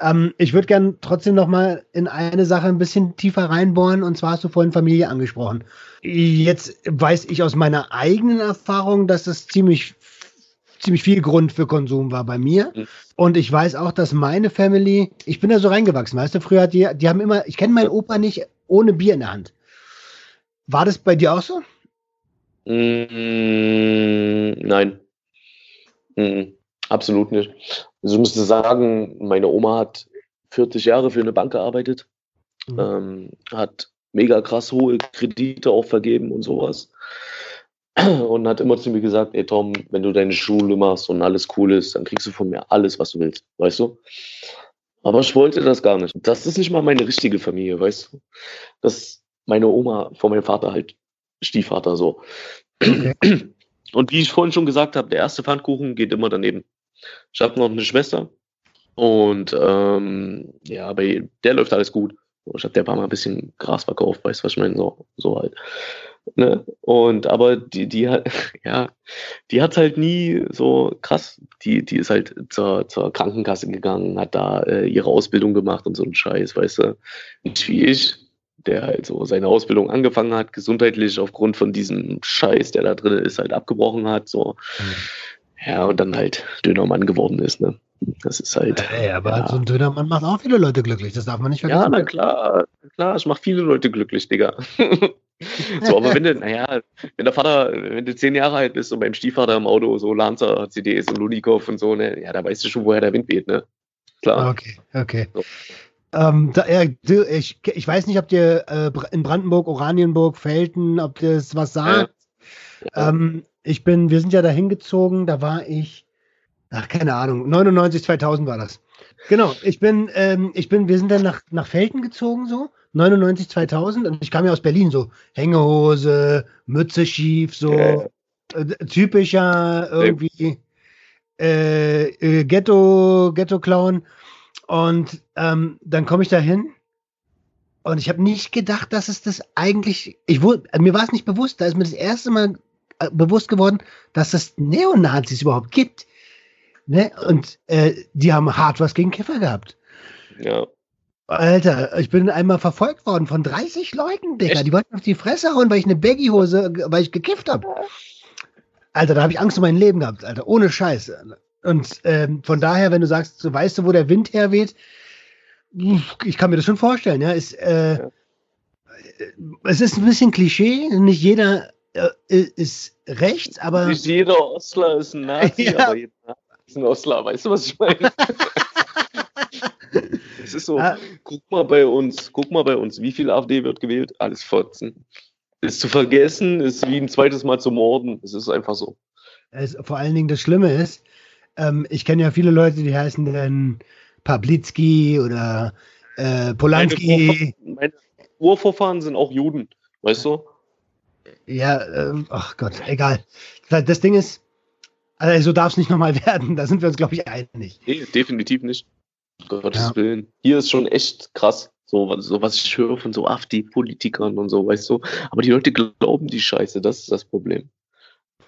Ähm, 0.00 0.34
ich 0.38 0.52
würde 0.52 0.66
gern 0.66 0.96
trotzdem 1.00 1.34
noch 1.34 1.46
mal 1.46 1.84
in 1.92 2.08
eine 2.08 2.46
Sache 2.46 2.66
ein 2.66 2.78
bisschen 2.78 3.16
tiefer 3.16 3.44
reinbohren 3.44 4.02
und 4.02 4.16
zwar 4.16 4.32
hast 4.32 4.44
du 4.44 4.48
vorhin 4.48 4.72
Familie 4.72 5.08
angesprochen. 5.08 5.64
Jetzt 6.02 6.78
weiß 6.86 7.26
ich 7.26 7.42
aus 7.42 7.54
meiner 7.54 7.92
eigenen 7.92 8.40
Erfahrung, 8.40 9.06
dass 9.06 9.24
das 9.24 9.46
ziemlich 9.46 9.94
ziemlich 10.80 11.02
viel 11.02 11.20
Grund 11.20 11.52
für 11.52 11.66
Konsum 11.66 12.10
war 12.10 12.24
bei 12.24 12.38
mir. 12.38 12.72
Mhm. 12.74 12.86
Und 13.14 13.36
ich 13.36 13.52
weiß 13.52 13.74
auch, 13.74 13.92
dass 13.92 14.12
meine 14.12 14.50
Family, 14.50 15.12
ich 15.26 15.38
bin 15.38 15.50
da 15.50 15.58
so 15.58 15.68
reingewachsen, 15.68 16.18
weißt 16.18 16.34
du, 16.34 16.40
früher 16.40 16.62
hat 16.62 16.72
die, 16.72 16.88
die 16.94 17.08
haben 17.08 17.20
immer, 17.20 17.46
ich 17.46 17.56
kenne 17.56 17.74
meinen 17.74 17.90
Opa 17.90 18.18
nicht 18.18 18.46
ohne 18.66 18.94
Bier 18.94 19.14
in 19.14 19.20
der 19.20 19.32
Hand. 19.32 19.52
War 20.66 20.84
das 20.84 20.98
bei 20.98 21.16
dir 21.16 21.34
auch 21.34 21.42
so? 21.42 21.60
Mm, 22.64 24.52
nein. 24.66 25.00
Mm, 26.16 26.52
absolut 26.88 27.32
nicht. 27.32 27.50
Also 28.02 28.16
ich 28.16 28.20
müsste 28.20 28.44
sagen, 28.44 29.16
meine 29.20 29.48
Oma 29.48 29.78
hat 29.78 30.06
40 30.50 30.84
Jahre 30.84 31.10
für 31.10 31.20
eine 31.20 31.32
Bank 31.32 31.52
gearbeitet, 31.52 32.06
mhm. 32.68 32.78
ähm, 32.78 33.30
hat 33.52 33.88
mega 34.12 34.40
krass 34.40 34.72
hohe 34.72 34.98
Kredite 34.98 35.70
auch 35.70 35.84
vergeben 35.84 36.32
und 36.32 36.42
sowas. 36.42 36.90
Und 37.96 38.46
hat 38.46 38.60
immer 38.60 38.78
zu 38.78 38.88
mir 38.90 39.00
gesagt, 39.00 39.34
ey 39.34 39.44
Tom, 39.44 39.72
wenn 39.90 40.02
du 40.02 40.12
deine 40.12 40.32
Schule 40.32 40.76
machst 40.76 41.10
und 41.10 41.22
alles 41.22 41.48
cool 41.56 41.72
ist, 41.72 41.94
dann 41.94 42.04
kriegst 42.04 42.26
du 42.26 42.30
von 42.30 42.48
mir 42.48 42.70
alles, 42.70 42.98
was 42.98 43.12
du 43.12 43.18
willst, 43.18 43.44
weißt 43.58 43.80
du? 43.80 43.98
Aber 45.02 45.20
ich 45.20 45.34
wollte 45.34 45.60
das 45.60 45.82
gar 45.82 45.98
nicht. 45.98 46.14
Das 46.14 46.46
ist 46.46 46.56
nicht 46.56 46.70
mal 46.70 46.82
meine 46.82 47.06
richtige 47.06 47.38
Familie, 47.38 47.80
weißt 47.80 48.12
du? 48.12 48.20
Das 48.80 49.22
meine 49.46 49.66
Oma 49.66 50.10
von 50.14 50.30
meinem 50.30 50.42
Vater 50.42 50.72
halt 50.72 50.94
Stiefvater 51.42 51.96
so. 51.96 52.22
Okay. 52.82 53.14
Und 53.92 54.12
wie 54.12 54.20
ich 54.20 54.30
vorhin 54.30 54.52
schon 54.52 54.66
gesagt 54.66 54.96
habe, 54.96 55.08
der 55.08 55.18
erste 55.18 55.42
Pfannkuchen 55.42 55.94
geht 55.94 56.12
immer 56.12 56.28
daneben. 56.28 56.64
Ich 57.32 57.40
habe 57.40 57.58
noch 57.58 57.70
eine 57.70 57.82
Schwester 57.82 58.30
und 58.94 59.56
ähm, 59.58 60.52
ja, 60.66 60.92
bei 60.92 61.28
der 61.42 61.54
läuft 61.54 61.72
alles 61.72 61.90
gut. 61.92 62.14
Ich 62.56 62.64
habe 62.64 62.74
der 62.74 62.84
paar 62.84 62.96
Mal 62.96 63.04
ein 63.04 63.08
bisschen 63.08 63.52
Gras 63.58 63.84
verkauft, 63.84 64.24
weißt 64.24 64.40
du, 64.40 64.44
was 64.44 64.52
ich 64.52 64.58
meine? 64.58 64.76
So, 64.76 65.06
so 65.16 65.38
halt. 65.38 65.54
Ne? 66.36 66.64
Und 66.80 67.26
aber 67.26 67.56
die, 67.56 67.88
die 67.88 68.08
hat, 68.08 68.28
ja, 68.64 68.90
die 69.50 69.62
hat 69.62 69.76
halt 69.76 69.96
nie 69.96 70.44
so 70.50 70.96
krass, 71.02 71.40
die, 71.64 71.84
die 71.84 71.96
ist 71.96 72.10
halt 72.10 72.34
zur, 72.50 72.88
zur 72.88 73.12
Krankenkasse 73.12 73.68
gegangen, 73.68 74.18
hat 74.18 74.34
da 74.34 74.60
äh, 74.64 74.86
ihre 74.86 75.08
Ausbildung 75.08 75.54
gemacht 75.54 75.86
und 75.86 75.96
so 75.96 76.04
ein 76.04 76.14
Scheiß, 76.14 76.56
weißt 76.56 76.78
du. 76.78 76.98
Nicht 77.42 77.68
wie 77.68 77.84
ich, 77.84 78.16
der 78.66 78.82
halt 78.82 79.06
so 79.06 79.24
seine 79.24 79.48
Ausbildung 79.48 79.90
angefangen 79.90 80.34
hat, 80.34 80.52
gesundheitlich 80.52 81.18
aufgrund 81.18 81.56
von 81.56 81.72
diesem 81.72 82.18
Scheiß, 82.22 82.72
der 82.72 82.82
da 82.82 82.94
drin 82.94 83.18
ist, 83.18 83.38
halt 83.38 83.52
abgebrochen 83.52 84.08
hat, 84.08 84.28
so. 84.28 84.56
Mhm. 84.78 84.94
Ja, 85.66 85.84
und 85.84 86.00
dann 86.00 86.16
halt 86.16 86.44
Dönermann 86.64 87.04
geworden 87.04 87.38
ist, 87.38 87.60
ne? 87.60 87.78
Das 88.22 88.40
ist 88.40 88.56
halt. 88.56 88.82
Ey, 88.98 89.10
aber 89.10 89.30
ja. 89.30 89.48
so 89.48 89.56
ein 89.56 89.66
Dönermann 89.66 90.08
macht 90.08 90.24
auch 90.24 90.40
viele 90.40 90.56
Leute 90.56 90.82
glücklich, 90.82 91.12
das 91.12 91.26
darf 91.26 91.38
man 91.38 91.50
nicht 91.50 91.60
vergessen. 91.60 91.82
Ja, 91.82 91.88
na 91.90 92.02
klar, 92.02 92.64
klar, 92.94 93.14
es 93.14 93.26
macht 93.26 93.42
viele 93.42 93.60
Leute 93.60 93.90
glücklich, 93.90 94.26
Digga. 94.28 94.56
so, 95.82 95.98
aber 95.98 96.14
wenn 96.14 96.24
du, 96.24 96.34
naja, 96.34 96.80
wenn 97.16 97.24
der 97.24 97.34
Vater, 97.34 97.72
wenn 97.72 98.06
du 98.06 98.14
zehn 98.14 98.34
Jahre 98.34 98.56
alt 98.56 98.72
bist 98.72 98.90
und 98.92 99.00
beim 99.00 99.12
Stiefvater 99.12 99.54
im 99.54 99.66
Auto 99.66 99.98
so 99.98 100.14
Lancer, 100.14 100.70
CDs 100.70 101.08
und 101.08 101.18
Lunikov 101.18 101.68
und 101.68 101.78
so, 101.78 101.94
ne, 101.94 102.22
ja, 102.22 102.32
da 102.32 102.42
weißt 102.42 102.64
du 102.64 102.68
schon, 102.68 102.86
woher 102.86 103.02
der 103.02 103.12
Wind 103.12 103.30
weht, 103.30 103.46
ne? 103.46 103.64
Klar. 104.22 104.50
Okay, 104.50 104.78
okay. 104.94 105.28
So. 105.34 105.42
Ähm, 106.12 106.52
da, 106.52 106.66
ja, 106.66 106.82
ich, 106.82 107.60
ich 107.64 107.86
weiß 107.86 108.06
nicht, 108.06 108.18
ob 108.18 108.28
dir 108.28 108.64
äh, 108.68 108.90
in 109.12 109.22
Brandenburg, 109.22 109.68
Oranienburg, 109.68 110.36
Felten, 110.36 110.98
ob 110.98 111.18
das 111.20 111.54
was 111.54 111.72
sagt. 111.72 112.14
Ja. 112.94 113.08
Ähm, 113.08 113.44
ich 113.62 113.84
bin, 113.84 114.10
wir 114.10 114.20
sind 114.20 114.32
ja 114.32 114.42
da 114.42 114.48
hingezogen, 114.48 115.26
da 115.26 115.40
war 115.40 115.66
ich, 115.68 116.06
ach, 116.70 116.88
keine 116.88 117.14
Ahnung, 117.14 117.48
99, 117.48 118.02
2000 118.02 118.48
war 118.48 118.58
das. 118.58 118.80
Genau, 119.28 119.54
ich 119.62 119.78
bin, 119.80 120.10
ähm, 120.14 120.50
ich 120.54 120.68
bin, 120.68 120.88
wir 120.88 120.98
sind 120.98 121.10
dann 121.10 121.22
nach, 121.22 121.42
nach 121.50 121.66
Felten 121.66 122.02
gezogen, 122.02 122.46
so, 122.46 122.70
99, 122.92 123.48
2000, 123.48 124.06
und 124.06 124.22
ich 124.22 124.30
kam 124.30 124.44
ja 124.46 124.52
aus 124.52 124.62
Berlin, 124.62 124.90
so, 124.90 125.10
Hängehose, 125.34 126.46
Mütze 126.66 127.06
schief, 127.06 127.54
so, 127.54 127.72
äh, 127.72 128.08
typischer 128.86 129.88
irgendwie, 129.92 130.58
äh, 131.40 132.08
äh, 132.08 132.44
Ghetto, 132.44 133.32
Ghetto-Clown. 133.34 134.02
Und 134.70 135.20
ähm, 135.34 135.80
dann 135.82 136.06
komme 136.06 136.22
ich 136.22 136.28
da 136.28 136.38
hin 136.38 136.70
und 137.82 137.98
ich 137.98 138.08
habe 138.08 138.22
nicht 138.22 138.52
gedacht, 138.52 138.92
dass 138.92 139.08
es 139.08 139.20
das 139.20 139.42
eigentlich. 139.56 140.16
Ich 140.26 140.42
wurde, 140.42 140.62
mir 140.78 140.94
war 140.94 141.02
es 141.02 141.10
nicht 141.10 141.24
bewusst. 141.24 141.60
Da 141.60 141.66
ist 141.66 141.76
mir 141.76 141.82
das 141.82 141.92
erste 141.92 142.30
Mal 142.30 142.56
äh, 143.00 143.08
bewusst 143.10 143.48
geworden, 143.48 143.78
dass 144.12 144.32
es 144.32 144.52
Neonazis 144.58 145.42
überhaupt 145.42 145.72
gibt. 145.72 146.06
Ne? 146.86 147.10
Und 147.26 147.58
äh, 147.66 147.94
die 148.12 148.32
haben 148.32 148.56
hart 148.56 148.78
was 148.78 148.94
gegen 148.94 149.10
Kiffer 149.10 149.40
gehabt. 149.40 149.76
Ja. 150.38 150.68
Alter, 151.26 151.98
ich 151.98 152.10
bin 152.10 152.30
einmal 152.30 152.60
verfolgt 152.60 153.06
worden 153.06 153.26
von 153.26 153.42
30 153.42 153.92
Leuten, 153.96 154.38
Digga. 154.38 154.52
Echt? 154.52 154.66
Die 154.68 154.72
wollten 154.72 154.94
auf 154.94 155.00
die 155.00 155.16
Fresse 155.16 155.52
hauen, 155.52 155.68
weil 155.68 155.78
ich 155.78 155.84
eine 155.84 155.96
Baggy-Hose, 155.96 156.74
weil 156.86 157.02
ich 157.02 157.10
gekifft 157.10 157.48
habe. 157.48 157.66
Alter, 158.92 159.14
da 159.14 159.22
habe 159.22 159.32
ich 159.32 159.40
Angst 159.40 159.58
um 159.58 159.62
mein 159.62 159.76
Leben 159.76 159.98
gehabt, 159.98 160.24
Alter. 160.24 160.46
Ohne 160.46 160.70
Scheiße. 160.70 161.38
Und 161.62 162.00
ähm, 162.04 162.42
von 162.42 162.60
daher, 162.60 162.90
wenn 162.90 163.00
du 163.00 163.06
sagst, 163.06 163.38
so 163.38 163.52
weißt 163.52 163.78
du, 163.78 163.84
wo 163.84 163.92
der 163.92 164.08
Wind 164.08 164.32
herweht, 164.32 164.74
ich 166.24 166.38
kann 166.38 166.50
mir 166.50 166.56
das 166.56 166.64
schon 166.64 166.76
vorstellen, 166.76 167.20
ja. 167.20 167.32
Ist, 167.32 167.52
äh, 167.54 167.98
ja. 167.98 168.10
Es 169.64 169.80
ist 169.80 169.98
ein 169.98 170.04
bisschen 170.04 170.30
Klischee, 170.30 170.88
nicht 170.88 171.22
jeder 171.22 171.70
äh, 171.92 172.08
ist 172.28 172.96
rechts, 173.06 173.58
aber. 173.58 173.86
Nicht 173.86 174.06
jeder 174.06 174.38
Ostler 174.38 174.98
ist 174.98 175.14
ein 175.14 175.22
Nazi, 175.22 175.62
ja. 175.70 175.86
aber 175.86 175.96
jeder 175.96 176.36
ist 176.66 176.76
ein 176.76 176.84
Ostler, 176.84 177.24
weißt 177.24 177.46
du, 177.46 177.50
was 177.50 177.66
ich 177.66 177.78
meine? 177.78 178.12
Es 180.42 180.54
ist 180.54 180.66
so, 180.66 180.78
ah. 180.78 180.98
guck 181.22 181.48
mal 181.50 181.62
bei 181.62 181.86
uns, 181.86 182.32
guck 182.32 182.50
mal 182.50 182.64
bei 182.64 182.76
uns, 182.76 183.00
wie 183.00 183.12
viel 183.12 183.30
AfD 183.30 183.62
wird 183.62 183.78
gewählt? 183.78 184.12
Alles 184.20 184.42
Fotzen. 184.42 185.04
Ist 185.60 185.80
zu 185.80 185.88
vergessen, 185.88 186.60
ist 186.60 186.88
wie 186.88 186.96
ein 186.96 187.08
zweites 187.08 187.44
Mal 187.44 187.60
zu 187.60 187.70
morden. 187.70 188.20
Es 188.24 188.34
ist 188.34 188.48
einfach 188.48 188.74
so. 188.74 188.96
Es, 189.52 189.76
vor 189.82 189.96
allen 189.96 190.14
Dingen 190.14 190.26
das 190.26 190.40
Schlimme 190.40 190.72
ist, 190.72 191.04
ähm, 191.60 191.86
ich 191.90 192.04
kenne 192.04 192.22
ja 192.22 192.30
viele 192.30 192.50
Leute, 192.50 192.82
die 192.82 192.96
heißen 192.96 193.24
dann 193.32 193.78
Pablitzki 194.24 195.20
oder 195.20 195.74
äh, 196.16 196.54
Polanski. 196.54 197.54
Meine, 197.62 197.76
meine 197.76 197.92
Urvorfahren 198.38 199.00
sind 199.00 199.16
auch 199.16 199.30
Juden, 199.30 199.68
weißt 200.02 200.24
du? 200.24 200.42
Ja, 201.46 201.78
äh, 201.78 202.24
ach 202.30 202.56
Gott, 202.56 202.80
egal. 202.86 203.24
Das 203.68 204.00
Ding 204.00 204.14
ist, 204.14 204.42
also 205.16 205.50
so 205.50 205.52
darf 205.52 205.72
es 205.72 205.76
nicht 205.76 205.90
nochmal 205.90 206.14
werden. 206.26 206.56
Da 206.56 206.66
sind 206.66 206.80
wir 206.80 206.88
uns, 206.88 206.96
glaube 206.96 207.14
ich, 207.14 207.28
einig. 207.28 207.80
Nee, 207.86 208.06
definitiv 208.14 208.62
nicht. 208.62 208.86
Gottes 209.48 209.88
ja. 209.88 209.96
Willen. 209.96 210.26
Hier 210.42 210.58
ist 210.58 210.70
schon 210.70 210.86
echt 210.86 211.34
krass. 211.34 211.70
So, 211.86 212.20
so 212.20 212.40
was 212.40 212.54
ich 212.54 212.78
höre 212.78 212.98
von 212.98 213.12
so 213.12 213.26
AfD-Politikern 213.26 214.38
und 214.38 214.48
so, 214.48 214.66
weißt 214.66 214.88
du. 214.90 215.00
Aber 215.30 215.42
die 215.42 215.50
Leute 215.50 215.72
glauben 215.72 216.28
die 216.28 216.40
Scheiße, 216.40 216.80
das 216.80 217.00
ist 217.00 217.10
das 217.10 217.24
Problem. 217.24 217.68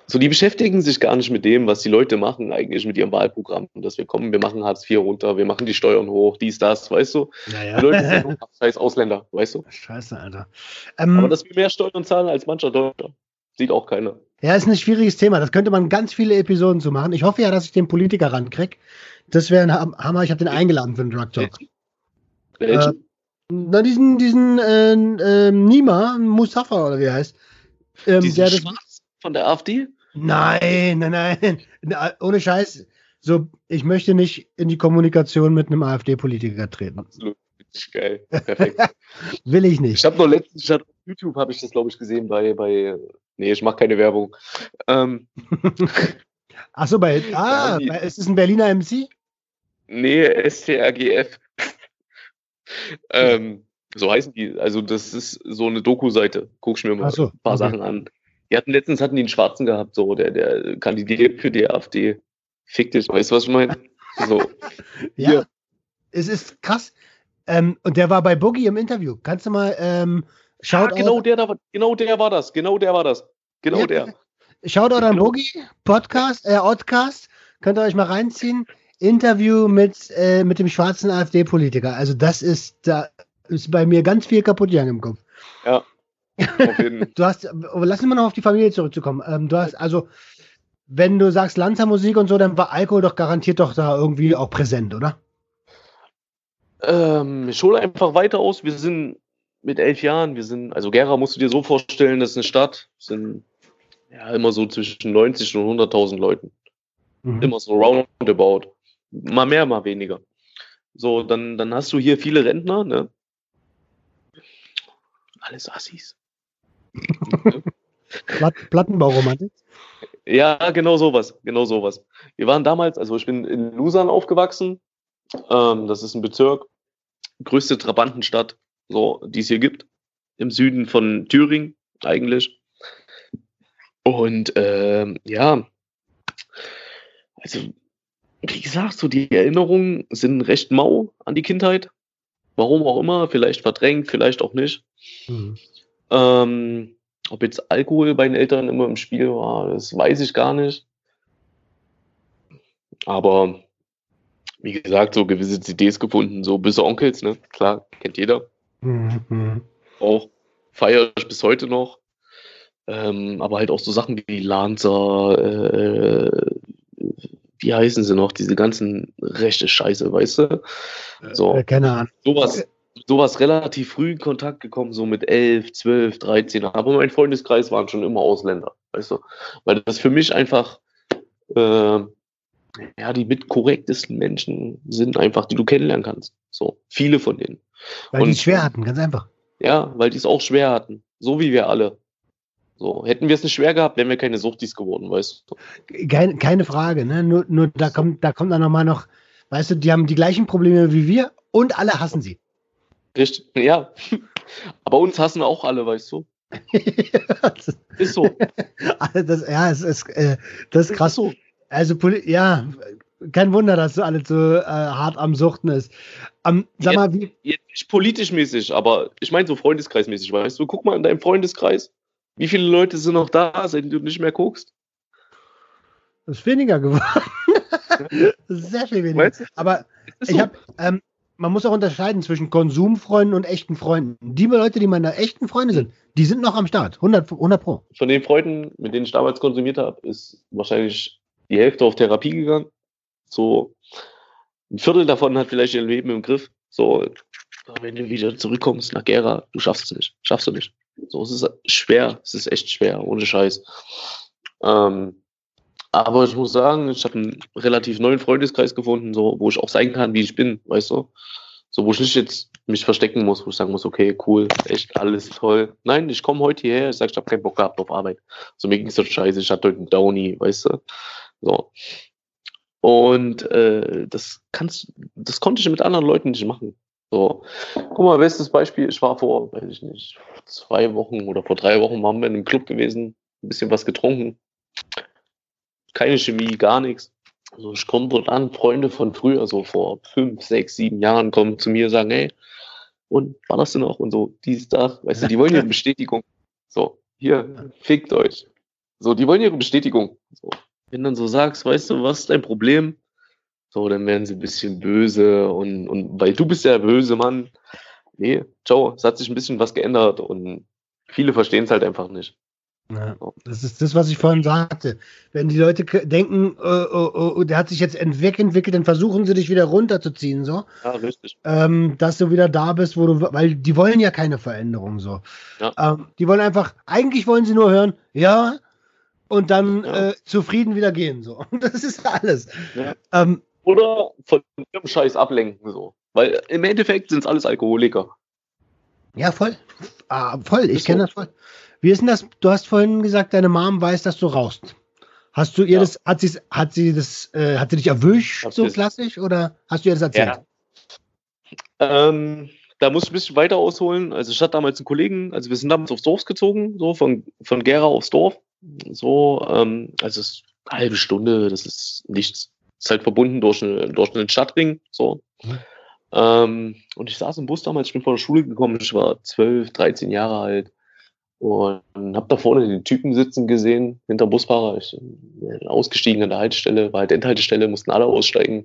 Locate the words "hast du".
111.72-111.98, 345.32-345.64, 349.68-349.88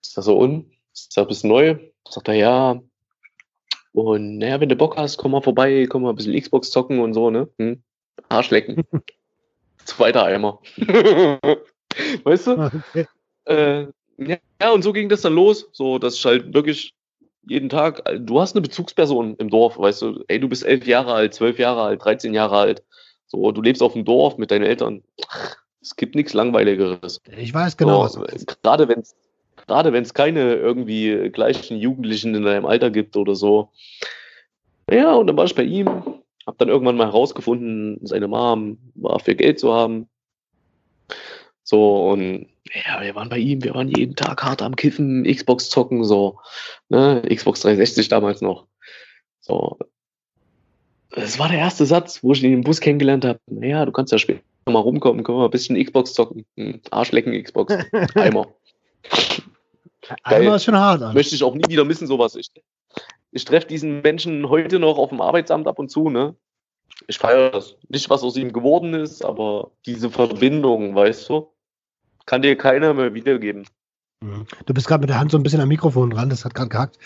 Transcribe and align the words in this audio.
Ist 0.00 0.16
das 0.16 0.26
so 0.26 0.38
un? 0.38 0.70
Ist 0.94 1.16
das 1.16 1.24
ein 1.24 1.28
bisschen 1.28 1.50
neu? 1.50 1.76
Sagt 2.08 2.28
er, 2.28 2.34
ja. 2.34 2.80
Und 3.92 4.38
naja, 4.38 4.60
wenn 4.60 4.68
du 4.68 4.76
Bock 4.76 4.96
hast, 4.96 5.16
komm 5.16 5.32
mal 5.32 5.42
vorbei, 5.42 5.86
komm 5.88 6.02
mal 6.02 6.10
ein 6.10 6.16
bisschen 6.16 6.40
Xbox 6.40 6.70
zocken 6.70 7.00
und 7.00 7.12
so, 7.12 7.30
ne? 7.30 7.48
Hm? 7.58 7.82
Arschlecken. 8.28 8.84
Zweiter 9.84 10.22
Eimer. 10.22 10.60
weißt 12.22 12.46
du? 12.46 12.52
Okay. 12.52 13.06
Äh, 13.46 13.86
ja, 14.18 14.70
und 14.72 14.82
so 14.82 14.92
ging 14.92 15.08
das 15.08 15.22
dann 15.22 15.34
los, 15.34 15.68
so 15.72 15.98
dass 15.98 16.14
ich 16.14 16.24
halt 16.24 16.54
wirklich 16.54 16.94
jeden 17.46 17.68
Tag, 17.68 18.02
du 18.20 18.40
hast 18.40 18.54
eine 18.54 18.62
Bezugsperson 18.62 19.36
im 19.36 19.50
Dorf, 19.50 19.78
weißt 19.78 20.02
du, 20.02 20.24
ey, 20.28 20.38
du 20.38 20.48
bist 20.48 20.64
elf 20.64 20.86
Jahre 20.86 21.14
alt, 21.14 21.34
zwölf 21.34 21.58
Jahre 21.58 21.82
alt, 21.82 22.04
13 22.04 22.34
Jahre 22.34 22.56
alt, 22.56 22.82
so, 23.26 23.50
du 23.50 23.62
lebst 23.62 23.82
auf 23.82 23.94
dem 23.94 24.04
Dorf 24.04 24.36
mit 24.36 24.50
deinen 24.50 24.64
Eltern. 24.64 25.02
Es 25.80 25.96
gibt 25.96 26.14
nichts 26.14 26.34
Langweiligeres. 26.34 27.20
Ich 27.36 27.52
weiß 27.52 27.76
genau. 27.76 28.06
So, 28.06 28.24
gerade 28.62 28.88
wenn 28.88 29.00
es 29.00 29.16
gerade 29.66 29.92
wenn 29.92 30.02
es 30.02 30.14
keine 30.14 30.54
irgendwie 30.54 31.30
gleichen 31.30 31.78
Jugendlichen 31.78 32.34
in 32.34 32.44
deinem 32.44 32.66
Alter 32.66 32.90
gibt 32.90 33.16
oder 33.16 33.34
so. 33.34 33.70
Ja, 34.90 35.14
und 35.14 35.26
dann 35.26 35.36
war 35.36 35.44
ich 35.44 35.54
bei 35.54 35.62
ihm, 35.62 35.88
hab 36.46 36.58
dann 36.58 36.68
irgendwann 36.68 36.96
mal 36.96 37.06
herausgefunden, 37.06 37.98
seine 38.02 38.28
Mom 38.28 38.78
war 38.94 39.18
für 39.20 39.34
Geld 39.34 39.58
zu 39.58 39.72
haben. 39.72 40.08
So, 41.62 42.10
und 42.10 42.48
ja, 42.74 43.02
wir 43.02 43.14
waren 43.14 43.28
bei 43.28 43.38
ihm, 43.38 43.62
wir 43.62 43.74
waren 43.74 43.88
jeden 43.88 44.16
Tag 44.16 44.42
hart 44.42 44.62
am 44.62 44.76
Kiffen, 44.76 45.24
Xbox 45.24 45.68
zocken, 45.68 46.04
so, 46.04 46.38
ne, 46.88 47.22
Xbox 47.28 47.60
360 47.60 48.08
damals 48.08 48.40
noch. 48.40 48.66
So. 49.40 49.78
Das 51.10 51.38
war 51.38 51.48
der 51.48 51.58
erste 51.58 51.84
Satz, 51.84 52.22
wo 52.22 52.32
ich 52.32 52.42
ihn 52.42 52.52
im 52.52 52.62
Bus 52.62 52.80
kennengelernt 52.80 53.24
habe. 53.24 53.38
Naja, 53.46 53.84
du 53.84 53.92
kannst 53.92 54.12
ja 54.12 54.18
später 54.18 54.42
mal 54.66 54.78
rumkommen, 54.78 55.24
können 55.24 55.38
wir 55.38 55.44
ein 55.44 55.50
bisschen 55.50 55.82
Xbox 55.82 56.14
zocken. 56.14 56.46
Hm, 56.56 56.80
Arschlecken 56.90 57.40
Xbox. 57.42 57.74
Eimer. 58.14 58.46
Eimer 60.22 60.56
ist 60.56 60.64
schon 60.64 60.76
hart. 60.76 61.02
Alter. 61.02 61.14
Möchte 61.14 61.34
ich 61.34 61.42
auch 61.42 61.54
nie 61.54 61.68
wieder 61.68 61.84
missen, 61.84 62.06
sowas. 62.06 62.34
Ich, 62.36 62.50
ich 63.30 63.44
treffe 63.44 63.66
diesen 63.66 64.00
Menschen 64.00 64.48
heute 64.48 64.78
noch 64.78 64.96
auf 64.96 65.10
dem 65.10 65.20
Arbeitsamt 65.20 65.66
ab 65.66 65.78
und 65.78 65.90
zu, 65.90 66.08
ne? 66.08 66.34
Ich 67.08 67.18
feiere 67.18 67.50
das. 67.50 67.76
Nicht, 67.88 68.08
was 68.08 68.22
aus 68.22 68.36
ihm 68.36 68.52
geworden 68.52 68.94
ist, 68.94 69.24
aber 69.24 69.72
diese 69.86 70.10
Verbindung, 70.10 70.94
weißt 70.94 71.28
du, 71.28 71.52
kann 72.26 72.42
dir 72.42 72.56
keiner 72.56 72.94
mehr 72.94 73.14
wiedergeben. 73.14 73.66
Mhm. 74.20 74.46
Du 74.66 74.74
bist 74.74 74.86
gerade 74.86 75.00
mit 75.02 75.10
der 75.10 75.18
Hand 75.18 75.30
so 75.30 75.38
ein 75.38 75.42
bisschen 75.42 75.60
am 75.60 75.68
Mikrofon 75.68 76.10
dran, 76.10 76.30
das 76.30 76.44
hat 76.44 76.54
gerade 76.54 76.68
gehackt. 76.68 76.98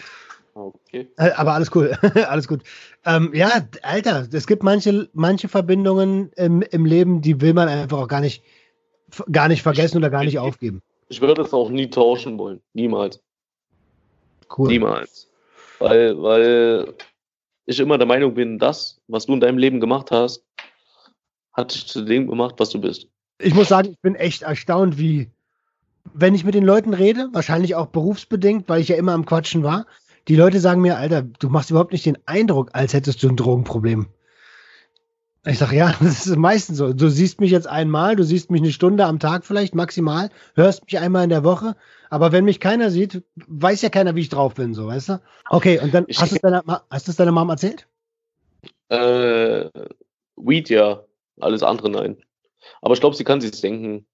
Okay. 0.55 1.09
Äh, 1.19 1.33
aber 1.33 1.53
alles 1.53 1.75
cool, 1.75 1.97
alles 2.29 2.49
gut. 2.49 2.62
Ähm, 3.05 3.31
ja, 3.35 3.51
Alter, 3.83 4.27
es 4.33 4.47
gibt 4.47 4.62
manche, 4.62 5.09
manche 5.12 5.49
Verbindungen 5.49 6.31
im, 6.37 6.62
im 6.62 6.87
Leben, 6.87 7.21
die 7.21 7.41
will 7.41 7.53
man 7.53 7.69
einfach 7.69 7.99
auch 7.99 8.09
gar 8.09 8.21
nicht, 8.21 8.43
gar 9.31 9.49
nicht 9.49 9.62
vergessen 9.62 9.99
oder 9.99 10.11
gar 10.11 10.25
nicht 10.25 10.39
aufgeben. 10.39 10.83
Ich 11.09 11.21
würde 11.21 11.43
es 11.43 11.53
auch 11.53 11.69
nie 11.69 11.89
tauschen 11.89 12.39
wollen. 12.39 12.61
Niemals. 12.73 13.23
Cool. 14.57 14.69
Niemals. 14.69 15.31
Weil, 15.79 16.21
weil 16.23 16.95
ich 17.67 17.79
immer 17.79 17.99
der 17.99 18.07
Meinung 18.07 18.35
bin, 18.35 18.59
das, 18.59 19.01
was 19.09 19.27
du 19.27 19.35
in 19.35 19.41
deinem 19.41 19.59
Leben 19.59 19.81
gemacht 19.81 20.11
hast, 20.11 20.43
hat 21.53 21.75
dich 21.75 21.87
zu 21.87 22.03
dem 22.03 22.27
gemacht, 22.29 22.55
was 22.59 22.71
du 22.71 22.81
bist. 22.81 23.09
Ich 23.39 23.55
muss 23.55 23.68
sagen, 23.68 23.91
ich 23.91 24.01
bin 24.01 24.14
echt 24.14 24.43
erstaunt, 24.43 24.99
wie, 24.99 25.30
wenn 26.14 26.34
ich 26.34 26.45
mit 26.45 26.55
den 26.55 26.64
Leuten 26.64 26.95
rede, 26.95 27.28
wahrscheinlich 27.32 27.74
auch 27.74 27.87
berufsbedingt, 27.87 28.68
weil 28.68 28.80
ich 28.80 28.89
ja 28.89 28.97
immer 28.97 29.12
am 29.12 29.26
Quatschen 29.26 29.62
war, 29.62 29.87
die 30.28 30.37
Leute 30.37 30.59
sagen 30.61 30.80
mir, 30.80 30.97
Alter, 30.97 31.22
du 31.22 31.49
machst 31.49 31.70
überhaupt 31.70 31.93
nicht 31.93 32.07
den 32.07 32.18
Eindruck, 32.26 32.70
als 32.72 32.95
hättest 32.95 33.22
du 33.22 33.28
ein 33.28 33.37
Drogenproblem. 33.37 34.07
Ich 35.45 35.59
sage, 35.59 35.76
ja, 35.76 35.95
das 36.01 36.26
ist 36.26 36.37
meistens 36.37 36.78
so. 36.78 36.93
Du 36.93 37.09
siehst 37.09 37.41
mich 37.41 37.51
jetzt 37.51 37.68
einmal, 37.68 38.16
du 38.16 38.24
siehst 38.24 38.51
mich 38.51 38.61
eine 38.61 38.72
Stunde 38.72 39.05
am 39.05 39.20
Tag 39.20 39.45
vielleicht 39.45 39.74
maximal, 39.74 40.30
hörst 40.55 40.84
mich 40.84 40.99
einmal 40.99 41.24
in 41.24 41.30
der 41.30 41.45
Woche, 41.45 41.76
aber 42.11 42.32
wenn 42.32 42.45
mich 42.45 42.61
keiner 42.61 42.91
sieht, 42.91 43.22
weiß 43.47 43.82
ja 43.82 43.89
keiner, 43.89 44.14
wie 44.16 44.20
ich 44.20 44.28
drauf 44.28 44.55
bin, 44.55 44.74
so, 44.74 44.87
weißt 44.87 45.11
du? 45.11 45.20
Okay, 45.49 45.78
und 45.80 45.95
dann 45.95 46.05
ich 46.09 46.20
hast 46.20 46.32
du 46.32 46.37
es 46.37 46.43
deiner, 46.43 46.64
hast 46.91 47.20
deiner 47.20 47.32
Mom 47.32 47.49
erzählt? 47.49 47.87
Äh, 48.89 49.68
Weed 50.37 50.68
ja, 50.68 51.05
alles 51.41 51.62
andere 51.62 51.91
nein. 51.91 52.16
Aber 52.83 52.95
ich 52.95 53.01
glaube, 53.01 53.17
sie 53.17 53.25
kann 53.25 53.41
sich 53.41 53.61
denken. 53.61 54.07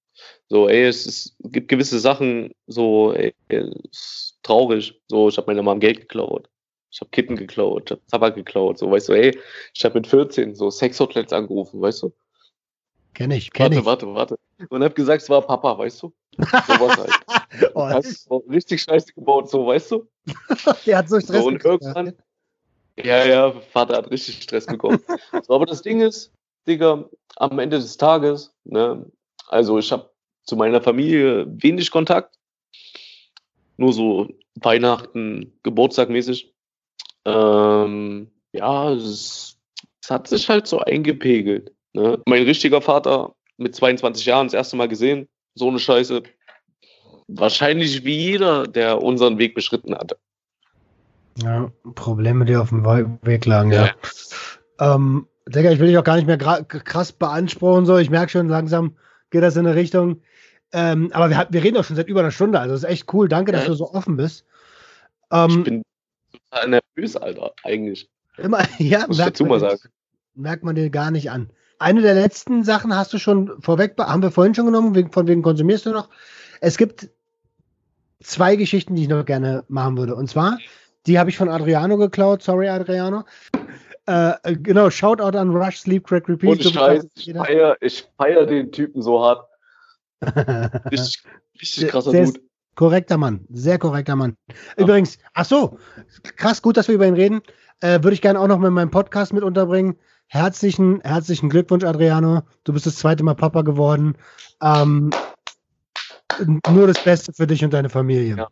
So, 0.49 0.69
ey, 0.69 0.85
es, 0.85 1.07
ist, 1.07 1.35
es 1.43 1.53
gibt 1.53 1.69
gewisse 1.69 1.99
Sachen, 1.99 2.53
so, 2.67 3.13
ey, 3.15 3.35
es 3.49 3.69
ist 3.91 4.39
traurig. 4.43 5.01
So, 5.09 5.29
ich 5.29 5.37
habe 5.37 5.47
meiner 5.47 5.63
Mom 5.63 5.81
Geld 5.81 6.01
geklaut. 6.01 6.49
Ich 6.91 7.01
habe 7.01 7.11
Kitten 7.11 7.37
geklaut, 7.37 7.85
ich 7.87 7.91
habe 7.93 8.03
Tabak 8.11 8.35
geklaut. 8.35 8.79
So, 8.79 8.91
weißt 8.91 9.09
du, 9.09 9.13
ey, 9.15 9.39
ich 9.75 9.85
habe 9.85 9.95
mit 9.95 10.07
14 10.07 10.55
so 10.55 10.71
Sexhotlets 10.71 11.33
angerufen, 11.33 11.81
weißt 11.81 12.03
du? 12.03 12.13
Kenn 13.15 13.31
ich, 13.31 13.53
kenn 13.53 13.65
warte, 13.65 13.79
ich. 13.79 13.85
Warte, 13.85 14.15
warte, 14.15 14.39
warte. 14.59 14.75
Und 14.75 14.85
hab 14.85 14.95
gesagt, 14.95 15.23
es 15.23 15.31
war 15.31 15.43
Papa, 15.43 15.79
weißt 15.79 16.03
du? 16.03 16.13
So 16.39 16.45
was 16.45 16.97
halt. 16.97 17.71
oh, 17.75 17.87
hast 17.87 18.31
richtig 18.49 18.83
scheiße 18.83 19.13
gebaut, 19.15 19.51
so, 19.51 19.67
weißt 19.67 19.91
du? 19.93 20.09
Der 20.87 20.99
hat 20.99 21.09
so 21.09 21.21
Stress 21.21 21.43
so, 21.43 21.49
und 21.49 21.65
irgendwann, 21.65 22.15
ja, 22.99 23.25
ja, 23.25 23.53
Vater 23.73 23.97
hat 23.97 24.11
richtig 24.11 24.43
Stress 24.43 24.67
bekommen. 24.67 25.01
so, 25.47 25.55
aber 25.55 25.67
das 25.67 25.83
Ding 25.83 26.01
ist, 26.01 26.31
Digga, 26.67 27.09
am 27.37 27.59
Ende 27.59 27.79
des 27.79 27.97
Tages, 27.97 28.55
ne, 28.65 29.05
also 29.49 29.79
ich 29.79 29.91
habe 29.93 30.11
zu 30.45 30.57
meiner 30.57 30.81
Familie 30.81 31.47
wenig 31.49 31.91
Kontakt. 31.91 32.39
Nur 33.77 33.93
so 33.93 34.29
Weihnachten, 34.57 35.53
Geburtstag 35.63 36.09
mäßig. 36.09 36.55
Ähm, 37.25 38.31
ja, 38.53 38.93
es, 38.93 39.59
es 40.03 40.11
hat 40.11 40.29
sich 40.29 40.49
halt 40.49 40.67
so 40.67 40.81
eingepegelt. 40.81 41.73
Ne? 41.93 42.21
Mein 42.27 42.43
richtiger 42.43 42.81
Vater 42.81 43.35
mit 43.57 43.75
22 43.75 44.27
Jahren 44.27 44.47
das 44.47 44.55
erste 44.55 44.77
Mal 44.77 44.89
gesehen, 44.89 45.29
so 45.55 45.69
eine 45.69 45.79
Scheiße. 45.79 46.23
Wahrscheinlich 47.29 48.05
wie 48.05 48.17
jeder, 48.17 48.65
der 48.67 49.01
unseren 49.01 49.39
Weg 49.39 49.55
beschritten 49.55 49.95
hatte. 49.95 50.19
Ja, 51.43 51.73
Probleme, 51.95 52.45
die 52.45 52.57
auf 52.57 52.69
dem 52.71 52.85
Weg 53.23 53.47
lagen, 53.47 53.73
ja. 53.73 53.87
ja. 53.87 54.95
Ähm, 54.95 55.29
Digga, 55.47 55.71
ich 55.71 55.79
will 55.79 55.89
dich 55.89 55.99
auch 55.99 56.05
gar 56.05 56.17
nicht 56.17 56.27
mehr 56.27 56.39
krass 56.39 57.13
beanspruchen, 57.13 57.87
so. 57.87 57.99
Ich 57.99 58.11
merke 58.11 58.31
schon, 58.31 58.49
langsam 58.49 58.97
geht 59.31 59.43
das 59.43 59.57
in 59.57 59.67
eine 59.67 59.75
Richtung. 59.75 60.23
Ähm, 60.73 61.11
aber 61.13 61.31
wir, 61.31 61.47
wir 61.51 61.63
reden 61.63 61.77
auch 61.77 61.85
schon 61.85 61.97
seit 61.97 62.09
über 62.09 62.21
einer 62.21 62.31
Stunde, 62.31 62.59
also 62.61 62.75
ist 62.75 62.85
echt 62.85 63.13
cool. 63.13 63.29
Danke, 63.29 63.53
dass 63.53 63.67
du 63.67 63.75
so 63.75 63.93
offen 63.93 64.17
bist. 64.17 64.47
Ähm, 65.31 65.51
ich 65.51 65.65
bin 65.65 65.83
total 66.51 66.69
nervös, 66.69 67.17
Alter, 67.17 67.53
eigentlich. 67.65 68.09
Immer, 68.39 68.61
ja, 68.79 69.07
Muss 69.07 69.19
ich 69.19 69.25
dazu 69.25 69.45
mal 69.45 69.61
sagen. 69.61 69.81
Merkt 70.35 70.65
man 70.65 70.75
dir 70.75 70.89
gar 70.89 71.11
nicht 71.11 71.31
an. 71.31 71.51
Eine 71.79 72.01
der 72.01 72.15
letzten 72.15 72.65
Sachen 72.65 72.95
hast 72.97 73.13
du 73.13 73.19
schon 73.19 73.61
vorweg, 73.61 73.97
haben 73.99 74.23
wir 74.23 74.31
vorhin 74.31 74.55
schon 74.55 74.67
genommen, 74.67 75.11
von 75.13 75.27
wegen 75.27 75.43
konsumierst 75.43 75.85
du 75.85 75.91
noch. 75.91 76.09
Es 76.61 76.79
gibt 76.79 77.11
zwei 78.23 78.57
Geschichten, 78.57 78.95
die 78.95 79.03
ich 79.03 79.09
noch 79.09 79.27
gerne 79.27 79.65
machen 79.69 79.99
würde. 79.99 80.15
Und 80.15 80.31
zwar, 80.31 80.59
die 81.07 81.19
habe 81.19 81.31
ich 81.31 81.37
von 81.37 81.49
Adriano 81.49 81.99
geklaut. 81.99 82.43
Sorry, 82.43 82.69
Adriano. 82.69 83.25
Äh, 84.07 84.57
genau, 84.57 84.91
Shoutout 84.91 85.37
an 85.39 85.51
Rush, 85.51 85.79
Sleep, 85.79 86.07
Crack, 86.07 86.29
Repeat. 86.29 86.51
Und 86.51 86.75
Scheiß, 86.75 87.07
ich 87.15 87.33
feiere 87.33 87.77
feier 88.17 88.47
den 88.47 88.73
Typen 88.73 89.01
so 89.01 89.23
hart. 89.23 89.47
richtig, 90.91 91.23
richtig 91.61 91.89
krasser 91.89 92.13
Dude. 92.13 92.41
Korrekter 92.75 93.19
Mann, 93.19 93.47
sehr 93.51 93.79
korrekter 93.79 94.17
Mann. 94.17 94.37
Übrigens, 94.77 95.19
ach 95.35 95.45
so, 95.45 95.79
krass, 96.37 96.63
gut, 96.63 96.77
dass 96.77 96.89
wir 96.89 96.95
über 96.95 97.07
ihn 97.07 97.15
reden. 97.15 97.43
Äh, 97.81 98.03
Würde 98.03 98.15
ich 98.15 98.23
gerne 98.23 98.41
auch 98.41 98.47
noch 98.47 98.59
mit 98.59 98.73
meinem 98.73 98.91
Podcast 98.91 99.33
mit 99.33 99.43
unterbringen. 99.43 99.99
Herzlichen, 100.27 101.01
herzlichen 101.03 101.51
Glückwunsch, 101.51 101.85
Adriano. 101.85 102.43
Du 102.65 102.73
bist 102.73 102.87
das 102.87 102.97
zweite 102.97 103.23
Mal 103.23 103.35
Papa 103.35 103.63
geworden. 103.63 104.17
Ähm, 104.63 105.11
nur 106.71 106.87
das 106.87 107.05
Beste 107.05 107.33
für 107.35 107.47
dich 107.47 107.63
und 107.63 107.75
deine 107.75 107.91
Familie. 107.91 108.37
Ja. 108.37 108.49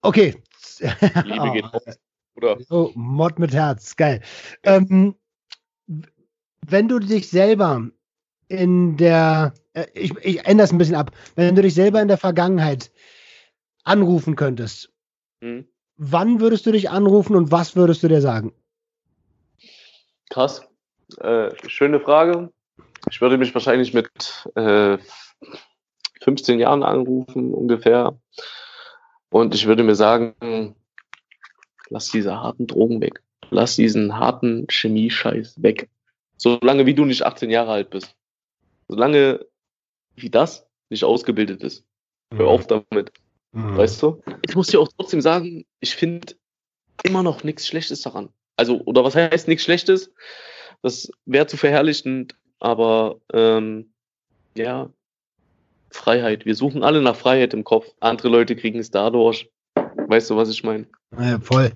Okay. 0.00 0.42
Liebe 0.80 1.52
geht 1.52 1.64
oh. 1.72 1.80
Oder? 2.36 2.58
Oh, 2.70 2.90
Mod 2.94 3.38
mit 3.38 3.52
Herz, 3.52 3.96
geil. 3.96 4.20
Ähm, 4.62 5.14
wenn 6.66 6.88
du 6.88 6.98
dich 6.98 7.30
selber 7.30 7.88
in 8.48 8.96
der, 8.96 9.54
äh, 9.72 9.86
ich, 9.94 10.12
ich 10.22 10.46
ändere 10.46 10.66
es 10.66 10.72
ein 10.72 10.78
bisschen 10.78 10.94
ab, 10.94 11.12
wenn 11.34 11.54
du 11.54 11.62
dich 11.62 11.74
selber 11.74 12.00
in 12.00 12.08
der 12.08 12.18
Vergangenheit 12.18 12.92
anrufen 13.84 14.36
könntest, 14.36 14.92
hm. 15.40 15.66
wann 15.96 16.40
würdest 16.40 16.66
du 16.66 16.72
dich 16.72 16.90
anrufen 16.90 17.36
und 17.36 17.50
was 17.50 17.76
würdest 17.76 18.02
du 18.02 18.08
dir 18.08 18.20
sagen? 18.20 18.52
Krass. 20.30 20.68
Äh, 21.20 21.50
schöne 21.68 22.00
Frage. 22.00 22.52
Ich 23.10 23.20
würde 23.20 23.38
mich 23.38 23.54
wahrscheinlich 23.54 23.94
mit 23.94 24.48
äh, 24.56 24.98
15 26.22 26.58
Jahren 26.58 26.82
anrufen 26.82 27.54
ungefähr. 27.54 28.18
Und 29.30 29.54
ich 29.54 29.66
würde 29.66 29.84
mir 29.84 29.94
sagen, 29.94 30.74
lass 31.88 32.10
diese 32.10 32.40
harten 32.40 32.66
Drogen 32.66 33.00
weg. 33.00 33.22
Lass 33.50 33.76
diesen 33.76 34.18
harten 34.18 34.66
Chemie-Scheiß 34.68 35.62
weg. 35.62 35.88
Solange 36.36 36.86
wie 36.86 36.94
du 36.94 37.04
nicht 37.04 37.22
18 37.22 37.50
Jahre 37.50 37.72
alt 37.72 37.90
bist. 37.90 38.14
Solange 38.88 39.46
wie 40.16 40.30
das 40.30 40.66
nicht 40.90 41.04
ausgebildet 41.04 41.62
ist. 41.62 41.84
Hör 42.32 42.46
mhm. 42.46 42.48
auf 42.48 42.66
damit. 42.66 43.12
Mhm. 43.52 43.76
Weißt 43.76 44.02
du? 44.02 44.22
Ich 44.46 44.56
muss 44.56 44.68
dir 44.68 44.80
auch 44.80 44.88
trotzdem 44.96 45.20
sagen, 45.20 45.64
ich 45.80 45.94
finde 45.94 46.34
immer 47.02 47.22
noch 47.22 47.44
nichts 47.44 47.66
Schlechtes 47.66 48.02
daran. 48.02 48.30
Also, 48.56 48.80
oder 48.82 49.04
was 49.04 49.14
heißt 49.14 49.48
nichts 49.48 49.64
Schlechtes? 49.64 50.12
Das 50.82 51.10
wäre 51.24 51.46
zu 51.46 51.56
verherrlichend, 51.56 52.36
aber 52.58 53.20
ähm, 53.32 53.92
ja, 54.56 54.90
Freiheit. 55.90 56.46
Wir 56.46 56.54
suchen 56.54 56.82
alle 56.82 57.02
nach 57.02 57.16
Freiheit 57.16 57.54
im 57.54 57.64
Kopf. 57.64 57.86
Andere 58.00 58.28
Leute 58.28 58.56
kriegen 58.56 58.78
es 58.78 58.90
dadurch. 58.90 59.50
Weißt 59.96 60.30
du, 60.30 60.36
was 60.36 60.48
ich 60.48 60.62
meine? 60.62 60.86
Ja, 61.18 61.40
voll. 61.40 61.72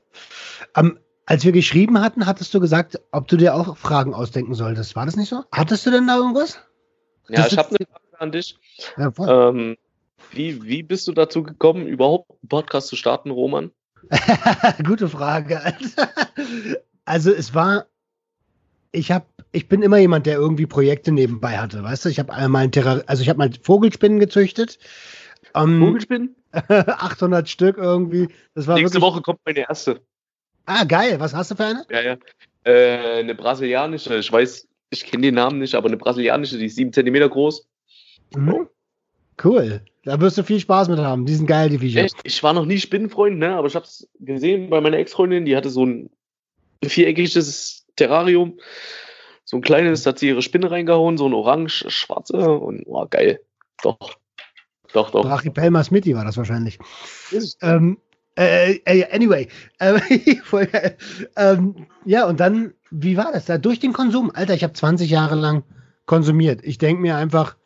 Um, 0.77 0.99
als 1.27 1.45
wir 1.45 1.53
geschrieben 1.53 2.01
hatten, 2.01 2.27
hattest 2.27 2.53
du 2.55 2.61
gesagt, 2.61 3.01
ob 3.12 3.29
du 3.29 3.37
dir 3.37 3.55
auch 3.55 3.77
Fragen 3.77 4.14
ausdenken 4.14 4.55
solltest. 4.55 4.97
War 4.97 5.07
das 5.07 5.16
nicht 5.16 5.29
so? 5.29 5.45
Hattest 5.53 5.87
du 5.87 5.91
denn 5.91 6.07
da 6.07 6.16
irgendwas? 6.16 6.59
Ja, 7.29 7.45
das 7.45 7.53
ich 7.53 7.59
habe 7.59 7.68
eine 7.68 7.87
Frage 7.87 8.21
an 8.21 8.33
dich. 8.33 8.59
Ja, 8.97 9.49
ähm, 9.49 9.77
wie, 10.33 10.62
wie 10.64 10.83
bist 10.83 11.07
du 11.09 11.12
dazu 11.12 11.43
gekommen, 11.43 11.87
überhaupt 11.87 12.31
einen 12.31 12.49
Podcast 12.49 12.89
zu 12.89 12.97
starten, 12.97 13.31
Roman? 13.31 13.71
Gute 14.85 15.09
Frage. 15.09 15.61
also 17.05 17.31
es 17.31 17.55
war, 17.55 17.87
ich 18.93 19.12
habe, 19.12 19.27
ich 19.53 19.68
bin 19.68 19.83
immer 19.83 19.99
jemand, 19.99 20.27
der 20.27 20.35
irgendwie 20.35 20.66
Projekte 20.66 21.12
nebenbei 21.12 21.59
hatte, 21.59 21.83
weißt 21.83 22.05
du? 22.05 22.09
Ich 22.09 22.18
habe 22.18 22.33
einmal 22.33 22.68
Terrar 22.71 23.03
also 23.07 23.23
ich 23.23 23.29
habe 23.29 23.39
mal 23.39 23.51
Vogelspinnen 23.62 24.18
gezüchtet. 24.18 24.79
Um, 25.55 25.79
Vogelspinnen? 25.81 26.35
800 26.69 27.49
Stück 27.49 27.77
irgendwie. 27.79 28.29
Das 28.55 28.67
war 28.67 28.77
Nächste 28.77 29.01
Woche 29.01 29.21
kommt 29.21 29.41
meine 29.45 29.61
erste. 29.61 30.01
Ah, 30.67 30.85
geil. 30.85 31.19
Was 31.21 31.35
hast 31.35 31.51
du 31.51 31.57
für 31.57 31.65
eine? 31.65 31.85
Ja, 31.91 32.01
ja. 32.03 32.17
Äh, 32.65 33.21
eine 33.21 33.35
brasilianische. 33.35 34.17
Ich 34.19 34.31
weiß, 34.31 34.69
ich 34.91 35.05
kenne 35.05 35.23
den 35.23 35.35
Namen 35.35 35.59
nicht, 35.59 35.75
aber 35.75 35.89
eine 35.89 35.97
brasilianische, 35.97 36.59
die 36.59 36.67
ist 36.67 36.77
7 36.77 36.93
cm 36.93 37.29
groß. 37.31 37.67
Mhm. 38.35 38.69
Cool. 39.43 39.83
Da 40.05 40.21
wirst 40.21 40.39
du 40.39 40.43
viel 40.43 40.61
Spaß 40.61 40.89
mit 40.89 40.99
haben. 40.99 41.27
Die 41.27 41.35
sind 41.35 41.47
geil, 41.47 41.69
die 41.69 41.79
Viecher. 41.79 42.05
Echt? 42.05 42.17
Ich 42.25 42.43
war 42.43 42.53
noch 42.53 42.65
nie 42.65 42.79
Spinnenfreund, 42.79 43.39
ne? 43.39 43.55
aber 43.55 43.69
ich 43.69 43.75
habe 43.75 43.85
es 43.85 44.09
gesehen 44.19 44.71
bei 44.71 44.81
meiner 44.81 44.99
Ex-Freundin, 44.99 45.45
die 45.45 45.57
hatte 45.57 45.71
so 45.71 45.85
ein 45.85 46.11
viereckiges 46.85 47.87
Terrarium. 47.97 48.59
So 49.45 49.57
ein 49.57 49.63
kleines, 49.63 50.03
da 50.03 50.11
hat 50.11 50.19
sie 50.19 50.29
ihre 50.29 50.43
Spinne 50.43 50.71
reingehauen, 50.71 51.19
so 51.19 51.27
ein 51.27 51.35
orange-schwarze 51.35 52.51
und 52.51 52.85
oh, 52.87 53.07
geil. 53.09 53.41
Doch. 53.83 53.99
Doch, 54.93 55.11
doch. 55.11 55.24
Archipelma 55.24 55.84
Smithy 55.84 56.14
war 56.14 56.24
das 56.24 56.36
wahrscheinlich. 56.36 56.78
Ähm, 57.62 57.99
äh, 58.36 58.74
äh, 58.84 59.12
anyway, 59.12 59.49
äh, 59.78 60.91
ähm, 61.36 61.86
ja, 62.05 62.26
und 62.26 62.41
dann 62.41 62.74
wie 62.91 63.16
war 63.16 63.32
das 63.32 63.47
da? 63.47 63.59
Durch 63.59 63.78
den 63.78 63.93
Konsum. 63.93 64.30
Alter, 64.34 64.55
ich 64.55 64.64
habe 64.64 64.72
20 64.72 65.11
Jahre 65.11 65.36
lang 65.36 65.64
konsumiert. 66.07 66.61
Ich 66.64 66.78
denke 66.78 67.01
mir 67.01 67.16
einfach, 67.16 67.57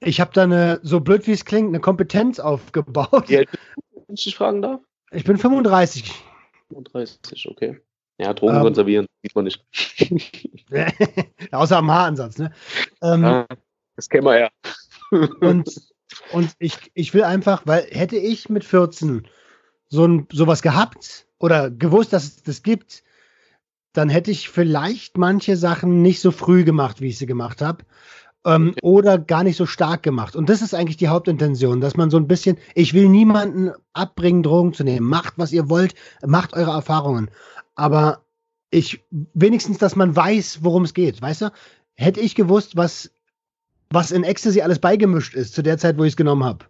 ich 0.00 0.20
habe 0.20 0.32
da 0.34 0.42
eine, 0.42 0.80
so 0.82 1.00
blöd 1.00 1.26
wie 1.26 1.32
es 1.32 1.44
klingt, 1.44 1.68
eine 1.68 1.80
Kompetenz 1.80 2.40
aufgebaut. 2.40 3.28
Ja, 3.28 3.40
wenn 4.06 4.14
ich 4.14 4.24
dich 4.24 4.36
fragen 4.36 4.62
darf? 4.62 4.80
Ich 5.12 5.24
bin 5.24 5.38
35. 5.38 6.12
35, 6.68 7.48
okay. 7.48 7.80
Ja, 8.18 8.34
Drogen 8.34 8.56
ähm, 8.56 8.62
konservieren, 8.62 9.06
sieht 9.22 9.34
man 9.34 9.44
nicht. 9.44 9.64
Außer 11.52 11.76
am 11.76 11.90
Haaransatz, 11.90 12.38
ne? 12.38 12.50
Ähm, 13.02 13.22
ja, 13.22 13.46
das 13.94 14.08
kennen 14.08 14.24
wir 14.24 14.40
ja. 14.40 14.50
und 15.40 15.70
und 16.32 16.50
ich, 16.58 16.78
ich 16.94 17.14
will 17.14 17.24
einfach, 17.24 17.62
weil 17.66 17.86
hätte 17.90 18.16
ich 18.16 18.48
mit 18.48 18.64
14 18.64 19.26
so 19.88 20.06
ein, 20.06 20.26
sowas 20.32 20.62
gehabt 20.62 21.26
oder 21.38 21.70
gewusst, 21.70 22.12
dass 22.12 22.24
es 22.24 22.42
das 22.42 22.62
gibt, 22.62 23.02
dann 23.92 24.08
hätte 24.08 24.30
ich 24.30 24.48
vielleicht 24.48 25.16
manche 25.16 25.56
Sachen 25.56 26.02
nicht 26.02 26.20
so 26.20 26.30
früh 26.30 26.64
gemacht, 26.64 27.00
wie 27.00 27.08
ich 27.08 27.18
sie 27.18 27.26
gemacht 27.26 27.62
habe. 27.62 27.84
Ähm, 28.44 28.70
okay. 28.70 28.80
Oder 28.82 29.18
gar 29.18 29.42
nicht 29.42 29.56
so 29.56 29.66
stark 29.66 30.02
gemacht. 30.02 30.36
Und 30.36 30.48
das 30.48 30.62
ist 30.62 30.74
eigentlich 30.74 30.98
die 30.98 31.08
Hauptintention, 31.08 31.80
dass 31.80 31.96
man 31.96 32.10
so 32.10 32.16
ein 32.16 32.28
bisschen, 32.28 32.58
ich 32.74 32.94
will 32.94 33.08
niemanden 33.08 33.72
abbringen, 33.92 34.42
Drogen 34.42 34.72
zu 34.74 34.84
nehmen. 34.84 35.06
Macht, 35.06 35.34
was 35.36 35.52
ihr 35.52 35.68
wollt, 35.68 35.94
macht 36.24 36.54
eure 36.54 36.70
Erfahrungen. 36.70 37.30
Aber 37.74 38.24
ich, 38.70 39.00
wenigstens, 39.10 39.78
dass 39.78 39.96
man 39.96 40.14
weiß, 40.14 40.60
worum 40.62 40.84
es 40.84 40.94
geht, 40.94 41.20
weißt 41.20 41.42
du? 41.42 41.52
Hätte 41.94 42.20
ich 42.20 42.34
gewusst, 42.34 42.76
was, 42.76 43.10
was 43.90 44.10
in 44.10 44.24
Ecstasy 44.24 44.60
alles 44.60 44.78
beigemischt 44.78 45.34
ist, 45.34 45.54
zu 45.54 45.62
der 45.62 45.78
Zeit, 45.78 45.98
wo 45.98 46.04
ich 46.04 46.12
es 46.12 46.16
genommen 46.16 46.44
habe, 46.44 46.64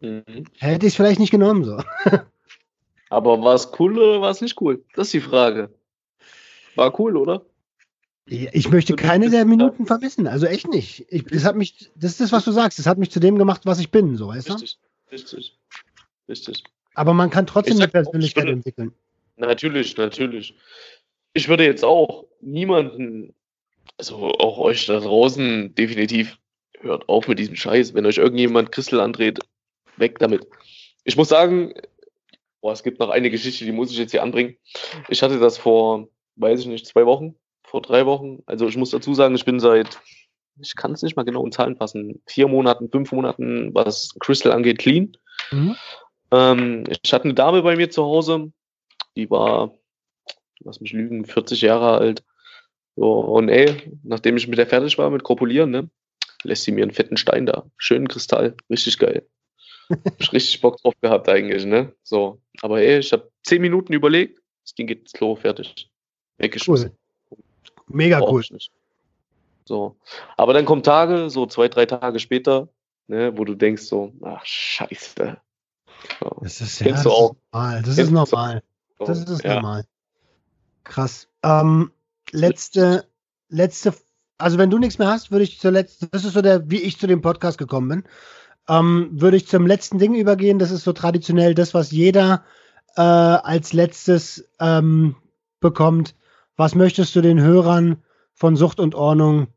mhm. 0.00 0.44
hätte 0.58 0.86
ich 0.86 0.92
es 0.92 0.96
vielleicht 0.96 1.20
nicht 1.20 1.30
genommen, 1.30 1.64
so. 1.64 1.82
Aber 3.10 3.40
war 3.42 3.54
es 3.54 3.70
cool 3.78 3.98
oder 3.98 4.20
war 4.20 4.30
es 4.30 4.40
nicht 4.40 4.60
cool? 4.60 4.82
Das 4.94 5.08
ist 5.08 5.14
die 5.14 5.20
Frage. 5.20 5.70
War 6.74 6.98
cool, 6.98 7.16
oder? 7.16 7.44
Ich 8.26 8.70
möchte 8.70 8.96
keine 8.96 9.28
der 9.28 9.44
Minuten 9.44 9.84
vermissen, 9.84 10.26
also 10.26 10.46
echt 10.46 10.66
nicht. 10.68 11.04
Ich, 11.10 11.24
das 11.24 11.44
hat 11.44 11.56
mich, 11.56 11.90
das 11.94 12.12
ist 12.12 12.20
das, 12.22 12.32
was 12.32 12.44
du 12.44 12.52
sagst, 12.52 12.78
das 12.78 12.86
hat 12.86 12.96
mich 12.96 13.10
zu 13.10 13.20
dem 13.20 13.36
gemacht, 13.36 13.62
was 13.66 13.78
ich 13.78 13.90
bin, 13.90 14.16
so, 14.16 14.28
weißt 14.28 14.48
du? 14.48 14.54
Richtig, 14.54 14.78
richtig, 15.12 15.58
richtig. 16.26 16.64
Aber 16.94 17.12
man 17.12 17.28
kann 17.28 17.46
trotzdem 17.46 17.76
eine 17.76 17.88
Persönlichkeit 17.88 18.44
würde, 18.44 18.52
entwickeln. 18.52 18.92
Natürlich, 19.36 19.96
natürlich. 19.96 20.56
Ich 21.34 21.48
würde 21.48 21.64
jetzt 21.64 21.84
auch 21.84 22.24
niemanden, 22.40 23.34
also 23.98 24.16
auch 24.38 24.58
euch 24.58 24.86
da 24.86 24.98
draußen 25.00 25.74
definitiv, 25.74 26.38
hört 26.80 27.08
auf 27.08 27.28
mit 27.28 27.38
diesem 27.38 27.56
Scheiß. 27.56 27.94
Wenn 27.94 28.06
euch 28.06 28.18
irgendjemand 28.18 28.72
Christel 28.72 29.00
andreht, 29.00 29.38
weg 29.96 30.18
damit. 30.18 30.46
Ich 31.04 31.16
muss 31.16 31.28
sagen, 31.28 31.74
boah, 32.60 32.72
es 32.72 32.82
gibt 32.82 32.98
noch 32.98 33.10
eine 33.10 33.30
Geschichte, 33.30 33.64
die 33.64 33.72
muss 33.72 33.90
ich 33.90 33.98
jetzt 33.98 34.10
hier 34.10 34.22
anbringen. 34.22 34.56
Ich 35.08 35.22
hatte 35.22 35.38
das 35.38 35.58
vor, 35.58 36.08
weiß 36.36 36.60
ich 36.60 36.66
nicht, 36.66 36.86
zwei 36.86 37.06
Wochen 37.06 37.36
vor 37.74 37.82
drei 37.82 38.06
Wochen. 38.06 38.38
Also 38.46 38.68
ich 38.68 38.76
muss 38.76 38.90
dazu 38.90 39.14
sagen, 39.14 39.34
ich 39.34 39.44
bin 39.44 39.58
seit, 39.58 39.98
ich 40.60 40.76
kann 40.76 40.92
es 40.92 41.02
nicht 41.02 41.16
mal 41.16 41.24
genau 41.24 41.44
in 41.44 41.50
Zahlen 41.50 41.74
fassen, 41.74 42.22
vier 42.24 42.46
Monaten, 42.46 42.88
fünf 42.88 43.10
Monaten, 43.10 43.74
was 43.74 44.14
Crystal 44.20 44.52
angeht, 44.52 44.78
clean. 44.78 45.16
Mhm. 45.50 45.74
Ähm, 46.30 46.84
ich 47.02 47.12
hatte 47.12 47.24
eine 47.24 47.34
Dame 47.34 47.62
bei 47.62 47.74
mir 47.74 47.90
zu 47.90 48.04
Hause, 48.04 48.52
die 49.16 49.28
war, 49.28 49.74
lass 50.60 50.80
mich 50.80 50.92
lügen, 50.92 51.24
40 51.24 51.62
Jahre 51.62 51.98
alt. 51.98 52.22
So, 52.96 53.20
und 53.20 53.48
ey, 53.48 53.98
nachdem 54.02 54.36
ich 54.36 54.46
mit 54.46 54.58
der 54.58 54.66
fertig 54.66 54.96
war, 54.98 55.10
mit 55.10 55.24
Kropulieren, 55.24 55.70
ne, 55.70 55.90
lässt 56.44 56.64
sie 56.64 56.72
mir 56.72 56.82
einen 56.82 56.92
fetten 56.92 57.16
Stein 57.16 57.46
da. 57.46 57.64
Schönen 57.76 58.08
Kristall, 58.08 58.56
richtig 58.70 58.98
geil. 58.98 59.26
hab 59.90 60.20
ich 60.20 60.32
richtig 60.32 60.60
Bock 60.60 60.80
drauf 60.80 60.94
gehabt 61.00 61.28
eigentlich, 61.28 61.64
ne? 61.64 61.92
So. 62.02 62.40
Aber 62.62 62.80
ey, 62.80 62.98
ich 62.98 63.12
habe 63.12 63.30
zehn 63.42 63.60
Minuten 63.60 63.92
überlegt, 63.92 64.40
das 64.62 64.74
Ding 64.74 64.86
geht 64.86 65.00
ins 65.00 65.12
Klo, 65.12 65.34
fertig. 65.34 65.90
Weggeschmissen. 66.38 66.96
Cool. 67.30 67.38
Mega 67.88 68.20
cool. 68.20 68.42
So. 69.66 69.96
Aber 70.36 70.52
dann 70.52 70.64
kommen 70.64 70.82
Tage, 70.82 71.30
so 71.30 71.46
zwei, 71.46 71.68
drei 71.68 71.86
Tage 71.86 72.18
später, 72.18 72.68
ne, 73.08 73.36
wo 73.36 73.44
du 73.44 73.54
denkst 73.54 73.82
so, 73.82 74.12
ach 74.22 74.44
scheiße. 74.44 75.36
So. 76.20 76.36
Das 76.42 76.60
ist 76.60 76.80
ja 76.80 76.92
das 76.92 77.00
ist 77.00 77.04
normal. 77.04 77.82
Das 77.82 77.98
ist 77.98 78.10
normal. 78.10 78.62
Das 78.98 79.18
ist 79.18 79.44
normal. 79.44 79.84
Krass. 80.84 81.28
Ähm, 81.42 81.90
letzte, 82.34 83.06
letzte, 83.48 83.94
also 84.36 84.58
wenn 84.58 84.70
du 84.70 84.78
nichts 84.78 84.98
mehr 84.98 85.08
hast, 85.08 85.30
würde 85.30 85.44
ich 85.44 85.60
zur 85.60 85.70
letzten, 85.70 86.08
das 86.10 86.24
ist 86.24 86.34
so 86.34 86.42
der, 86.42 86.68
wie 86.70 86.82
ich 86.82 86.98
zu 86.98 87.06
dem 87.06 87.22
Podcast 87.22 87.56
gekommen 87.56 87.88
bin, 87.88 88.04
ähm, 88.68 89.10
würde 89.12 89.36
ich 89.36 89.46
zum 89.46 89.66
letzten 89.66 89.98
Ding 89.98 90.14
übergehen. 90.14 90.58
Das 90.58 90.70
ist 90.70 90.84
so 90.84 90.92
traditionell 90.92 91.54
das, 91.54 91.74
was 91.74 91.90
jeder 91.92 92.44
äh, 92.96 93.00
als 93.00 93.72
letztes 93.72 94.48
ähm, 94.60 95.16
bekommt. 95.60 96.14
Was 96.56 96.74
möchtest 96.74 97.14
du 97.16 97.20
den 97.20 97.40
Hörern 97.40 98.02
von 98.34 98.56
Sucht 98.56 98.80
und 98.80 98.94
Ordnung 98.94 99.48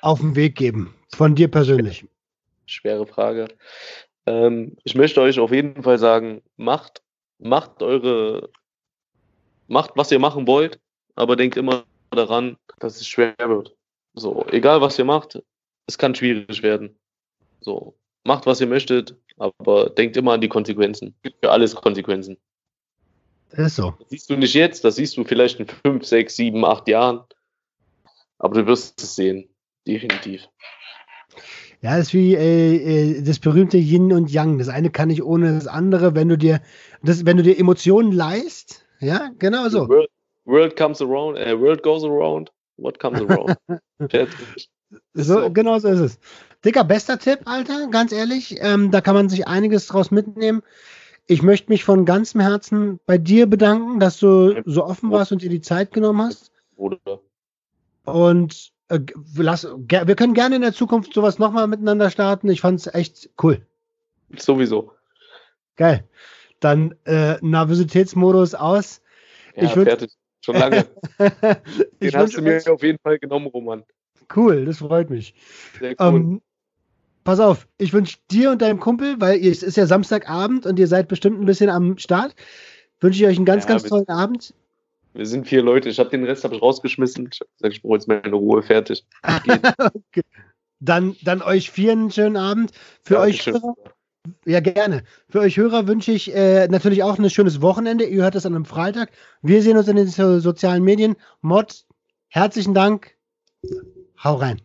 auf 0.00 0.20
den 0.20 0.36
Weg 0.36 0.56
geben? 0.56 0.94
Von 1.14 1.34
dir 1.34 1.48
persönlich. 1.48 2.06
Schwere 2.66 3.06
Frage. 3.06 3.48
Ähm, 4.26 4.76
ich 4.84 4.94
möchte 4.94 5.20
euch 5.20 5.38
auf 5.38 5.52
jeden 5.52 5.82
Fall 5.82 5.98
sagen, 5.98 6.42
macht, 6.56 7.02
macht 7.38 7.82
eure, 7.82 8.50
macht, 9.66 9.92
was 9.94 10.12
ihr 10.12 10.18
machen 10.18 10.46
wollt, 10.46 10.80
aber 11.18 11.36
denkt 11.36 11.56
immer 11.56 11.84
daran, 12.10 12.56
dass 12.78 13.00
es 13.00 13.06
schwer 13.06 13.34
wird. 13.38 13.76
So, 14.14 14.46
egal 14.50 14.80
was 14.80 14.98
ihr 14.98 15.04
macht, 15.04 15.42
es 15.86 15.98
kann 15.98 16.14
schwierig 16.14 16.62
werden. 16.62 16.96
So, 17.60 17.96
macht, 18.24 18.46
was 18.46 18.60
ihr 18.60 18.66
möchtet, 18.66 19.16
aber 19.36 19.90
denkt 19.90 20.16
immer 20.16 20.32
an 20.32 20.40
die 20.40 20.48
Konsequenzen. 20.48 21.14
Es 21.16 21.22
gibt 21.22 21.44
für 21.44 21.50
alles 21.50 21.74
Konsequenzen. 21.74 22.36
Das 23.50 23.68
ist 23.68 23.76
so. 23.76 23.94
Das 23.98 24.10
siehst 24.10 24.30
du 24.30 24.36
nicht 24.36 24.54
jetzt, 24.54 24.84
das 24.84 24.96
siehst 24.96 25.16
du 25.16 25.24
vielleicht 25.24 25.58
in 25.58 25.66
fünf, 25.66 26.04
sechs, 26.04 26.36
sieben, 26.36 26.64
acht 26.64 26.86
Jahren. 26.86 27.20
Aber 28.38 28.54
du 28.60 28.66
wirst 28.66 29.02
es 29.02 29.16
sehen. 29.16 29.48
Definitiv. 29.86 30.48
Ja, 31.80 31.96
das 31.96 32.08
ist 32.08 32.14
wie 32.14 32.34
äh, 32.34 33.18
äh, 33.18 33.22
das 33.22 33.38
berühmte 33.38 33.78
Yin 33.78 34.12
und 34.12 34.30
Yang. 34.30 34.58
Das 34.58 34.68
eine 34.68 34.90
kann 34.90 35.08
nicht 35.08 35.22
ohne 35.22 35.54
das 35.54 35.66
andere. 35.66 36.14
Wenn 36.14 36.28
du 36.28 36.36
dir, 36.36 36.60
das, 37.02 37.24
wenn 37.24 37.38
du 37.38 37.42
dir 37.42 37.58
Emotionen 37.58 38.12
leist, 38.12 38.84
ja, 39.00 39.30
genau 39.38 39.68
so. 39.68 39.88
World, 40.48 40.76
comes 40.76 41.00
around, 41.00 41.38
uh, 41.38 41.60
world 41.60 41.82
goes 41.82 42.04
around, 42.04 42.50
what 42.76 42.98
comes 42.98 43.20
around? 43.20 43.56
so, 45.14 45.40
so, 45.42 45.50
genau 45.50 45.78
so 45.78 45.88
ist 45.88 46.00
es. 46.00 46.18
Dicker, 46.64 46.84
bester 46.84 47.18
Tipp, 47.18 47.40
Alter, 47.44 47.88
ganz 47.88 48.12
ehrlich. 48.12 48.56
Ähm, 48.60 48.90
da 48.90 49.00
kann 49.00 49.14
man 49.14 49.28
sich 49.28 49.46
einiges 49.46 49.86
draus 49.86 50.10
mitnehmen 50.10 50.62
ich 51.28 51.42
möchte 51.42 51.70
mich 51.70 51.84
von 51.84 52.06
ganzem 52.06 52.40
Herzen 52.40 52.98
bei 53.06 53.18
dir 53.18 53.46
bedanken, 53.46 54.00
dass 54.00 54.18
du 54.18 54.62
so 54.64 54.84
offen 54.84 55.10
warst 55.10 55.30
und 55.30 55.42
dir 55.42 55.50
die 55.50 55.60
Zeit 55.60 55.92
genommen 55.92 56.22
hast. 56.22 56.50
Oder? 56.76 57.20
Und 58.04 58.72
äh, 58.88 59.00
lass, 59.36 59.64
wir 59.64 60.16
können 60.16 60.32
gerne 60.32 60.56
in 60.56 60.62
der 60.62 60.72
Zukunft 60.72 61.12
sowas 61.12 61.38
nochmal 61.38 61.66
miteinander 61.66 62.10
starten. 62.10 62.48
Ich 62.48 62.62
fand 62.62 62.80
es 62.80 62.86
echt 62.92 63.28
cool. 63.42 63.60
Sowieso. 64.36 64.92
Geil. 65.76 66.08
Dann 66.60 66.94
äh, 67.04 67.36
Nervositätsmodus 67.42 68.54
aus. 68.54 69.02
Ja, 69.54 69.64
ich 69.64 69.76
würd, 69.76 69.88
fertig. 69.88 70.16
Schon 70.44 70.56
lange. 70.56 70.86
Den 72.00 72.14
hast 72.14 72.36
du 72.36 72.42
mir 72.42 72.62
auf 72.70 72.82
jeden 72.82 72.98
Fall 72.98 73.18
genommen, 73.18 73.46
Roman. 73.46 73.84
Cool, 74.34 74.64
das 74.64 74.78
freut 74.78 75.10
mich. 75.10 75.34
Sehr 75.78 75.96
cool. 76.00 76.06
Ähm, 76.06 76.42
pass 77.24 77.40
auf, 77.40 77.66
ich 77.78 77.92
wünsche 77.92 78.18
dir 78.30 78.50
und 78.50 78.62
deinem 78.62 78.80
Kumpel, 78.80 79.20
weil 79.20 79.44
es 79.44 79.62
ist 79.62 79.76
ja 79.76 79.86
Samstagabend 79.86 80.66
und 80.66 80.78
ihr 80.78 80.86
seid 80.86 81.08
bestimmt 81.08 81.40
ein 81.40 81.46
bisschen 81.46 81.70
am 81.70 81.98
Start, 81.98 82.34
wünsche 83.00 83.22
ich 83.22 83.28
euch 83.28 83.36
einen 83.36 83.46
ganz, 83.46 83.64
ja, 83.64 83.70
ganz 83.70 83.84
tollen 83.84 84.08
Abend. 84.08 84.54
Wir 85.14 85.26
sind 85.26 85.48
vier 85.48 85.62
Leute. 85.62 85.88
Ich 85.88 85.98
habe 85.98 86.10
den 86.10 86.24
Rest 86.24 86.44
hab 86.44 86.52
ich 86.52 86.62
rausgeschmissen. 86.62 87.28
Ich 87.32 87.40
habe 87.40 87.50
gesagt, 87.56 87.74
ich 87.74 87.82
brauche 87.82 87.94
jetzt 87.94 88.08
meine 88.08 88.34
Ruhe, 88.34 88.62
fertig. 88.62 89.04
okay. 89.22 90.22
dann, 90.80 91.16
dann 91.22 91.42
euch 91.42 91.70
vier 91.70 91.92
einen 91.92 92.10
schönen 92.10 92.36
Abend. 92.36 92.72
Für 93.02 93.14
ja, 93.14 93.20
euch 93.20 93.50
ja, 94.44 94.60
gerne. 94.60 95.04
Für 95.28 95.40
euch 95.40 95.56
Hörer 95.56 95.86
wünsche 95.86 96.12
ich 96.12 96.34
äh, 96.34 96.68
natürlich 96.68 97.02
auch 97.02 97.18
ein 97.18 97.30
schönes 97.30 97.60
Wochenende. 97.60 98.04
Ihr 98.04 98.22
hört 98.22 98.34
das 98.34 98.46
an 98.46 98.54
einem 98.54 98.64
Freitag. 98.64 99.10
Wir 99.42 99.62
sehen 99.62 99.76
uns 99.76 99.88
in 99.88 99.96
den 99.96 100.06
so 100.06 100.40
sozialen 100.40 100.84
Medien. 100.84 101.16
Mod, 101.40 101.84
herzlichen 102.28 102.74
Dank. 102.74 103.16
Hau 104.22 104.34
rein. 104.34 104.60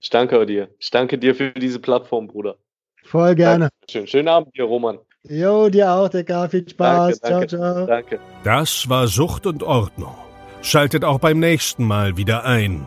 Ich 0.00 0.10
danke 0.10 0.44
dir. 0.46 0.68
Ich 0.78 0.90
danke 0.90 1.18
dir 1.18 1.34
für 1.34 1.50
diese 1.50 1.80
Plattform, 1.80 2.28
Bruder. 2.28 2.56
Voll 3.04 3.34
gerne. 3.34 3.68
Schön. 3.90 4.06
Schönen 4.06 4.28
Abend 4.28 4.56
dir, 4.56 4.64
Roman. 4.64 4.98
Jo, 5.28 5.68
dir 5.68 5.90
auch, 5.90 6.08
Digga. 6.08 6.48
Viel 6.48 6.68
Spaß. 6.68 7.20
Danke, 7.20 7.34
danke, 7.34 7.46
ciao, 7.48 7.74
ciao. 7.74 7.86
Danke. 7.86 8.20
Das 8.44 8.88
war 8.88 9.06
Sucht 9.08 9.46
und 9.46 9.62
Ordnung. 9.62 10.14
Schaltet 10.62 11.04
auch 11.04 11.18
beim 11.18 11.38
nächsten 11.38 11.84
Mal 11.84 12.16
wieder 12.16 12.44
ein. 12.44 12.86